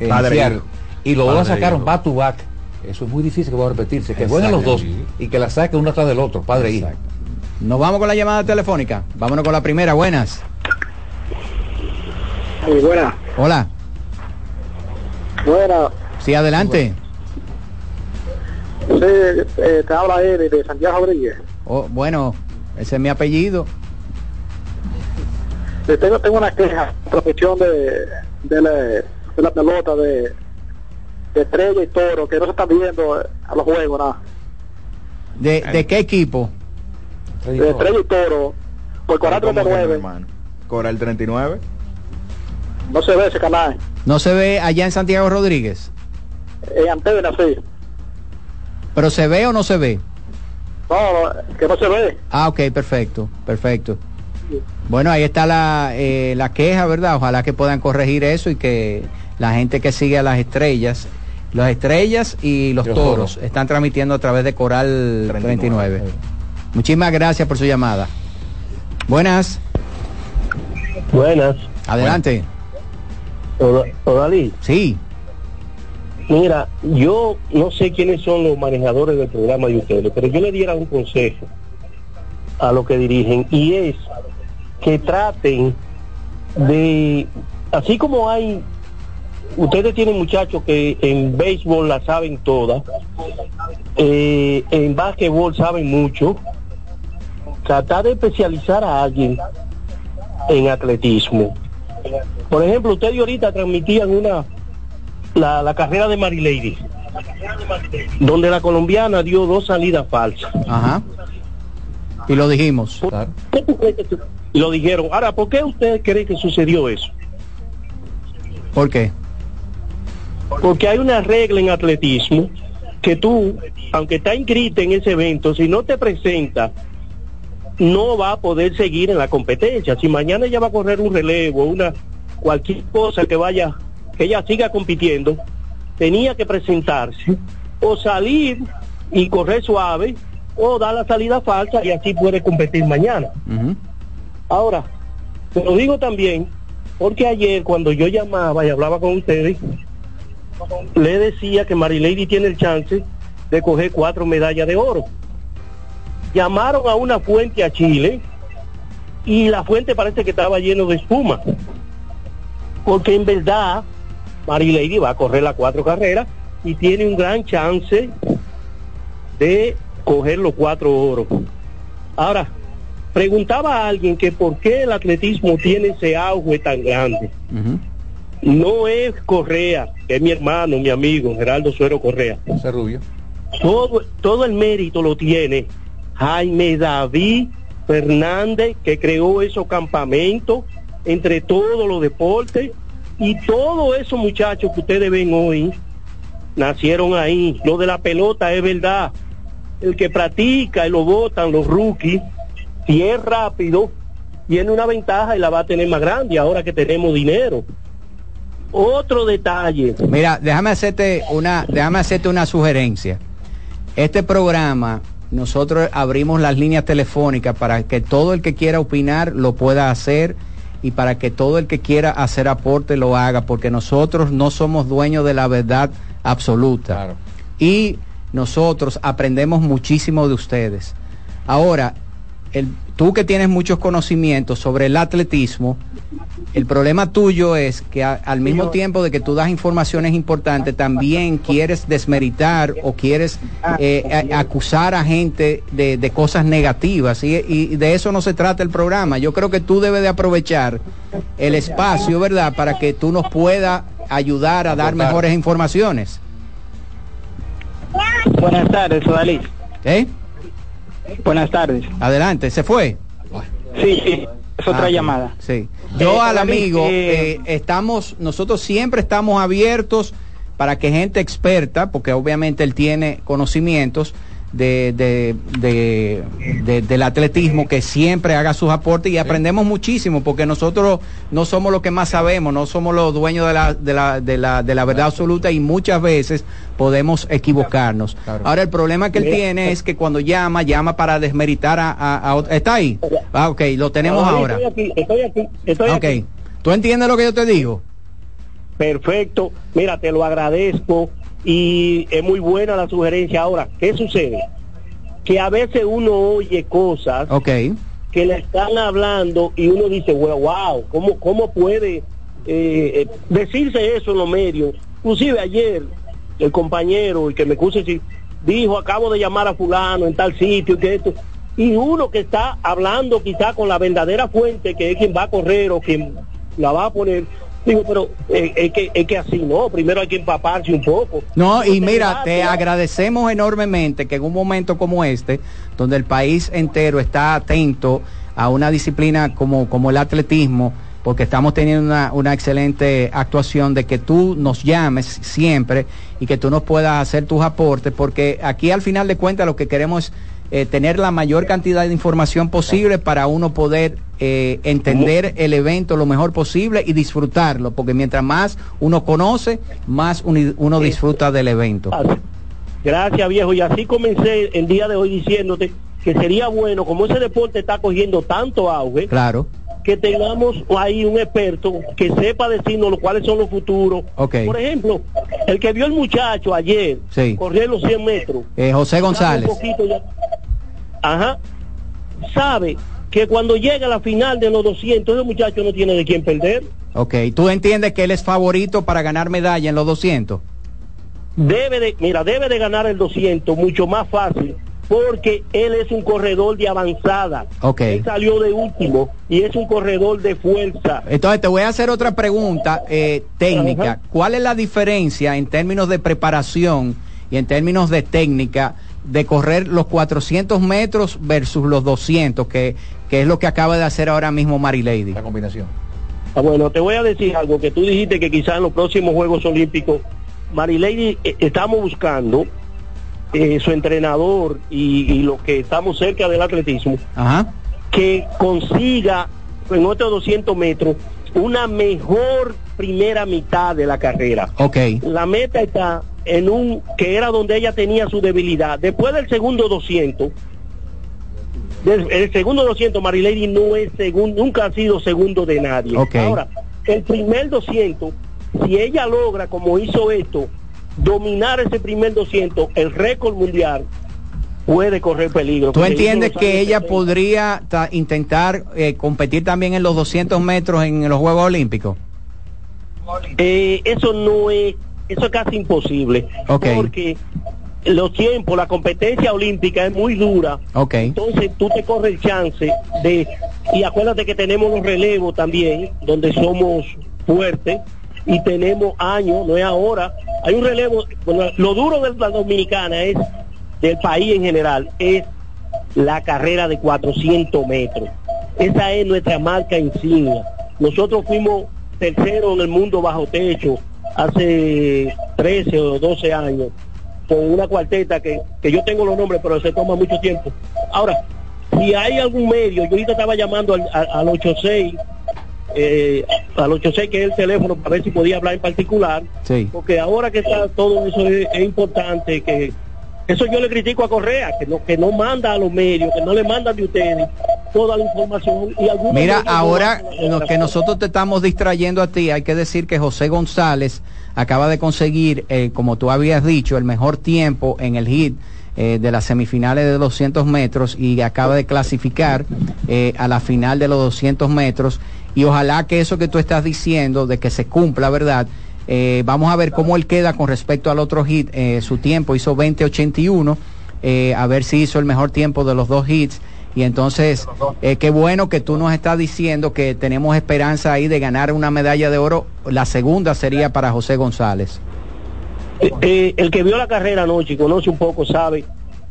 [0.00, 0.60] en Seattle,
[1.04, 2.49] y los dos sacaron back to back.
[2.90, 4.16] Eso es muy difícil que va a repetirse.
[4.16, 4.84] Que jueguen los dos
[5.18, 6.90] y que la saquen uno atrás del otro, padre e hijo.
[7.60, 9.04] Nos vamos con la llamada telefónica.
[9.14, 9.94] Vámonos con la primera.
[9.94, 10.42] Buenas.
[12.66, 13.14] Sí, buena.
[13.36, 13.68] Hola.
[15.46, 15.88] Buena.
[16.18, 16.92] Sí, adelante.
[18.88, 21.36] Sí, eh, te habla Eddie de Santiago Rodríguez.
[21.66, 22.34] Oh, bueno,
[22.76, 23.66] ese es mi apellido.
[25.86, 28.06] Tengo, tengo una queja, profesión de,
[28.44, 29.04] de, la, de
[29.36, 30.32] la pelota de,
[31.34, 34.16] de Estrella y Toro, que no se están viendo eh, a los juegos, nada.
[35.38, 36.50] ¿De, de qué equipo?
[37.44, 38.54] De Estrella y Toro,
[39.06, 40.26] por ¿Cómo que no, 439, hermano?
[40.66, 41.60] Cobra el 39.
[42.92, 43.76] no se ve ese canal.
[44.06, 45.90] No se ve allá en Santiago Rodríguez.
[46.74, 47.56] En antena, sí.
[48.94, 50.00] ¿Pero se ve o no se ve?
[50.88, 52.18] No, que no se ve.
[52.30, 53.96] Ah, ok, perfecto, perfecto.
[54.88, 57.14] Bueno, ahí está la, eh, la queja, ¿verdad?
[57.16, 59.04] Ojalá que puedan corregir eso y que
[59.38, 61.06] la gente que sigue a las estrellas,
[61.52, 63.38] las estrellas y los Los toros toros.
[63.42, 66.02] están transmitiendo a través de Coral 39.
[66.74, 68.06] Muchísimas gracias por su llamada.
[69.08, 69.58] Buenas,
[71.12, 71.56] Buenas.
[71.86, 72.44] adelante.
[73.58, 74.96] Oda- Odalí, Sí,
[76.28, 80.52] mira, yo no sé quiénes son los manejadores del programa de ustedes, pero yo le
[80.52, 81.46] diera un consejo
[82.58, 83.96] a los que dirigen y es
[84.80, 85.74] que traten
[86.56, 87.26] de,
[87.72, 88.62] así como hay,
[89.56, 92.82] ustedes tienen muchachos que en béisbol la saben todas,
[93.96, 96.36] eh, en básquetbol saben mucho,
[97.64, 99.38] tratar de especializar a alguien
[100.48, 101.54] en atletismo.
[102.48, 104.44] Por ejemplo, ustedes ahorita transmitían una
[105.34, 106.76] la, la carrera de Marilady,
[108.18, 110.50] donde la colombiana dio dos salidas falsas.
[110.66, 111.02] Ajá.
[112.28, 113.00] Y lo dijimos.
[113.52, 114.18] ¿Qué que su-
[114.52, 115.08] Y lo dijeron.
[115.12, 117.08] Ahora, ¿por qué ustedes creen que sucedió eso?
[118.74, 119.12] ¿Por qué?
[120.62, 122.50] Porque hay una regla en atletismo
[123.00, 123.56] que tú,
[123.92, 126.72] aunque está inscrita en ese evento, si no te presenta,
[127.78, 129.96] no va a poder seguir en la competencia.
[129.98, 131.94] Si mañana ella va a correr un relevo, una
[132.40, 133.74] cualquier cosa que vaya,
[134.16, 135.36] que ella siga compitiendo,
[135.96, 137.38] tenía que presentarse
[137.80, 138.58] o salir
[139.10, 140.14] y correr suave
[140.56, 143.28] o dar la salida falsa y así puede competir mañana.
[144.48, 144.84] Ahora,
[145.54, 146.48] te lo digo también
[146.98, 149.56] porque ayer cuando yo llamaba y hablaba con ustedes,
[150.94, 153.02] le decía que Marilady tiene el chance
[153.50, 155.04] de coger cuatro medallas de oro.
[156.34, 158.20] Llamaron a una fuente a Chile
[159.24, 161.40] y la fuente parece que estaba lleno de espuma.
[162.84, 163.82] Porque en verdad
[164.46, 166.26] Marilady va a correr las cuatro carreras
[166.64, 168.10] y tiene un gran chance
[169.38, 171.26] de coger los cuatro oros.
[172.16, 172.48] Ahora,
[173.12, 177.30] preguntaba a alguien que por qué el atletismo tiene ese auge tan grande.
[178.42, 182.38] No es Correa, que es mi hermano, mi amigo, Geraldo Suero Correa.
[182.46, 183.00] Ese rubio.
[183.60, 185.66] Todo, todo el mérito lo tiene
[186.14, 187.48] Jaime David
[187.86, 190.64] Fernández, que creó esos campamentos
[191.04, 192.70] entre todos los deportes
[193.18, 195.72] y todos esos muchachos que ustedes ven hoy
[196.56, 197.60] nacieron ahí.
[197.64, 199.12] Lo de la pelota es verdad.
[199.80, 202.20] El que practica y lo votan los rookies,
[202.86, 203.90] si es rápido,
[204.48, 207.64] tiene una ventaja y la va a tener más grande ahora que tenemos dinero.
[208.72, 209.94] Otro detalle.
[210.08, 213.18] Mira, déjame hacerte una, déjame hacerte una sugerencia.
[213.96, 219.54] Este programa, nosotros abrimos las líneas telefónicas para que todo el que quiera opinar lo
[219.54, 220.36] pueda hacer
[220.82, 224.88] y para que todo el que quiera hacer aporte lo haga, porque nosotros no somos
[224.88, 225.90] dueños de la verdad
[226.22, 227.16] absoluta.
[227.58, 227.98] Y
[228.32, 230.94] nosotros aprendemos muchísimo de ustedes.
[231.46, 231.94] Ahora,
[232.52, 235.76] el, tú que tienes muchos conocimientos sobre el atletismo,
[236.52, 240.76] el problema tuyo es que a- al mismo tiempo de que tú das informaciones importantes,
[240.76, 243.38] también quieres desmeritar o quieres
[243.78, 247.22] eh, a- acusar a gente de, de cosas negativas.
[247.22, 249.18] Y, y de eso no se trata el programa.
[249.18, 250.80] Yo creo que tú debes de aprovechar
[251.38, 252.54] el espacio, ¿verdad?
[252.56, 256.18] Para que tú nos puedas ayudar a dar mejores informaciones.
[258.40, 259.40] Buenas tardes, Odalí.
[259.84, 260.06] ¿Eh?
[261.24, 261.84] Buenas tardes.
[262.00, 262.96] Adelante, ¿se fue?
[263.80, 264.26] Sí, sí,
[264.60, 265.34] es otra Ah, llamada.
[265.38, 265.68] Sí.
[265.98, 270.14] Yo Eh, al amigo, eh, estamos, nosotros siempre estamos abiertos
[270.56, 274.14] para que gente experta, porque obviamente él tiene conocimientos
[274.52, 276.24] de, de- de-
[276.64, 281.00] de- del atletismo, que siempre haga sus aportes y aprendemos muchísimo, porque nosotros
[281.30, 284.38] no somos los que más sabemos, no somos los dueños de la, de la, de
[284.38, 286.44] la, de la verdad absoluta y muchas veces
[286.76, 288.16] podemos equivocarnos.
[288.42, 292.32] Ahora el problema que él tiene es que cuando llama, llama para desmeritar a, a-
[292.32, 292.98] a ¿Está ahí?
[293.32, 294.54] Ah, ok, lo tenemos Ahora, ahora.
[294.54, 296.24] Estoy aquí, estoy aquí, estoy aquí.
[296.62, 297.82] ¿Tú entiendes lo que yo te digo?
[298.76, 299.52] Perfecto.
[299.74, 301.10] Mira, te lo agradezco
[301.44, 303.42] y es muy buena la sugerencia.
[303.42, 304.40] Ahora, ¿qué sucede?
[305.24, 307.28] Que a veces uno oye cosas
[308.12, 312.02] que le están hablando y uno dice, wow, wow ¿cómo, cómo puede eh,
[312.46, 314.74] eh, decirse eso en los medios?
[314.98, 315.82] Inclusive ayer
[316.38, 318.00] el compañero, el que me si
[318.44, 321.14] dijo, acabo de llamar a fulano en tal sitio, que esto,
[321.56, 325.30] y uno que está hablando quizá con la verdadera fuente, que es quien va a
[325.30, 326.14] correr o quien
[326.56, 327.24] la va a poner,
[327.64, 331.22] digo, pero eh, es, que, es que así no, primero hay que empaparse un poco.
[331.34, 335.40] No, y mira, te agradecemos enormemente que en un momento como este,
[335.76, 338.02] donde el país entero está atento
[338.34, 340.72] a una disciplina como, como el atletismo,
[341.02, 345.86] porque estamos teniendo una, una excelente actuación de que tú nos llames siempre
[346.20, 349.56] y que tú nos puedas hacer tus aportes, porque aquí al final de cuentas lo
[349.56, 350.12] que queremos es
[350.50, 355.96] eh, tener la mayor cantidad de información posible para uno poder eh, entender el evento
[355.96, 361.48] lo mejor posible y disfrutarlo, porque mientras más uno conoce, más uni- uno disfruta del
[361.48, 361.90] evento.
[362.82, 363.52] Gracias, viejo.
[363.52, 365.72] Y así comencé el día de hoy diciéndote
[366.04, 369.46] que sería bueno, como ese deporte está cogiendo tanto auge, Claro.
[369.84, 374.04] que tengamos ahí un experto que sepa decirnos cuáles son los futuros.
[374.16, 375.02] Por ejemplo,
[375.46, 377.36] el que vio el muchacho ayer Sí.
[377.36, 378.44] correr los 100 metros.
[378.56, 379.50] Eh, José González.
[381.02, 381.38] Ajá.
[382.34, 382.76] Sabe
[383.10, 386.22] que cuando llega a la final de los 200, ese muchacho no tiene de quién
[386.22, 386.64] perder.
[386.92, 390.40] Ok, ¿tú entiendes que él es favorito para ganar medalla en los 200?
[391.36, 394.56] debe de, mira, debe de ganar el 200 mucho más fácil
[394.88, 397.46] porque él es un corredor de avanzada.
[397.60, 397.80] Ok.
[397.82, 401.04] Él salió de último y es un corredor de fuerza.
[401.08, 403.82] Entonces te voy a hacer otra pregunta eh, técnica.
[403.82, 404.00] Ajá.
[404.10, 406.96] ¿Cuál es la diferencia en términos de preparación
[407.30, 408.74] y en términos de técnica
[409.10, 412.76] de correr los 400 metros versus los 200, que,
[413.08, 415.12] que es lo que acaba de hacer ahora mismo Mary Lady?
[415.12, 415.66] La combinación.
[416.34, 419.14] Ah, bueno, te voy a decir algo que tú dijiste que quizás en los próximos
[419.14, 420.00] Juegos Olímpicos,
[420.54, 422.46] Marilady, eh, estamos buscando
[423.32, 427.52] eh, su entrenador y, y lo que estamos cerca del atletismo, Ajá.
[427.90, 429.28] que consiga
[429.70, 430.96] en otros 200 metros
[431.34, 434.48] una mejor primera mitad de la carrera.
[434.56, 434.76] Ok.
[435.02, 438.78] La meta está en un que era donde ella tenía su debilidad.
[438.78, 440.30] Después del segundo 200,
[441.84, 445.94] del el segundo 200 Marilady no es segundo, nunca ha sido segundo de nadie.
[445.96, 446.14] Ok.
[446.16, 446.48] Ahora,
[446.86, 448.12] el primer 200,
[448.64, 450.48] si ella logra como hizo esto,
[450.96, 453.84] dominar ese primer 200, el récord mundial
[454.64, 455.72] puede correr peligro.
[455.72, 456.88] ¿Tú entiendes que ella 70.
[456.88, 461.96] podría ta- intentar eh, competir también en los 200 metros en los Juegos Olímpicos?
[463.38, 464.74] Eh, eso no es,
[465.08, 466.28] eso es casi imposible.
[466.48, 466.66] Ok.
[466.74, 467.16] Porque
[467.84, 470.58] los tiempos, la competencia olímpica es muy dura.
[470.74, 470.94] Ok.
[470.94, 472.72] Entonces tú te corres el chance
[473.02, 473.26] de,
[473.72, 476.84] y acuérdate que tenemos los relevos también, donde somos
[477.26, 477.80] fuertes
[478.26, 480.12] y tenemos años, no es ahora.
[480.44, 483.16] Hay un relevo, bueno, lo duro de la dominicana es,
[483.80, 485.24] del país en general, es
[485.94, 488.08] la carrera de 400 metros.
[488.58, 490.44] Esa es nuestra marca insignia.
[490.78, 491.64] Nosotros fuimos
[492.00, 493.78] tercero en el mundo bajo techo
[494.16, 496.68] hace 13 o 12 años
[497.28, 500.50] con una cuarteta que, que yo tengo los nombres, pero se toma mucho tiempo.
[500.92, 501.16] Ahora,
[501.78, 504.94] si hay algún medio, yo ahorita estaba llamando al, al, al 86,
[505.76, 506.24] eh,
[506.56, 509.68] al 86 que es el teléfono para ver si podía hablar en particular, Sí.
[509.70, 512.72] porque ahora que está todo eso es, es importante que
[513.26, 516.20] eso yo le critico a Correa, que no, que no manda a los medios, que
[516.22, 517.28] no le mandan de ustedes
[517.72, 522.42] toda la información y Mira, ahora lo que nosotros te estamos distrayendo a ti, hay
[522.42, 524.02] que decir que José González
[524.34, 528.36] acaba de conseguir, eh, como tú habías dicho, el mejor tiempo en el hit
[528.76, 532.44] eh, de las semifinales de 200 metros y acaba de clasificar
[532.88, 535.00] eh, a la final de los 200 metros
[535.34, 538.46] y ojalá que eso que tú estás diciendo de que se cumpla, ¿verdad?
[538.92, 542.34] Eh, vamos a ver cómo él queda con respecto al otro hit, eh, su tiempo
[542.34, 543.56] hizo 20.81,
[544.02, 546.40] eh, a ver si hizo el mejor tiempo de los dos hits.
[546.74, 547.46] Y entonces,
[547.82, 551.70] eh, qué bueno que tú nos estás diciendo que tenemos esperanza ahí de ganar una
[551.70, 552.46] medalla de oro.
[552.66, 554.80] La segunda sería para José González.
[555.80, 558.64] El que vio la carrera anoche y conoce un poco sabe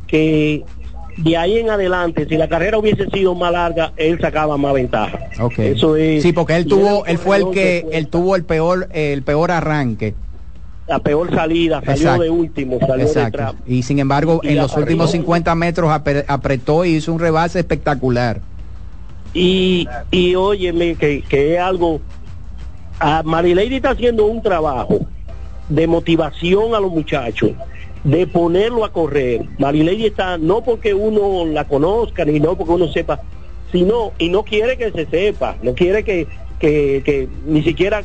[0.06, 0.62] que
[1.22, 5.18] de ahí en adelante, si la carrera hubiese sido más larga, él sacaba más ventaja.
[5.40, 5.58] Ok.
[5.58, 6.22] Eso es.
[6.22, 10.14] Sí, porque él tuvo, él fue el que, él tuvo el peor, el peor arranque.
[10.88, 12.22] la peor salida, salió Exacto.
[12.22, 13.54] de último, salió Exacto.
[13.66, 17.20] Y sin embargo, Y en los últimos carrera- 50 metros apre- apretó y hizo un
[17.20, 18.40] rebase espectacular.
[19.32, 22.00] Y, y óyeme, que, que es algo.
[22.98, 24.98] A Marilady está haciendo un trabajo
[25.68, 27.52] de motivación a los muchachos,
[28.04, 29.42] de ponerlo a correr.
[29.58, 33.20] Marilady está, no porque uno la conozca, ni no porque uno sepa,
[33.70, 36.26] sino, y no quiere que se sepa, no quiere que,
[36.58, 38.02] que, que ni siquiera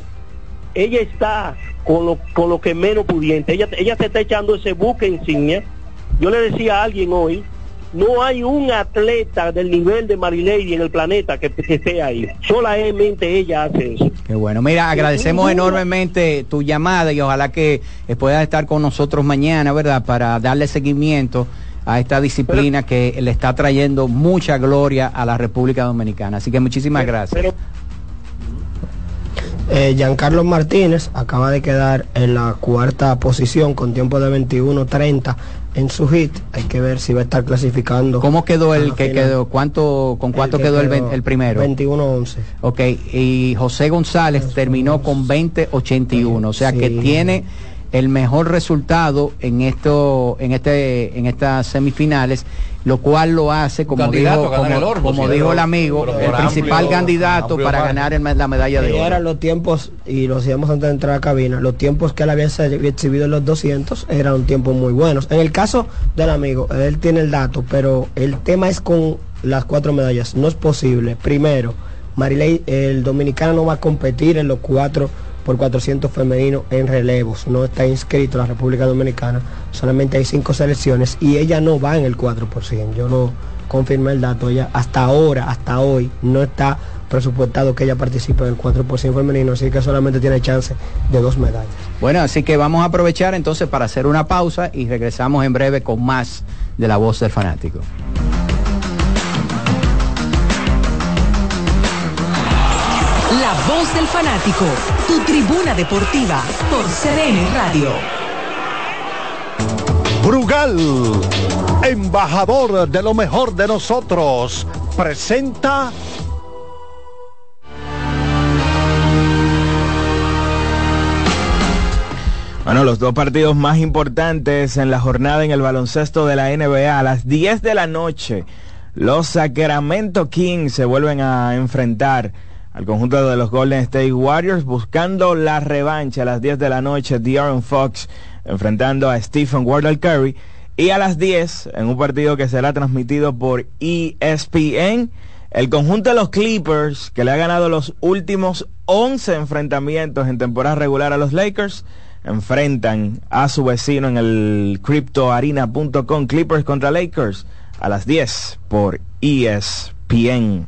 [0.74, 1.56] ella está
[1.86, 3.54] con lo, con lo que menos pudiente.
[3.54, 5.64] Ella, ella se está echando ese buque insignia.
[6.20, 7.44] Yo le decía a alguien hoy,
[7.96, 12.28] no hay un atleta del nivel de Marilady en el planeta que, que esté ahí.
[12.46, 14.12] Solamente ella hace eso.
[14.28, 14.62] Qué bueno.
[14.62, 20.04] Mira, agradecemos enormemente tu llamada y ojalá que eh, puedas estar con nosotros mañana, ¿verdad?
[20.04, 21.48] Para darle seguimiento
[21.86, 26.38] a esta disciplina que le está trayendo mucha gloria a la República Dominicana.
[26.38, 27.54] Así que muchísimas gracias.
[29.72, 35.36] Eh, Giancarlo Martínez acaba de quedar en la cuarta posición con tiempo de 21.30
[35.76, 36.32] en su hit.
[36.54, 38.20] Hay que ver si va a estar clasificando.
[38.20, 39.26] ¿Cómo quedó el que final.
[39.26, 39.46] quedó?
[39.46, 41.64] ¿Cuánto, ¿Con cuánto que quedó, el, primero?
[41.64, 42.36] 21-11.
[42.62, 42.80] Ok,
[43.14, 47.44] y José González terminó con 20.81, o sea que tiene
[47.98, 52.46] el mejor resultado en esto, en este, en estas semifinales,
[52.84, 56.32] lo cual lo hace como candidato dijo, como, el oro, como dijo el amigo, el
[56.32, 59.06] principal amplio- candidato amplio para ganar el- la medalla de Y oro.
[59.06, 62.24] eran los tiempos, y lo decíamos antes de entrar a la cabina, los tiempos que
[62.24, 65.28] él había exhibido en los 200 eran un tiempo muy buenos.
[65.32, 69.66] En el caso del amigo, él tiene el dato, pero el tema es con las
[69.66, 70.36] cuatro medallas.
[70.36, 71.16] No es posible.
[71.22, 71.74] Primero,
[72.16, 75.10] Marilei, el dominicano no va a competir en los cuatro
[75.46, 77.48] por 400 femeninos en relevos.
[77.48, 79.42] No está inscrito la República Dominicana.
[79.72, 82.96] Solamente hay cinco selecciones y ella no va en el 4%.
[82.96, 83.32] Yo lo
[83.68, 84.50] confirmé el dato.
[84.50, 86.78] Ella hasta ahora, hasta hoy, no está
[87.10, 90.76] presupuestado que ella participe en el 4% femenino, así que solamente tiene chance
[91.12, 91.70] de dos medallas.
[92.02, 95.82] Bueno, así que vamos a aprovechar entonces para hacer una pausa y regresamos en breve
[95.82, 96.44] con más
[96.78, 97.80] de la voz del fanático.
[103.96, 104.66] Del fanático,
[105.08, 107.92] tu tribuna deportiva por CDN Radio.
[110.22, 110.78] Brugal,
[111.84, 114.68] embajador de lo mejor de nosotros,
[114.98, 115.92] presenta
[122.66, 127.00] Bueno, los dos partidos más importantes en la jornada en el baloncesto de la NBA
[127.00, 128.44] a las 10 de la noche.
[128.96, 132.34] Los Sacramento Kings se vuelven a enfrentar
[132.76, 136.82] al conjunto de los Golden State Warriors buscando la revancha a las 10 de la
[136.82, 137.20] noche.
[137.20, 138.10] De'Aaron Fox
[138.44, 140.36] enfrentando a Stephen Wardle Curry.
[140.76, 145.10] Y a las 10, en un partido que será transmitido por ESPN,
[145.52, 150.76] el conjunto de los Clippers, que le ha ganado los últimos 11 enfrentamientos en temporada
[150.76, 151.86] regular a los Lakers,
[152.26, 157.46] enfrentan a su vecino en el cryptoarena.com Clippers contra Lakers
[157.80, 160.68] a las 10 por ESPN.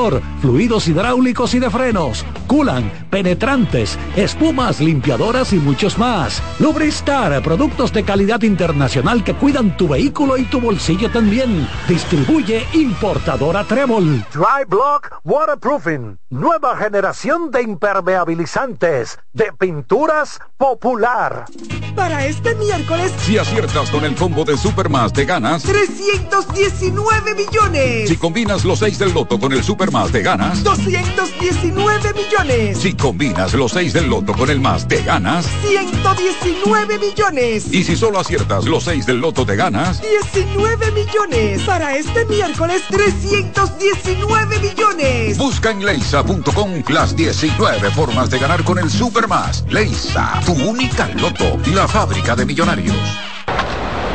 [0.41, 6.41] fluidos hidráulicos y de frenos, culan, penetrantes, espumas, limpiadoras y muchos más.
[6.59, 11.67] Lubristar, productos de calidad internacional que cuidan tu vehículo y tu bolsillo también.
[11.87, 14.25] Distribuye importadora Trébol.
[14.33, 21.45] Dry Block Waterproofing, nueva generación de impermeabilizantes, de pinturas popular.
[21.95, 25.63] Para este miércoles, Si aciertas con el combo de Supermas, te ganas.
[25.63, 28.09] 319 millones.
[28.09, 30.63] Si combinas los 6 del loto con el Supermas, te ganas.
[30.63, 32.77] 219 millones.
[32.77, 35.45] Si combinas los 6 del loto con el más, te ganas.
[35.67, 37.73] 119 millones.
[37.73, 40.01] Y si solo aciertas los 6 del loto, te ganas.
[40.33, 41.63] 19 millones.
[41.63, 45.37] Para este miércoles, 319 millones.
[45.37, 49.65] Busca en leisa.com las 19 formas de ganar con el Supermas.
[49.69, 52.95] Leisa, tu única loto, la fábrica de millonarios.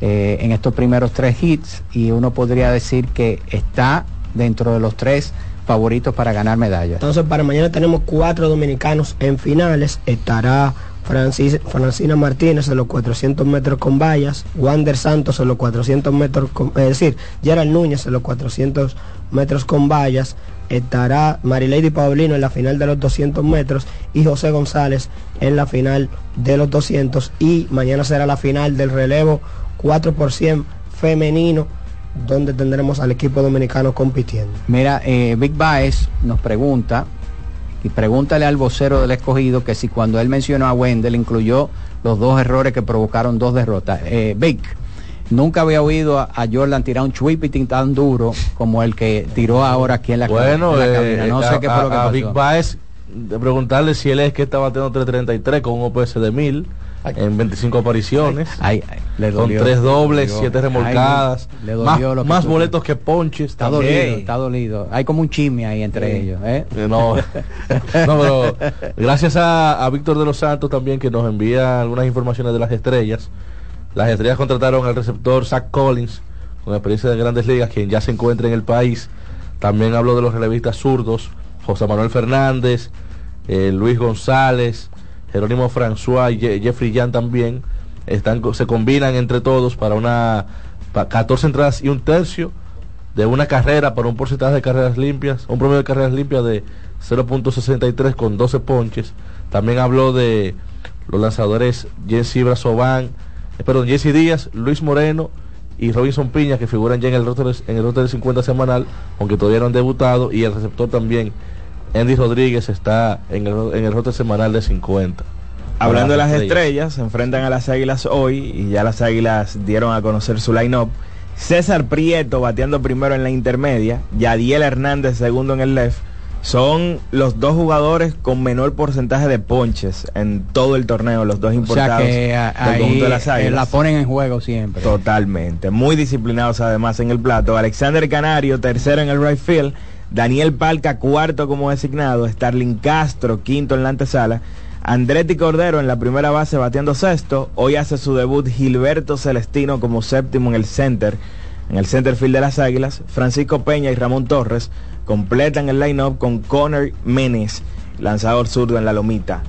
[0.00, 4.04] eh, en estos primeros tres hits y uno podría decir que está
[4.34, 5.32] dentro de los tres
[5.66, 6.96] favoritos para ganar medallas.
[6.96, 10.00] Entonces para mañana tenemos cuatro dominicanos en finales.
[10.06, 10.74] Estará
[11.06, 16.50] Francis, Francina Martínez en los 400 metros con vallas, Wander Santos en los 400 metros,
[16.50, 18.96] con, es decir, Gerald Núñez en los 400
[19.30, 20.36] metros con vallas,
[20.68, 25.08] estará Marilady Paulino en la final de los 200 metros y José González
[25.40, 29.40] en la final de los 200 y mañana será la final del relevo
[29.78, 30.64] 4 por 100
[30.98, 31.66] femenino
[32.26, 34.52] donde tendremos al equipo dominicano compitiendo.
[34.68, 37.04] Mira, eh, Big Baez nos pregunta,
[37.84, 41.68] y pregúntale al vocero del escogido que si cuando él mencionó a Wendell incluyó
[42.02, 44.00] los dos errores que provocaron dos derrotas.
[44.06, 44.60] Eh, Big,
[45.30, 49.62] nunca había oído a, a Jordan tirar un chuipitín tan duro como el que tiró
[49.64, 51.26] ahora aquí en la, Bueno, en la eh, cabina.
[51.26, 52.12] No a, sé qué fue lo que a- a pasó.
[52.12, 52.78] Big Baez,
[53.14, 56.66] de preguntarle si él es que está bateando 333 con un OPS de 1000
[57.14, 58.48] en 25 apariciones.
[59.18, 60.40] le con tres le dobles, dolió.
[60.40, 61.48] siete Ay, remolcadas.
[61.64, 63.50] le dolió más más boletos que ponches.
[63.52, 63.94] Está también.
[63.94, 64.88] dolido, está dolido.
[64.90, 66.16] Hay como un chisme ahí entre Sí.
[66.28, 66.40] ellos.
[66.44, 66.64] ¿eh?
[66.76, 67.22] Eh, No, no,
[67.94, 68.56] pero
[68.96, 72.70] gracias a, a Víctor de los Santos también que nos envía algunas informaciones de las
[72.72, 73.30] estrellas.
[73.94, 76.20] Las estrellas contrataron al receptor Zach Collins
[76.64, 79.08] con experiencia de grandes ligas, quien ya se encuentra en el país.
[79.58, 81.30] También habló de los relevistas zurdos,
[81.64, 82.90] José Manuel Fernández,
[83.48, 84.90] eh, Luis González,
[85.36, 87.62] Jerónimo François y Je- Jeffrey Jan también.
[88.06, 90.46] Están, se combinan entre todos para una
[90.92, 92.52] pa- 14 entradas y un tercio
[93.14, 96.62] de una carrera para un porcentaje de carreras limpias, un promedio de carreras limpias de
[97.06, 99.12] 0.63 con 12 ponches.
[99.50, 100.54] También habló de
[101.08, 103.10] los lanzadores Jesse Brazovan,
[103.58, 105.30] eh, perdón, Jesse Díaz, Luis Moreno
[105.78, 108.86] y Robinson Piña que figuran ya en el roster, en el roster de 50 semanal,
[109.18, 111.32] aunque todavía no han debutado, y el receptor también,
[111.96, 115.24] Andy Rodríguez, está en el, en el roster semanal de 50.
[115.78, 119.94] Hablando de las estrellas, se enfrentan a las águilas hoy y ya las águilas dieron
[119.94, 120.88] a conocer su line-up.
[121.36, 125.98] César Prieto bateando primero en la intermedia, Yadiel Hernández segundo en el left.
[126.40, 131.48] Son los dos jugadores con menor porcentaje de ponches en todo el torneo, los dos
[131.50, 133.52] O sea importados que a- del ahí conjunto de las eh, águilas.
[133.52, 134.80] la ponen en juego siempre.
[134.80, 135.70] Totalmente.
[135.70, 137.56] Muy disciplinados además en el plato.
[137.58, 139.74] Alexander Canario, tercero en el right field.
[140.10, 142.28] Daniel Palca, cuarto como designado.
[142.28, 144.40] Starling Castro, quinto en la antesala.
[144.82, 147.50] Andretti Cordero en la primera base bateando sexto.
[147.56, 151.16] Hoy hace su debut Gilberto Celestino como séptimo en el center.
[151.68, 153.02] En el center field de las Águilas.
[153.08, 154.70] Francisco Peña y Ramón Torres
[155.04, 157.62] completan el line-up con Connor Menes,
[157.98, 159.42] lanzador zurdo en la lomita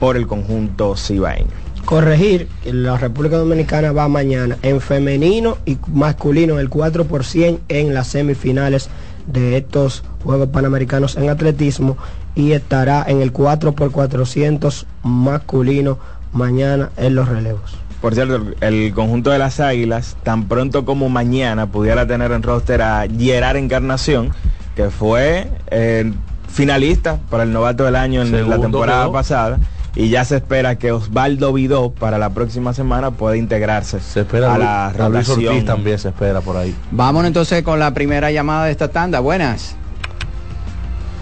[0.00, 1.50] por el conjunto cibaeño.
[1.84, 7.94] corregir la República Dominicana va mañana en femenino y masculino el 4 por 100 en
[7.94, 8.88] las semifinales
[9.32, 11.96] de estos Juegos Panamericanos en atletismo
[12.34, 15.98] y estará en el 4 por 400 masculino
[16.32, 17.76] mañana en los relevos.
[18.00, 22.80] Por cierto, el- conjunto de las Águilas, tan pronto como mañana, pudiera tener en roster
[22.82, 24.30] a Gerard Encarnación,
[24.74, 26.10] que fue eh,
[26.48, 29.12] finalista para el novato del año en la temporada quedó.
[29.12, 29.58] pasada.
[29.94, 34.54] Y ya se espera que Osvaldo Vidó para la próxima semana pueda integrarse Se espera
[34.54, 35.48] a la a Luis rotación.
[35.48, 36.74] Ortiz también se espera por ahí.
[36.90, 39.20] Vámonos entonces con la primera llamada de esta tanda.
[39.20, 39.76] Buenas.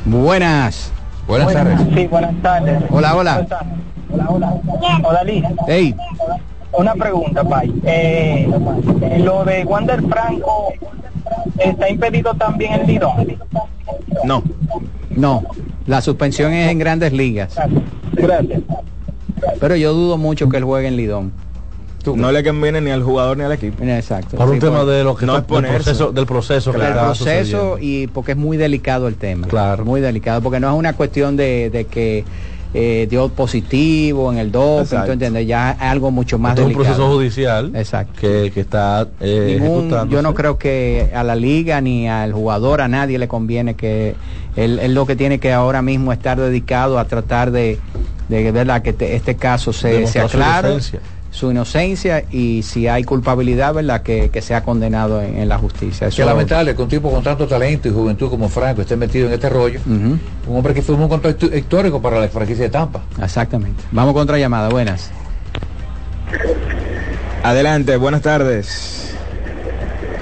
[0.04, 0.92] Buenas.
[1.26, 1.80] Buenas tardes.
[1.94, 2.82] Sí, buenas tardes.
[2.90, 3.46] Hola, hola.
[4.10, 4.54] Hola, hola.
[5.04, 5.44] Hola, Liz.
[5.66, 5.94] Hey.
[6.72, 7.72] Una pregunta, Pai.
[7.84, 8.48] Eh,
[9.18, 10.72] lo de Wander Franco
[11.58, 13.38] está impedido también en Lidón.
[14.24, 14.42] No.
[15.18, 15.42] No,
[15.86, 17.54] la suspensión es en grandes ligas.
[18.12, 18.60] Gracias.
[19.60, 21.32] Pero yo dudo mucho que él juegue en Lidón.
[22.16, 23.84] No le conviene ni al jugador ni al equipo.
[23.84, 24.36] Exacto.
[24.38, 25.84] Por un Sí, tema por- de lo que no está- del exponerse.
[25.90, 27.78] proceso, del proceso que del proceso sucediendo.
[27.80, 29.46] y porque es muy delicado el tema.
[29.46, 29.84] Claro.
[29.84, 32.24] Muy delicado, porque no es una cuestión de, de que
[32.74, 35.06] eh, dio positivo en el doping, Exacto.
[35.06, 35.46] ¿tú entiendes?
[35.46, 38.12] Ya es algo mucho más Esto es un proceso judicial Exacto.
[38.20, 42.80] que, que está eh, Ningún- yo no creo que a la liga ni al jugador,
[42.80, 44.14] a nadie le conviene que
[44.56, 47.78] él, él lo que tiene que ahora mismo estar dedicado a tratar de,
[48.28, 48.82] de ¿verdad?
[48.82, 50.78] que te- este caso se, se aclare.
[51.38, 54.02] Su inocencia y si hay culpabilidad, ¿verdad?
[54.02, 56.08] Que, que sea condenado en, en la justicia.
[56.10, 59.34] Qué lamentable que un tipo con tanto talento y juventud como Franco esté metido en
[59.34, 59.78] este rollo.
[59.86, 63.02] Un hombre que fue un contrato histórico para la franquicia de Tampa.
[63.22, 63.84] Exactamente.
[63.92, 65.12] Vamos con otra llamada, buenas.
[67.44, 69.14] Adelante, buenas tardes.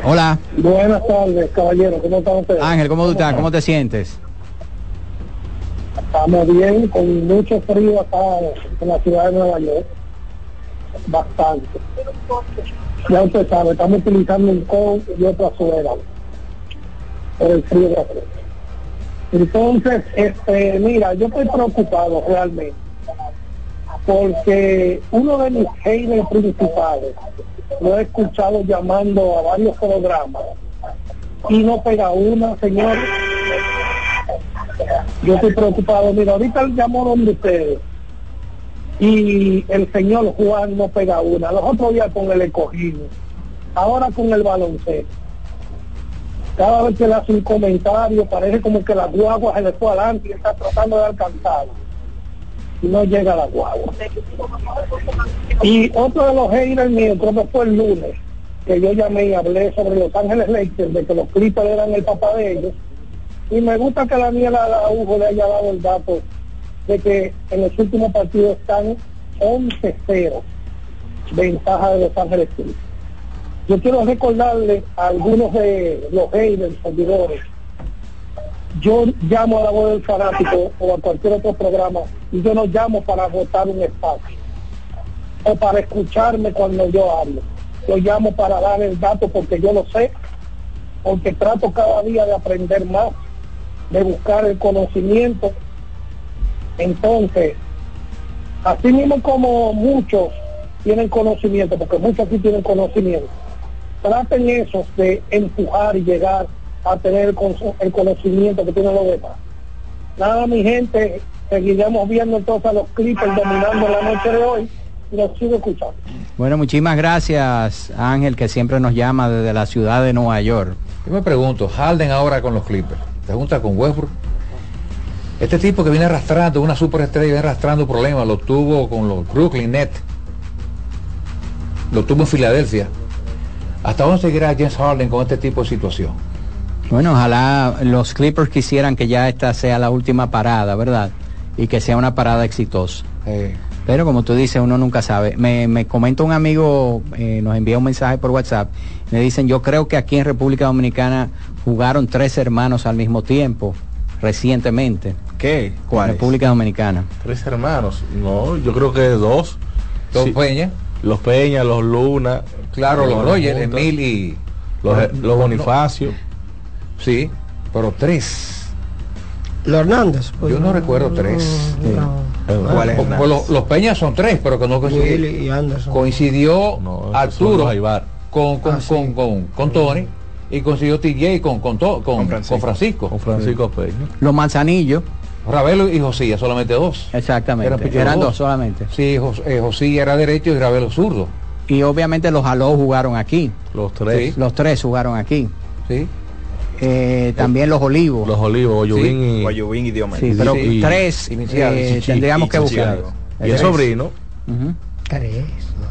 [0.04, 1.98] Hola, Buenas tardes, caballero.
[2.02, 2.62] ¿Cómo están ustedes?
[2.62, 3.34] Ángel, ¿cómo tú estás?
[3.34, 4.18] ¿Cómo te sientes?
[5.98, 8.18] Estamos bien, con mucho frío acá
[8.80, 9.86] en la ciudad de Nueva York.
[11.06, 11.80] Bastante.
[13.08, 15.90] Ya usted sabe, estamos utilizando un coat y otra suela
[17.38, 18.26] por el frío de afuera.
[19.32, 22.74] Entonces, este, mira, yo estoy preocupado realmente
[24.06, 27.14] porque uno de mis haters principales
[27.80, 30.42] lo he escuchado llamando a varios programas
[31.48, 32.96] y no pega una, señor.
[35.22, 36.12] Yo estoy preocupado.
[36.12, 37.78] Mira, ahorita él llamó donde ustedes
[38.98, 41.52] y el señor Juan no pega una.
[41.52, 43.00] Los otros días con el escogido.
[43.74, 45.14] Ahora con el baloncesto.
[46.56, 49.88] Cada vez que le hace un comentario parece como que la guagua se le fue
[49.88, 51.66] adelante y está tratando de alcanzar.
[52.80, 53.92] Y no llega la guagua.
[55.62, 58.16] Y otro de los haters creo que fue el lunes,
[58.64, 62.04] que yo llamé y hablé sobre Los Ángeles Lakers, de que los Clippers eran el
[62.04, 62.72] papá de ellos.
[63.50, 66.20] Y me gusta que Daniela Araujo le haya dado el dato
[66.86, 68.96] de que en los últimos partidos están
[69.40, 70.42] 11-0
[71.32, 72.48] ventaja de Los Ángeles.
[73.68, 77.40] Yo quiero recordarle a algunos de los haters, seguidores,
[78.80, 82.00] yo llamo a la voz del fanático o a cualquier otro programa
[82.30, 84.36] y yo no llamo para votar un espacio
[85.44, 87.40] o para escucharme cuando yo hablo.
[87.88, 90.10] Yo llamo para dar el dato porque yo lo sé,
[91.02, 93.10] porque trato cada día de aprender más,
[93.90, 95.52] de buscar el conocimiento.
[96.78, 97.54] Entonces,
[98.64, 100.28] así mismo como muchos
[100.84, 103.26] tienen conocimiento, porque muchos aquí tienen conocimiento,
[104.02, 106.46] traten esos de empujar y llegar
[106.84, 109.32] a tener el, con- el conocimiento que tienen los demás.
[110.18, 111.20] Nada, mi gente,
[111.50, 114.70] seguiremos viendo entonces a los Clippers dominando la noche de hoy
[115.12, 115.94] y los sigo escuchando.
[116.38, 120.74] Bueno, muchísimas gracias, Ángel, que siempre nos llama desde la ciudad de Nueva York.
[121.06, 124.10] Yo me pregunto, Harden ahora con los Clippers, se junta con Westbrook.
[125.38, 129.70] Este tipo que viene arrastrando, una superestrella, viene arrastrando problemas, lo tuvo con los Brooklyn
[129.70, 130.00] Nets,
[131.92, 132.88] lo tuvo en Filadelfia.
[133.82, 136.12] ¿Hasta dónde seguirá James Harden con este tipo de situación?
[136.90, 141.10] Bueno, ojalá los Clippers quisieran que ya esta sea la última parada, ¿verdad?
[141.56, 143.04] Y que sea una parada exitosa.
[143.26, 143.54] Eh,
[143.86, 145.36] Pero como tú dices, uno nunca sabe.
[145.36, 148.70] Me, me comenta un amigo, eh, nos envía un mensaje por WhatsApp,
[149.10, 151.28] me dicen, yo creo que aquí en República Dominicana
[151.64, 153.74] jugaron tres hermanos al mismo tiempo,
[154.30, 155.14] recientemente.
[155.38, 155.66] ¿Qué?
[155.66, 156.16] En ¿Cuáles?
[156.16, 157.04] República Dominicana.
[157.22, 158.02] Tres hermanos.
[158.20, 159.56] No, yo creo que dos.
[160.12, 160.32] Sí.
[160.32, 160.70] Peña,
[161.02, 162.42] Los Peña, los Luna.
[162.72, 163.36] claro, los juntos.
[163.38, 164.36] Emil y...
[164.82, 166.10] Los, No, los no, Bonifacio.
[166.98, 167.30] Sí,
[167.72, 168.66] pero tres.
[169.64, 170.32] Los Hernández.
[170.40, 171.76] pues, Yo no recuerdo tres.
[171.94, 172.26] no.
[172.72, 172.98] ¿Cuál es?
[172.98, 175.90] O- o los, los Peñas son tres, pero que no coincidió.
[175.90, 176.78] Coincidió
[177.14, 178.88] Arturo los con, con, Ah, sí.
[178.88, 180.06] con, con, con Tony
[180.50, 182.54] y consiguió TJ con, con, to- con, Con Francisco.
[182.54, 183.08] con Francisco.
[183.08, 183.94] Con Francisco Peña.
[184.20, 185.02] Los Manzanillos,
[185.50, 187.08] Ravelo y Josía, solamente dos.
[187.12, 187.74] exactamente.
[187.74, 188.36] Eran Eran, dos dos.
[188.36, 188.86] solamente.
[188.94, 191.28] Sí, Jos- eh, Josía era derecho y Ravelo zurdo.
[191.68, 193.50] Y obviamente los Aló jugaron aquí.
[193.74, 194.34] Los tres.
[194.34, 194.40] Sí.
[194.40, 195.48] Los tres jugaron aquí.
[195.88, 196.06] Sí.
[196.80, 198.28] Eh, también los Olivos.
[198.28, 200.20] Los Olivos, Oyubín y, Guayubín y Diomedes.
[200.20, 202.98] sí, pero y- tres iniciales, eh, tendríamos y que buscar.
[203.44, 204.10] Y el sobrino.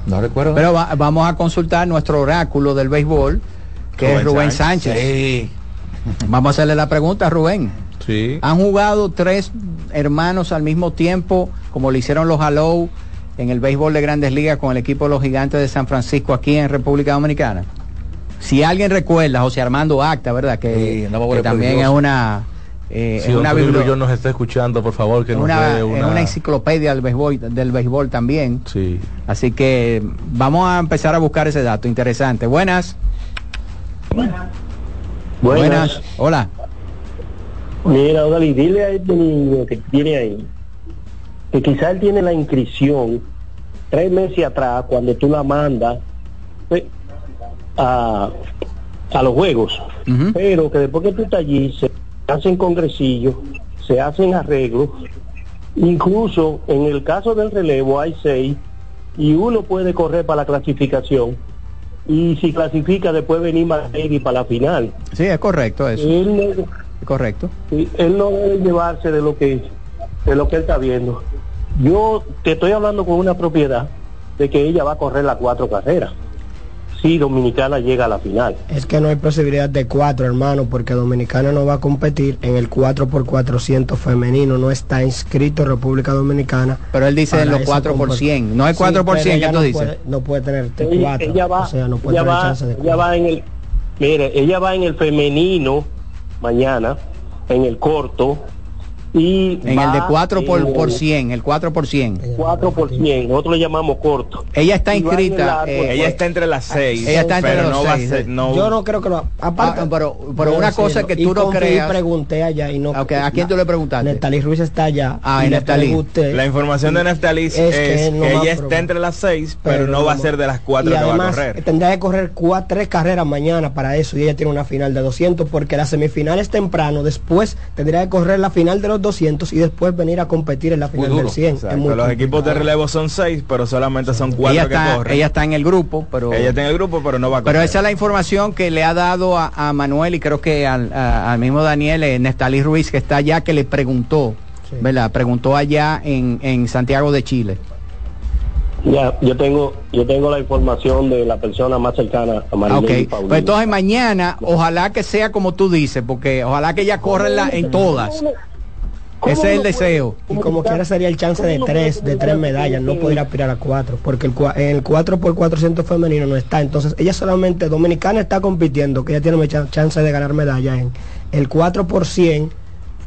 [0.07, 0.53] No recuerdo.
[0.53, 3.41] Pero va- vamos a consultar nuestro oráculo del béisbol,
[3.97, 4.93] que es Rubén Rubén Sánchez.
[4.93, 5.49] Sánchez.
[6.27, 7.72] Vamos a hacerle la pregunta a Rubén.
[8.05, 8.38] Sí.
[8.41, 9.51] Han jugado tres
[9.91, 12.89] hermanos al mismo tiempo, como lo hicieron los Hallow
[13.38, 16.34] en el béisbol de grandes ligas con el equipo de los gigantes de San Francisco
[16.34, 17.63] aquí en República Dominicana.
[18.39, 20.59] Si alguien recuerda, José Armando Acta, ¿verdad?
[20.59, 22.43] Que, no me voy que a también es una...
[22.91, 25.84] eh, Si es una, Yo nos está escuchando, por favor, que nos una, dé es
[25.84, 26.07] una...
[26.07, 28.61] una enciclopedia del béisbol, del béisbol también.
[28.65, 28.99] Sí.
[29.26, 30.03] Así que
[30.34, 31.88] vamos a empezar a buscar ese dato.
[31.88, 32.45] Interesante.
[32.45, 32.95] Buenas.
[35.41, 36.01] Buenas.
[36.17, 36.49] Hola.
[37.83, 40.47] Mira, Odali, dile a este niño que tiene ahí
[41.51, 43.21] que quizá él tiene la inscripción
[43.89, 45.99] tres meses atrás cuando tú la mandas
[46.69, 46.85] eh,
[47.77, 48.29] a,
[49.13, 49.81] a los juegos,
[50.33, 51.91] pero que después que tú estás allí se
[52.27, 53.35] hacen congresillos,
[53.87, 54.89] se hacen arreglos,
[55.75, 58.57] incluso en el caso del relevo hay seis
[59.17, 61.37] y uno puede correr para la clasificación
[62.07, 63.90] y si clasifica después venir más
[64.23, 64.94] para la final.
[65.14, 66.07] Sí, es correcto eso.
[66.07, 66.64] Él no-
[67.02, 67.49] Es correcto.
[67.72, 69.64] Él no debe llevarse de lo que
[70.26, 71.23] de lo que él está viendo.
[71.82, 73.90] Yo te estoy hablando con una propiedad
[74.38, 76.14] de que ella va a correr las cuatro carreras.
[77.06, 78.56] Si Dominicana llega a la final.
[78.68, 82.56] Es que no hay posibilidad de cuatro, hermano, porque Dominicana no va a competir en
[82.56, 86.80] el 4x400 femenino, no está inscrito en República Dominicana.
[86.91, 88.57] Pero él dice en los esa 4 por compe- 100.
[88.57, 89.82] No es Sí, 4 por pero 100 ella que tú no dices.
[89.84, 91.27] puede- no puede tener de Ella, cuatro.
[91.32, 92.98] ella va, o sea, no puede ella tener va, chance de ella cuatro.
[92.98, 93.44] va en el,
[93.99, 95.86] mire, ella va en el femenino
[96.41, 96.98] mañana,
[97.49, 98.40] en el corto
[99.15, 102.21] y En el de va 4 por, en por el 100, el 4 por 100.
[102.37, 104.43] 4 por 100, nosotros le llamamos corto.
[104.53, 105.45] Ella está el inscrita.
[105.45, 107.07] largo, eh, pues, Ella está entre las seis.
[107.07, 108.31] Ella está entre pero los no va a seis, ser- sí.
[108.31, 111.13] no- Yo no creo que lo aparte Ah, pero- pero a una cosa decirlo, que
[111.21, 114.13] y tú no creas- pregunté allá y no Ok, ¿a quién tú le preguntaste?
[114.13, 115.95] Netalí Ruiz está allá Ah, en Neftalí.
[116.33, 118.47] La información de Neftalí es, es que que, no a ella probar.
[118.63, 121.13] está entre las seis, pero, no va a ser de las cuatro y que va
[121.13, 121.61] a correr.
[121.63, 125.01] tendría que correr cua- tres carreras mañana para eso y ella tiene una final de
[125.01, 129.53] 200 porque la semifinal es temprano después tendría que correr la final de los 200
[129.53, 132.44] y después venir a competir en la final del 100 Exacto, es muy los equipos
[132.44, 135.14] de relevo son seis, pero solamente son cuatro ella, que está, corren.
[135.15, 136.34] ella está en el grupo, pero...
[136.34, 137.53] Ella está en el grupo, pero no va a correr.
[137.53, 140.68] Pero esa es la información que le ha dado a, a Manuel y creo que
[140.68, 144.36] al, a- al mismo Daniel, eh, Nestalí Ruiz, que está allá, que le preguntó,
[144.82, 145.11] ¿verdad?
[145.11, 147.57] Preguntó allá en, en Santiago de Chile.
[148.84, 152.84] Ya, yo tengo, yo tengo la información de la persona más cercana a Ah, Marilyn
[153.06, 153.10] ok.
[153.10, 153.30] Paulino.
[153.30, 157.36] Pues entonces mañana, ojalá que sea como tú dices, porque ojalá que ella corra en,
[157.36, 158.23] la- en todas.
[159.27, 160.15] Ese es el deseo.
[160.30, 163.56] y como quiera sería el chance de tres de tres medallas no podría aspirar a
[163.56, 168.39] cuatro porque el, el 4 por 400 femenino no está entonces ella solamente dominicana está
[168.41, 170.91] compitiendo que ella tiene mucha chance de ganar medalla en
[171.31, 172.52] el 4 por 100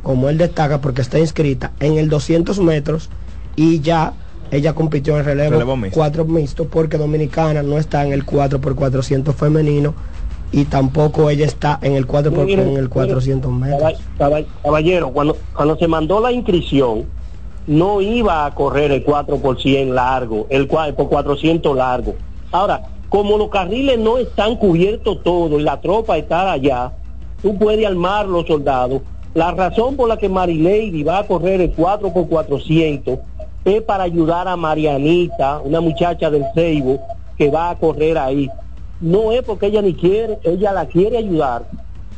[0.02, 3.10] como él destaca porque está inscrita en el 200 metros
[3.56, 4.14] y ya
[4.50, 5.98] ella compitió en el relevo, Relevo mixto.
[5.98, 9.94] 4 mixto porque dominicana no está en el 4 por 400 femenino
[10.52, 15.10] y tampoco ella está en el 4 por en el 400 metros Caball- caball- Caballero,
[15.12, 17.04] cuando, cuando se mandó la inscripción,
[17.66, 22.14] no iba a correr el 4 por 100 largo, el 4 por 400 largo.
[22.50, 26.92] Ahora, como los carriles no están cubiertos todos y la tropa está allá,
[27.42, 29.02] tú puedes armar los soldados.
[29.34, 33.18] La razón por la que Marilady va a correr el 4 por 400
[33.66, 36.98] es para ayudar a Marianita, una muchacha del Ceibo,
[37.36, 38.48] que va a correr ahí.
[39.00, 41.68] No es porque ella ni quiere, ella la quiere ayudar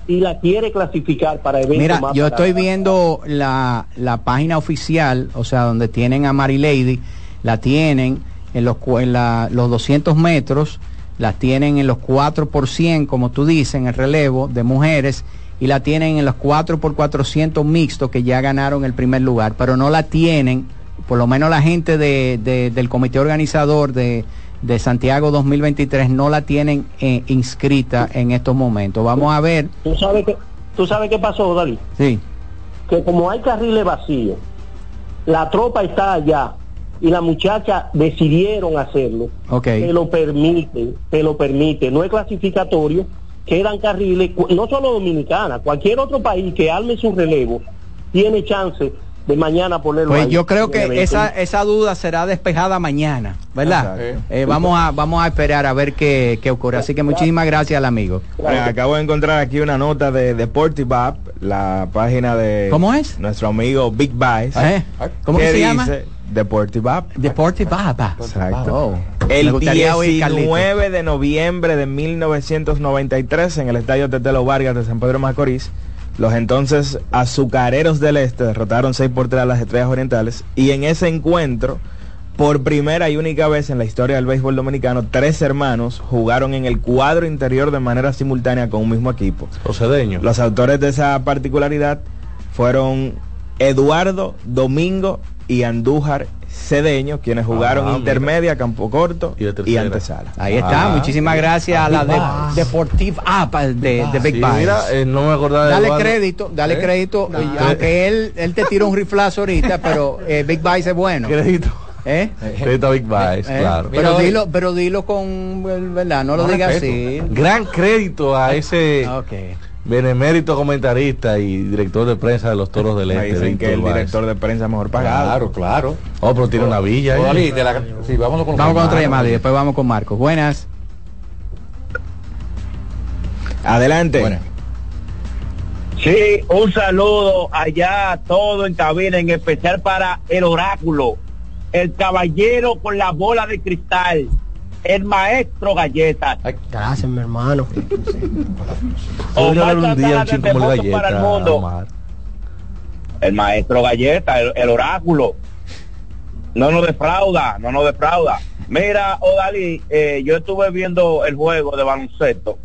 [0.07, 5.28] y la quiere clasificar para eventos Mira, más yo estoy viendo la, la página oficial,
[5.35, 7.01] o sea, donde tienen a Mary Lady,
[7.43, 8.23] la tienen
[8.55, 10.81] en los, cu- en la- los 200 metros,
[11.19, 15.24] la tienen en los 4 por 100, como tú dices, en el relevo de mujeres,
[15.61, 19.52] y la tienen en los 4 por 400 mixtos, que ya ganaron el primer lugar,
[19.57, 20.66] pero no la tienen,
[21.07, 24.24] por lo menos la gente de- de- del comité organizador de,
[24.62, 29.04] de Santiago 2023 no la tienen eh, inscrita en estos momentos.
[29.04, 29.68] Vamos a ver.
[29.82, 30.36] ¿Tú sabes qué,
[30.76, 31.78] tú sabes qué pasó, Dalí?
[31.96, 32.18] Sí.
[32.88, 34.36] Que como hay carriles vacíos,
[35.26, 36.54] la tropa está allá
[37.00, 39.28] y la muchacha decidieron hacerlo.
[39.48, 39.64] Ok.
[39.64, 41.90] Te lo permite, te lo permite.
[41.90, 43.06] No es clasificatorio,
[43.46, 47.62] quedan carriles, no solo dominicana, cualquier otro país que arme su relevo
[48.12, 48.92] tiene chance
[49.26, 53.97] de mañana ponerlo Pues ahí yo creo que esa, esa duda será despejada mañana, ¿verdad?
[54.30, 56.78] Eh, vamos, a, vamos a esperar a ver qué, qué ocurre.
[56.78, 58.22] Así que muchísimas gracias al amigo.
[58.38, 63.18] Bueno, acabo de encontrar aquí una nota de Deportive App, la página de ¿Cómo es?
[63.18, 64.59] nuestro amigo Big Bice.
[64.76, 64.84] ¿Eh?
[65.24, 65.86] ¿Cómo que se dice llama?
[66.30, 68.16] Deportive Baba.
[68.20, 68.74] Exacto.
[68.74, 68.98] Oh.
[69.28, 70.55] El gustaría oír, Carlito.
[70.55, 75.70] 19 de noviembre de 1993 en el estadio Tetelo Vargas de San Pedro de Macorís,
[76.20, 80.84] los entonces azucareros del este derrotaron 6 por 3 a las estrellas orientales y en
[80.84, 81.78] ese encuentro,
[82.36, 86.66] por primera y única vez en la historia del béisbol dominicano, tres hermanos jugaron en
[86.66, 89.48] el cuadro interior de manera simultánea con un mismo equipo.
[90.22, 92.01] Los autores de esa particularidad
[92.52, 93.14] fueron
[93.59, 100.32] Eduardo, Domingo y Andújar Cedeño, quienes jugaron Ah, intermedia, campo corto y, antesala.
[100.36, 105.05] Ahí está, muchísimas gracias a la de, Deportive App de, de Big Sí, mira, eh,
[105.05, 106.05] no me acordaba de Dale Eduardo.
[106.05, 106.81] crédito, dale ¿Eh?
[106.81, 110.94] crédito, y aunque él, él te tiró un riflazo ahorita, pero eh, Big Bites es
[110.94, 111.28] bueno.
[111.28, 111.68] Crédito.
[112.05, 112.31] ¿Eh?
[112.62, 113.89] Crédito a Big Eh, claro.
[113.90, 115.62] Pero dilo, pero dilo con
[115.94, 117.20] verdad, no lo digas así.
[117.31, 119.06] Gran crédito a ese.
[119.90, 123.40] Benemérito comentarista y director de prensa de los Toros del Me Este.
[123.40, 123.94] dicen que el Báez.
[123.94, 125.24] director de prensa mejor pagado.
[125.26, 125.96] Claro, claro.
[126.20, 127.16] Oh, pero tiene una villa.
[127.30, 127.50] ahí.
[127.50, 130.16] De la- sí, vámonos con Vamos con otra llamada y después vamos con Marcos.
[130.16, 130.66] Buenas.
[133.64, 134.38] Adelante.
[136.02, 141.16] Sí, un saludo allá a todo en cabina, en especial para el oráculo,
[141.72, 144.28] el caballero con la bola de cristal,
[144.85, 146.39] el maestro galletas.
[146.70, 147.66] Gracias, mi hermano.
[149.35, 151.57] Omar un día un chico como galleta, para el mundo.
[151.57, 151.86] Omar.
[153.20, 155.36] El maestro galleta, el, el oráculo.
[156.55, 158.40] No nos defrauda, no nos defrauda.
[158.69, 162.59] Mira, Odalí, eh, yo estuve viendo el juego de baloncesto.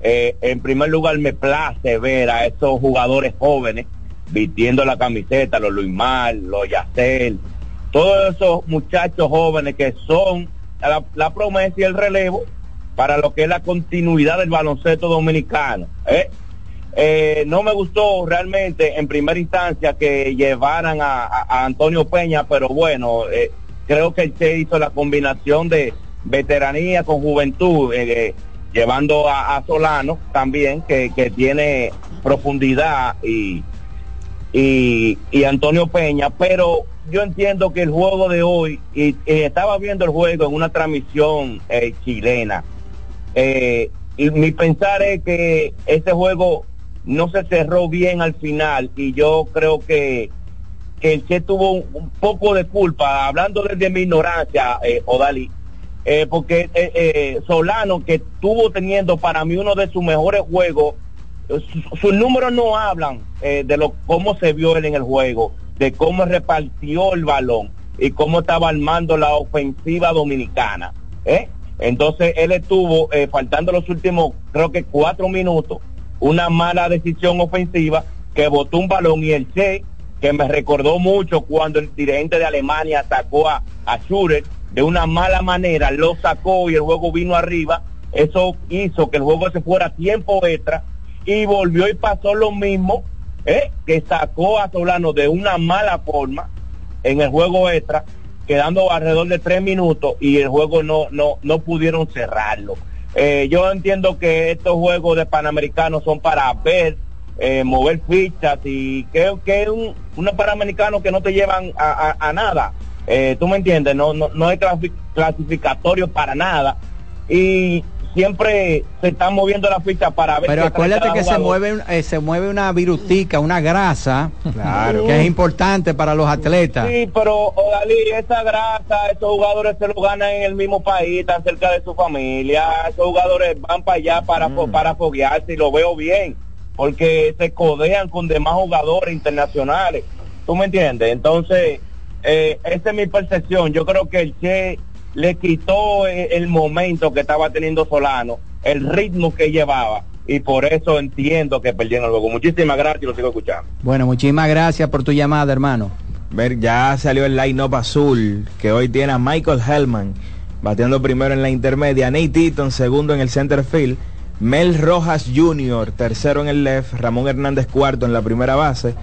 [0.00, 3.86] Eh, en primer lugar, me place ver a esos jugadores jóvenes
[4.30, 7.38] vistiendo la camiseta, los Luis Mar, los Yacel,
[7.90, 10.48] todos esos muchachos jóvenes que son
[11.14, 12.44] la, promesa y el relevo
[12.94, 15.86] para lo que es la continuidad del baloncesto dominicano.
[16.06, 16.30] ¿eh?
[16.96, 23.28] Eh, no me gustó realmente en primera instancia que llevaran a, Antonio Peña, pero bueno,
[23.30, 23.50] eh,
[23.86, 25.94] creo que se hizo la combinación de
[26.24, 27.94] veteranía con juventud,
[28.72, 31.92] llevando a, Solano también, que, tiene
[32.22, 33.62] profundidad y,
[34.52, 40.04] y Antonio Peña, pero yo entiendo que el juego de hoy, y, y estaba viendo
[40.04, 42.64] el juego en una transmisión eh, chilena,
[43.34, 46.64] eh, y mi pensar es que ese juego
[47.04, 50.30] no se cerró bien al final y yo creo que,
[51.00, 55.50] que el Che tuvo un, poco de culpa, hablando desde mi ignorancia, eh, Odali,
[56.04, 60.94] eh, porque eh, eh, Solano, que estuvo teniendo para mí uno de sus mejores juegos,
[61.48, 65.02] eh, su- sus números no hablan eh, de lo cómo se vio él en el
[65.02, 70.92] juego, de cómo repartió el balón y cómo estaba armando la ofensiva dominicana.
[71.24, 71.48] ¿eh?
[71.78, 75.78] Entonces él estuvo, eh, faltando los últimos, creo que cuatro minutos,
[76.20, 79.84] una mala decisión ofensiva que botó un balón y el Che,
[80.20, 84.42] que me recordó mucho cuando el dirigente de Alemania atacó a, a Schurer
[84.72, 87.82] de una mala manera, lo sacó y el juego vino arriba.
[88.12, 90.82] Eso hizo que el juego se fuera tiempo extra
[91.24, 93.04] y volvió y pasó lo mismo,
[93.48, 93.70] ¿eh?
[93.86, 96.48] que sacó a Solano de una mala forma
[97.02, 98.04] en el juego extra,
[98.46, 102.74] quedando alrededor de tres minutos y el juego no, no, no pudieron cerrarlo.
[103.14, 106.98] Eh, yo entiendo que estos juegos de Panamericanos son para ver,
[107.38, 112.16] eh, mover fichas y que, que es un, unos Panamericanos que no te llevan a,
[112.20, 112.72] a- nada.
[113.40, 113.94] ¿Tú me entiendes?
[113.94, 116.76] No, no, no es clasi- clasificatorio para nada.
[117.26, 117.82] Y
[118.14, 122.18] siempre se están moviendo las fichas para ver Pero acuérdate que se mueve, eh, se
[122.18, 125.06] mueve una virutica, una grasa, Claro.
[125.06, 126.88] que es importante para los atletas.
[126.88, 131.42] Sí, pero Odalí, esa grasa, esos jugadores se lo ganan en el mismo país, tan
[131.44, 132.64] cerca de su familia.
[132.88, 136.36] Esos jugadores van para allá para, fo- para foguearse y lo veo bien,
[136.76, 140.04] porque se codean con demás jugadores internacionales.
[140.46, 141.12] ¿Tú me entiendes?
[141.12, 141.80] Entonces,
[142.22, 143.72] eh, esa es mi percepción.
[143.72, 144.78] Yo creo que el Che
[145.14, 150.66] le quitó eh, el momento que estaba teniendo Solano, el ritmo que llevaba, y por
[150.66, 152.28] eso entiendo que perdieron el juego.
[152.28, 153.64] Muchísimas gracias y lo sigo escuchando.
[153.82, 155.90] Bueno, muchísimas gracias por tu llamada, hermano.
[156.30, 160.12] Ver, ya salió el line-up azul, que hoy tiene a Michael Hellman,
[160.60, 163.96] bateando primero en la intermedia, Nate Eaton, segundo en el center field,
[164.38, 168.94] Mel Rojas Jr., tercero en el left, Ramón Hernández cuarto en la primera base,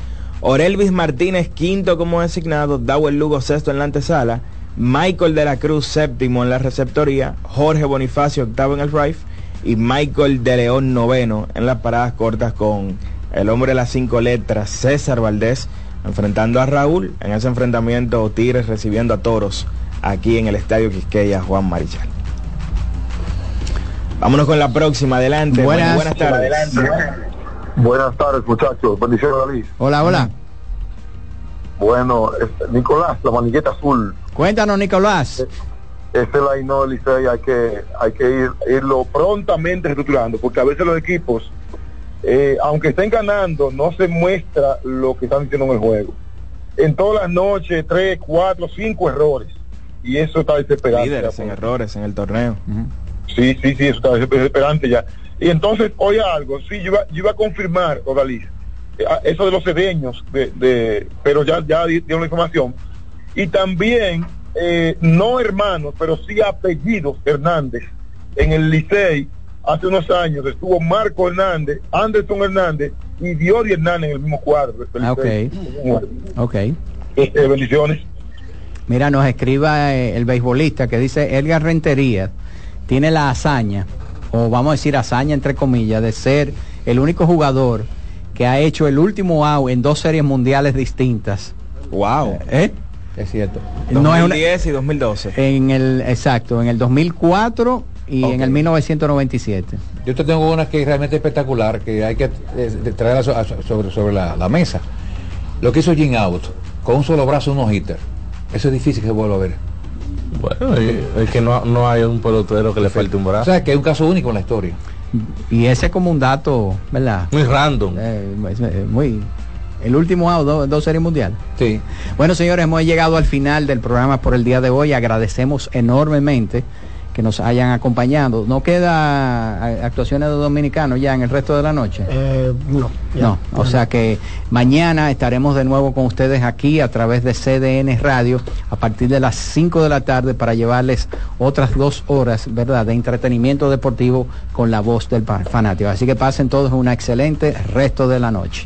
[0.41, 4.41] Orelvis Martínez quinto como designado, Dawel Lugo sexto en la antesala,
[4.77, 9.15] Michael de la Cruz séptimo en la receptoría, Jorge Bonifacio octavo en el right
[9.63, 12.97] y Michael de León noveno en las paradas cortas con
[13.31, 15.69] el hombre de las cinco letras, César Valdés,
[16.03, 19.65] enfrentando a Raúl en ese enfrentamiento Tigres recibiendo a Toros
[20.01, 22.07] aquí en el Estadio Quisqueya Juan Marichal.
[24.19, 25.63] Vámonos con la próxima, adelante.
[25.63, 25.95] Buenas.
[25.95, 26.51] buenas tardes.
[27.77, 28.99] Buenas tardes, muchachos.
[28.99, 29.65] Bendiciones, David.
[29.77, 30.29] Hola, hola.
[31.79, 32.31] Bueno,
[32.71, 34.15] Nicolás, la manigueta azul.
[34.35, 35.47] Cuéntanos, Nicolás.
[36.11, 40.97] Este line Licey, hay que, hay que ir, irlo prontamente reestructurando, porque a veces los
[40.97, 41.49] equipos,
[42.21, 46.13] eh, aunque estén ganando, no se muestra lo que están haciendo en el juego.
[46.75, 49.53] En todas las noches, tres, cuatro, cinco errores.
[50.03, 51.05] Y eso está desesperante.
[51.07, 52.57] Líderes en errores en el torneo.
[53.33, 55.05] Sí, sí, sí, eso está desesperante ya.
[55.39, 58.41] Y entonces, oye algo, sí, yo iba, yo iba a confirmar, Odalí,
[59.09, 62.75] a- eso de los sedeños, de, de- pero ya, ya di- dieron la información.
[63.35, 64.25] Y también,
[64.55, 67.83] eh, no hermanos, pero sí apellidos Hernández.
[68.35, 69.27] En el Licey,
[69.63, 74.85] hace unos años, estuvo Marco Hernández, Anderson Hernández y Diori Hernández en el mismo cuadro.
[75.01, 75.25] Ah, ok.
[76.37, 76.55] Ok.
[77.15, 78.01] Este, bendiciones.
[78.87, 82.31] Mira, nos escriba eh, el beisbolista que dice Edgar Rentería
[82.87, 83.87] tiene la hazaña,
[84.31, 86.53] o vamos a decir hazaña entre comillas, de ser
[86.85, 87.85] el único jugador
[88.35, 91.55] que ha hecho el último out en dos series mundiales distintas.
[91.89, 92.39] Wow.
[92.49, 92.71] ¿Eh?
[93.17, 93.59] Es cierto.
[93.91, 95.33] No es una- 2010 y 2012.
[95.37, 99.77] En el, exacto, en el 2004 y en el 1997.
[100.05, 103.23] Yo te tengo una que es realmente espectacular, que hay que eh, traerla
[103.67, 104.79] sobre, sobre la, la mesa.
[105.61, 106.43] Lo que hizo Jim Out,
[106.83, 107.97] con un solo brazo, unos hitter.
[108.53, 109.55] Eso es difícil que se vuelva a ver.
[110.41, 113.45] Bueno, y- es que no, no hay un pelotero que le falte un O brazo.
[113.45, 114.73] sea, que es un caso único en la historia.
[115.49, 117.27] Y ese como un dato, ¿verdad?
[117.31, 117.95] Muy random.
[117.97, 119.21] Eh, muy...
[119.85, 121.37] El último out, do- dos series mundiales.
[121.57, 121.79] Sí.
[122.17, 124.93] Bueno, señores, hemos llegado al final del programa por el día de hoy.
[124.93, 126.63] Agradecemos enormemente
[127.13, 128.43] que nos hayan acompañado.
[128.45, 132.03] ¿No queda eh, actuaciones de dominicanos ya en el resto de la noche?
[132.09, 132.89] Eh, no.
[133.15, 133.21] ya.
[133.21, 137.97] No, o sea que mañana estaremos de nuevo con ustedes aquí a través de CDN
[138.01, 141.07] Radio a partir de las 5 de la tarde para llevarles
[141.39, 145.89] otras dos horas, ¿verdad?, de entretenimiento deportivo con la voz del fanático.
[145.89, 148.65] Así que pasen todos una excelente resto de la noche.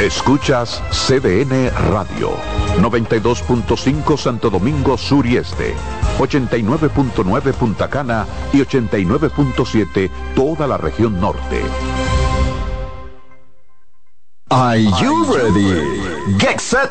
[0.00, 2.36] Escuchas CDN Radio,
[2.82, 5.74] 92.5 Santo Domingo Sur y Este,
[6.18, 11.62] 89.9 Punta Cana y 89.7 toda la región norte.
[14.50, 16.38] Are you ready?
[16.38, 16.90] Get set.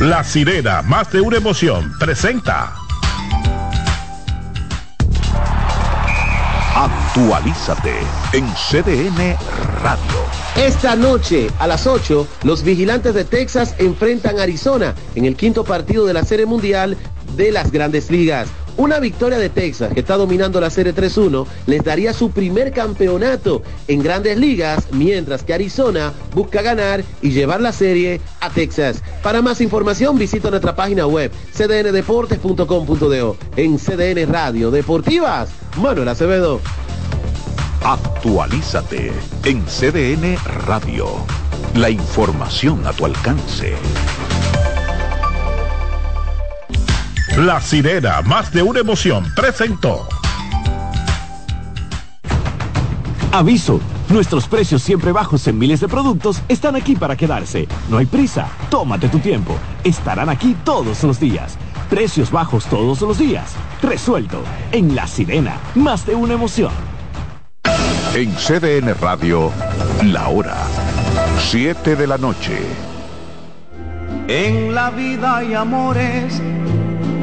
[0.00, 2.74] La sirena, más de una emoción, presenta.
[6.74, 8.00] Actualízate
[8.32, 9.36] en CDN
[9.84, 10.24] Radio.
[10.56, 15.62] Esta noche, a las 8, los vigilantes de Texas enfrentan a Arizona en el quinto
[15.62, 16.96] partido de la Serie Mundial
[17.36, 18.48] de las Grandes Ligas.
[18.76, 23.62] Una victoria de Texas, que está dominando la Serie 3-1, les daría su primer campeonato
[23.86, 29.00] en Grandes Ligas, mientras que Arizona busca ganar y llevar la serie a Texas.
[29.22, 33.36] Para más información, visita nuestra página web cdndeportes.com.do.
[33.56, 36.60] En CDN Radio Deportivas, Manuel Acevedo.
[37.84, 39.12] Actualízate
[39.44, 40.36] en CDN
[40.66, 41.06] Radio.
[41.74, 43.74] La información a tu alcance.
[47.36, 50.06] La sirena, más de una emoción, presentó.
[53.32, 57.66] Aviso, nuestros precios siempre bajos en miles de productos están aquí para quedarse.
[57.90, 59.56] No hay prisa, tómate tu tiempo.
[59.82, 61.58] Estarán aquí todos los días.
[61.90, 63.54] Precios bajos todos los días.
[63.82, 64.40] Resuelto.
[64.70, 66.70] En La Sirena, más de una emoción.
[68.14, 69.50] En CDN Radio,
[70.04, 70.56] la hora
[71.50, 72.60] 7 de la noche.
[74.28, 76.40] En la vida hay amores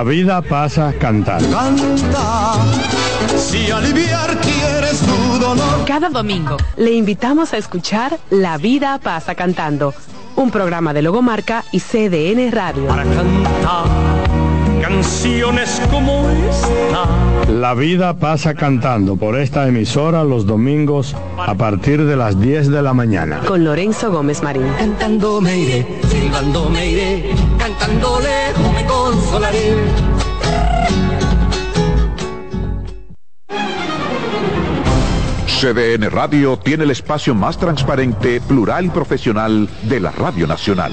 [0.00, 1.46] La vida pasa cantando.
[1.50, 2.54] Canta,
[3.36, 5.84] si aliviar quieres tu dolor.
[5.84, 9.92] Cada domingo le invitamos a escuchar La vida pasa cantando,
[10.36, 12.86] un programa de Logomarca y CDN Radio.
[12.86, 14.19] Para cantar
[15.00, 17.50] canciones como esta.
[17.50, 22.82] La vida pasa cantando por esta emisora los domingos a partir de las 10 de
[22.82, 23.40] la mañana.
[23.46, 24.66] Con Lorenzo Gómez Marín.
[24.78, 29.74] Cantando me iré, silbando me iré, cantando lejos me consolaré.
[35.46, 40.92] CDN Radio tiene el espacio más transparente, plural y profesional de la Radio Nacional.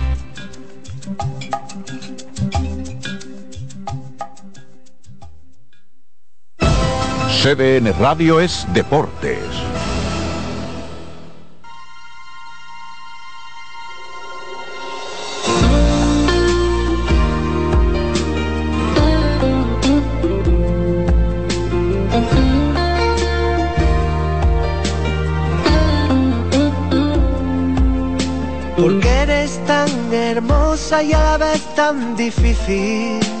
[7.41, 9.39] CDN Radio es Deportes.
[28.77, 33.40] Porque eres tan hermosa y a la vez tan difícil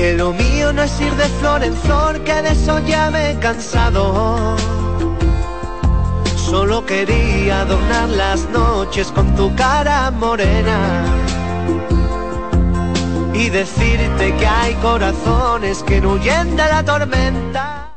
[0.00, 3.32] Que lo mío no es ir de flor en flor, que de eso ya me
[3.32, 4.56] he cansado.
[6.38, 11.04] Solo quería adornar las noches con tu cara morena
[13.34, 17.89] y decirte que hay corazones que no huyen de la tormenta.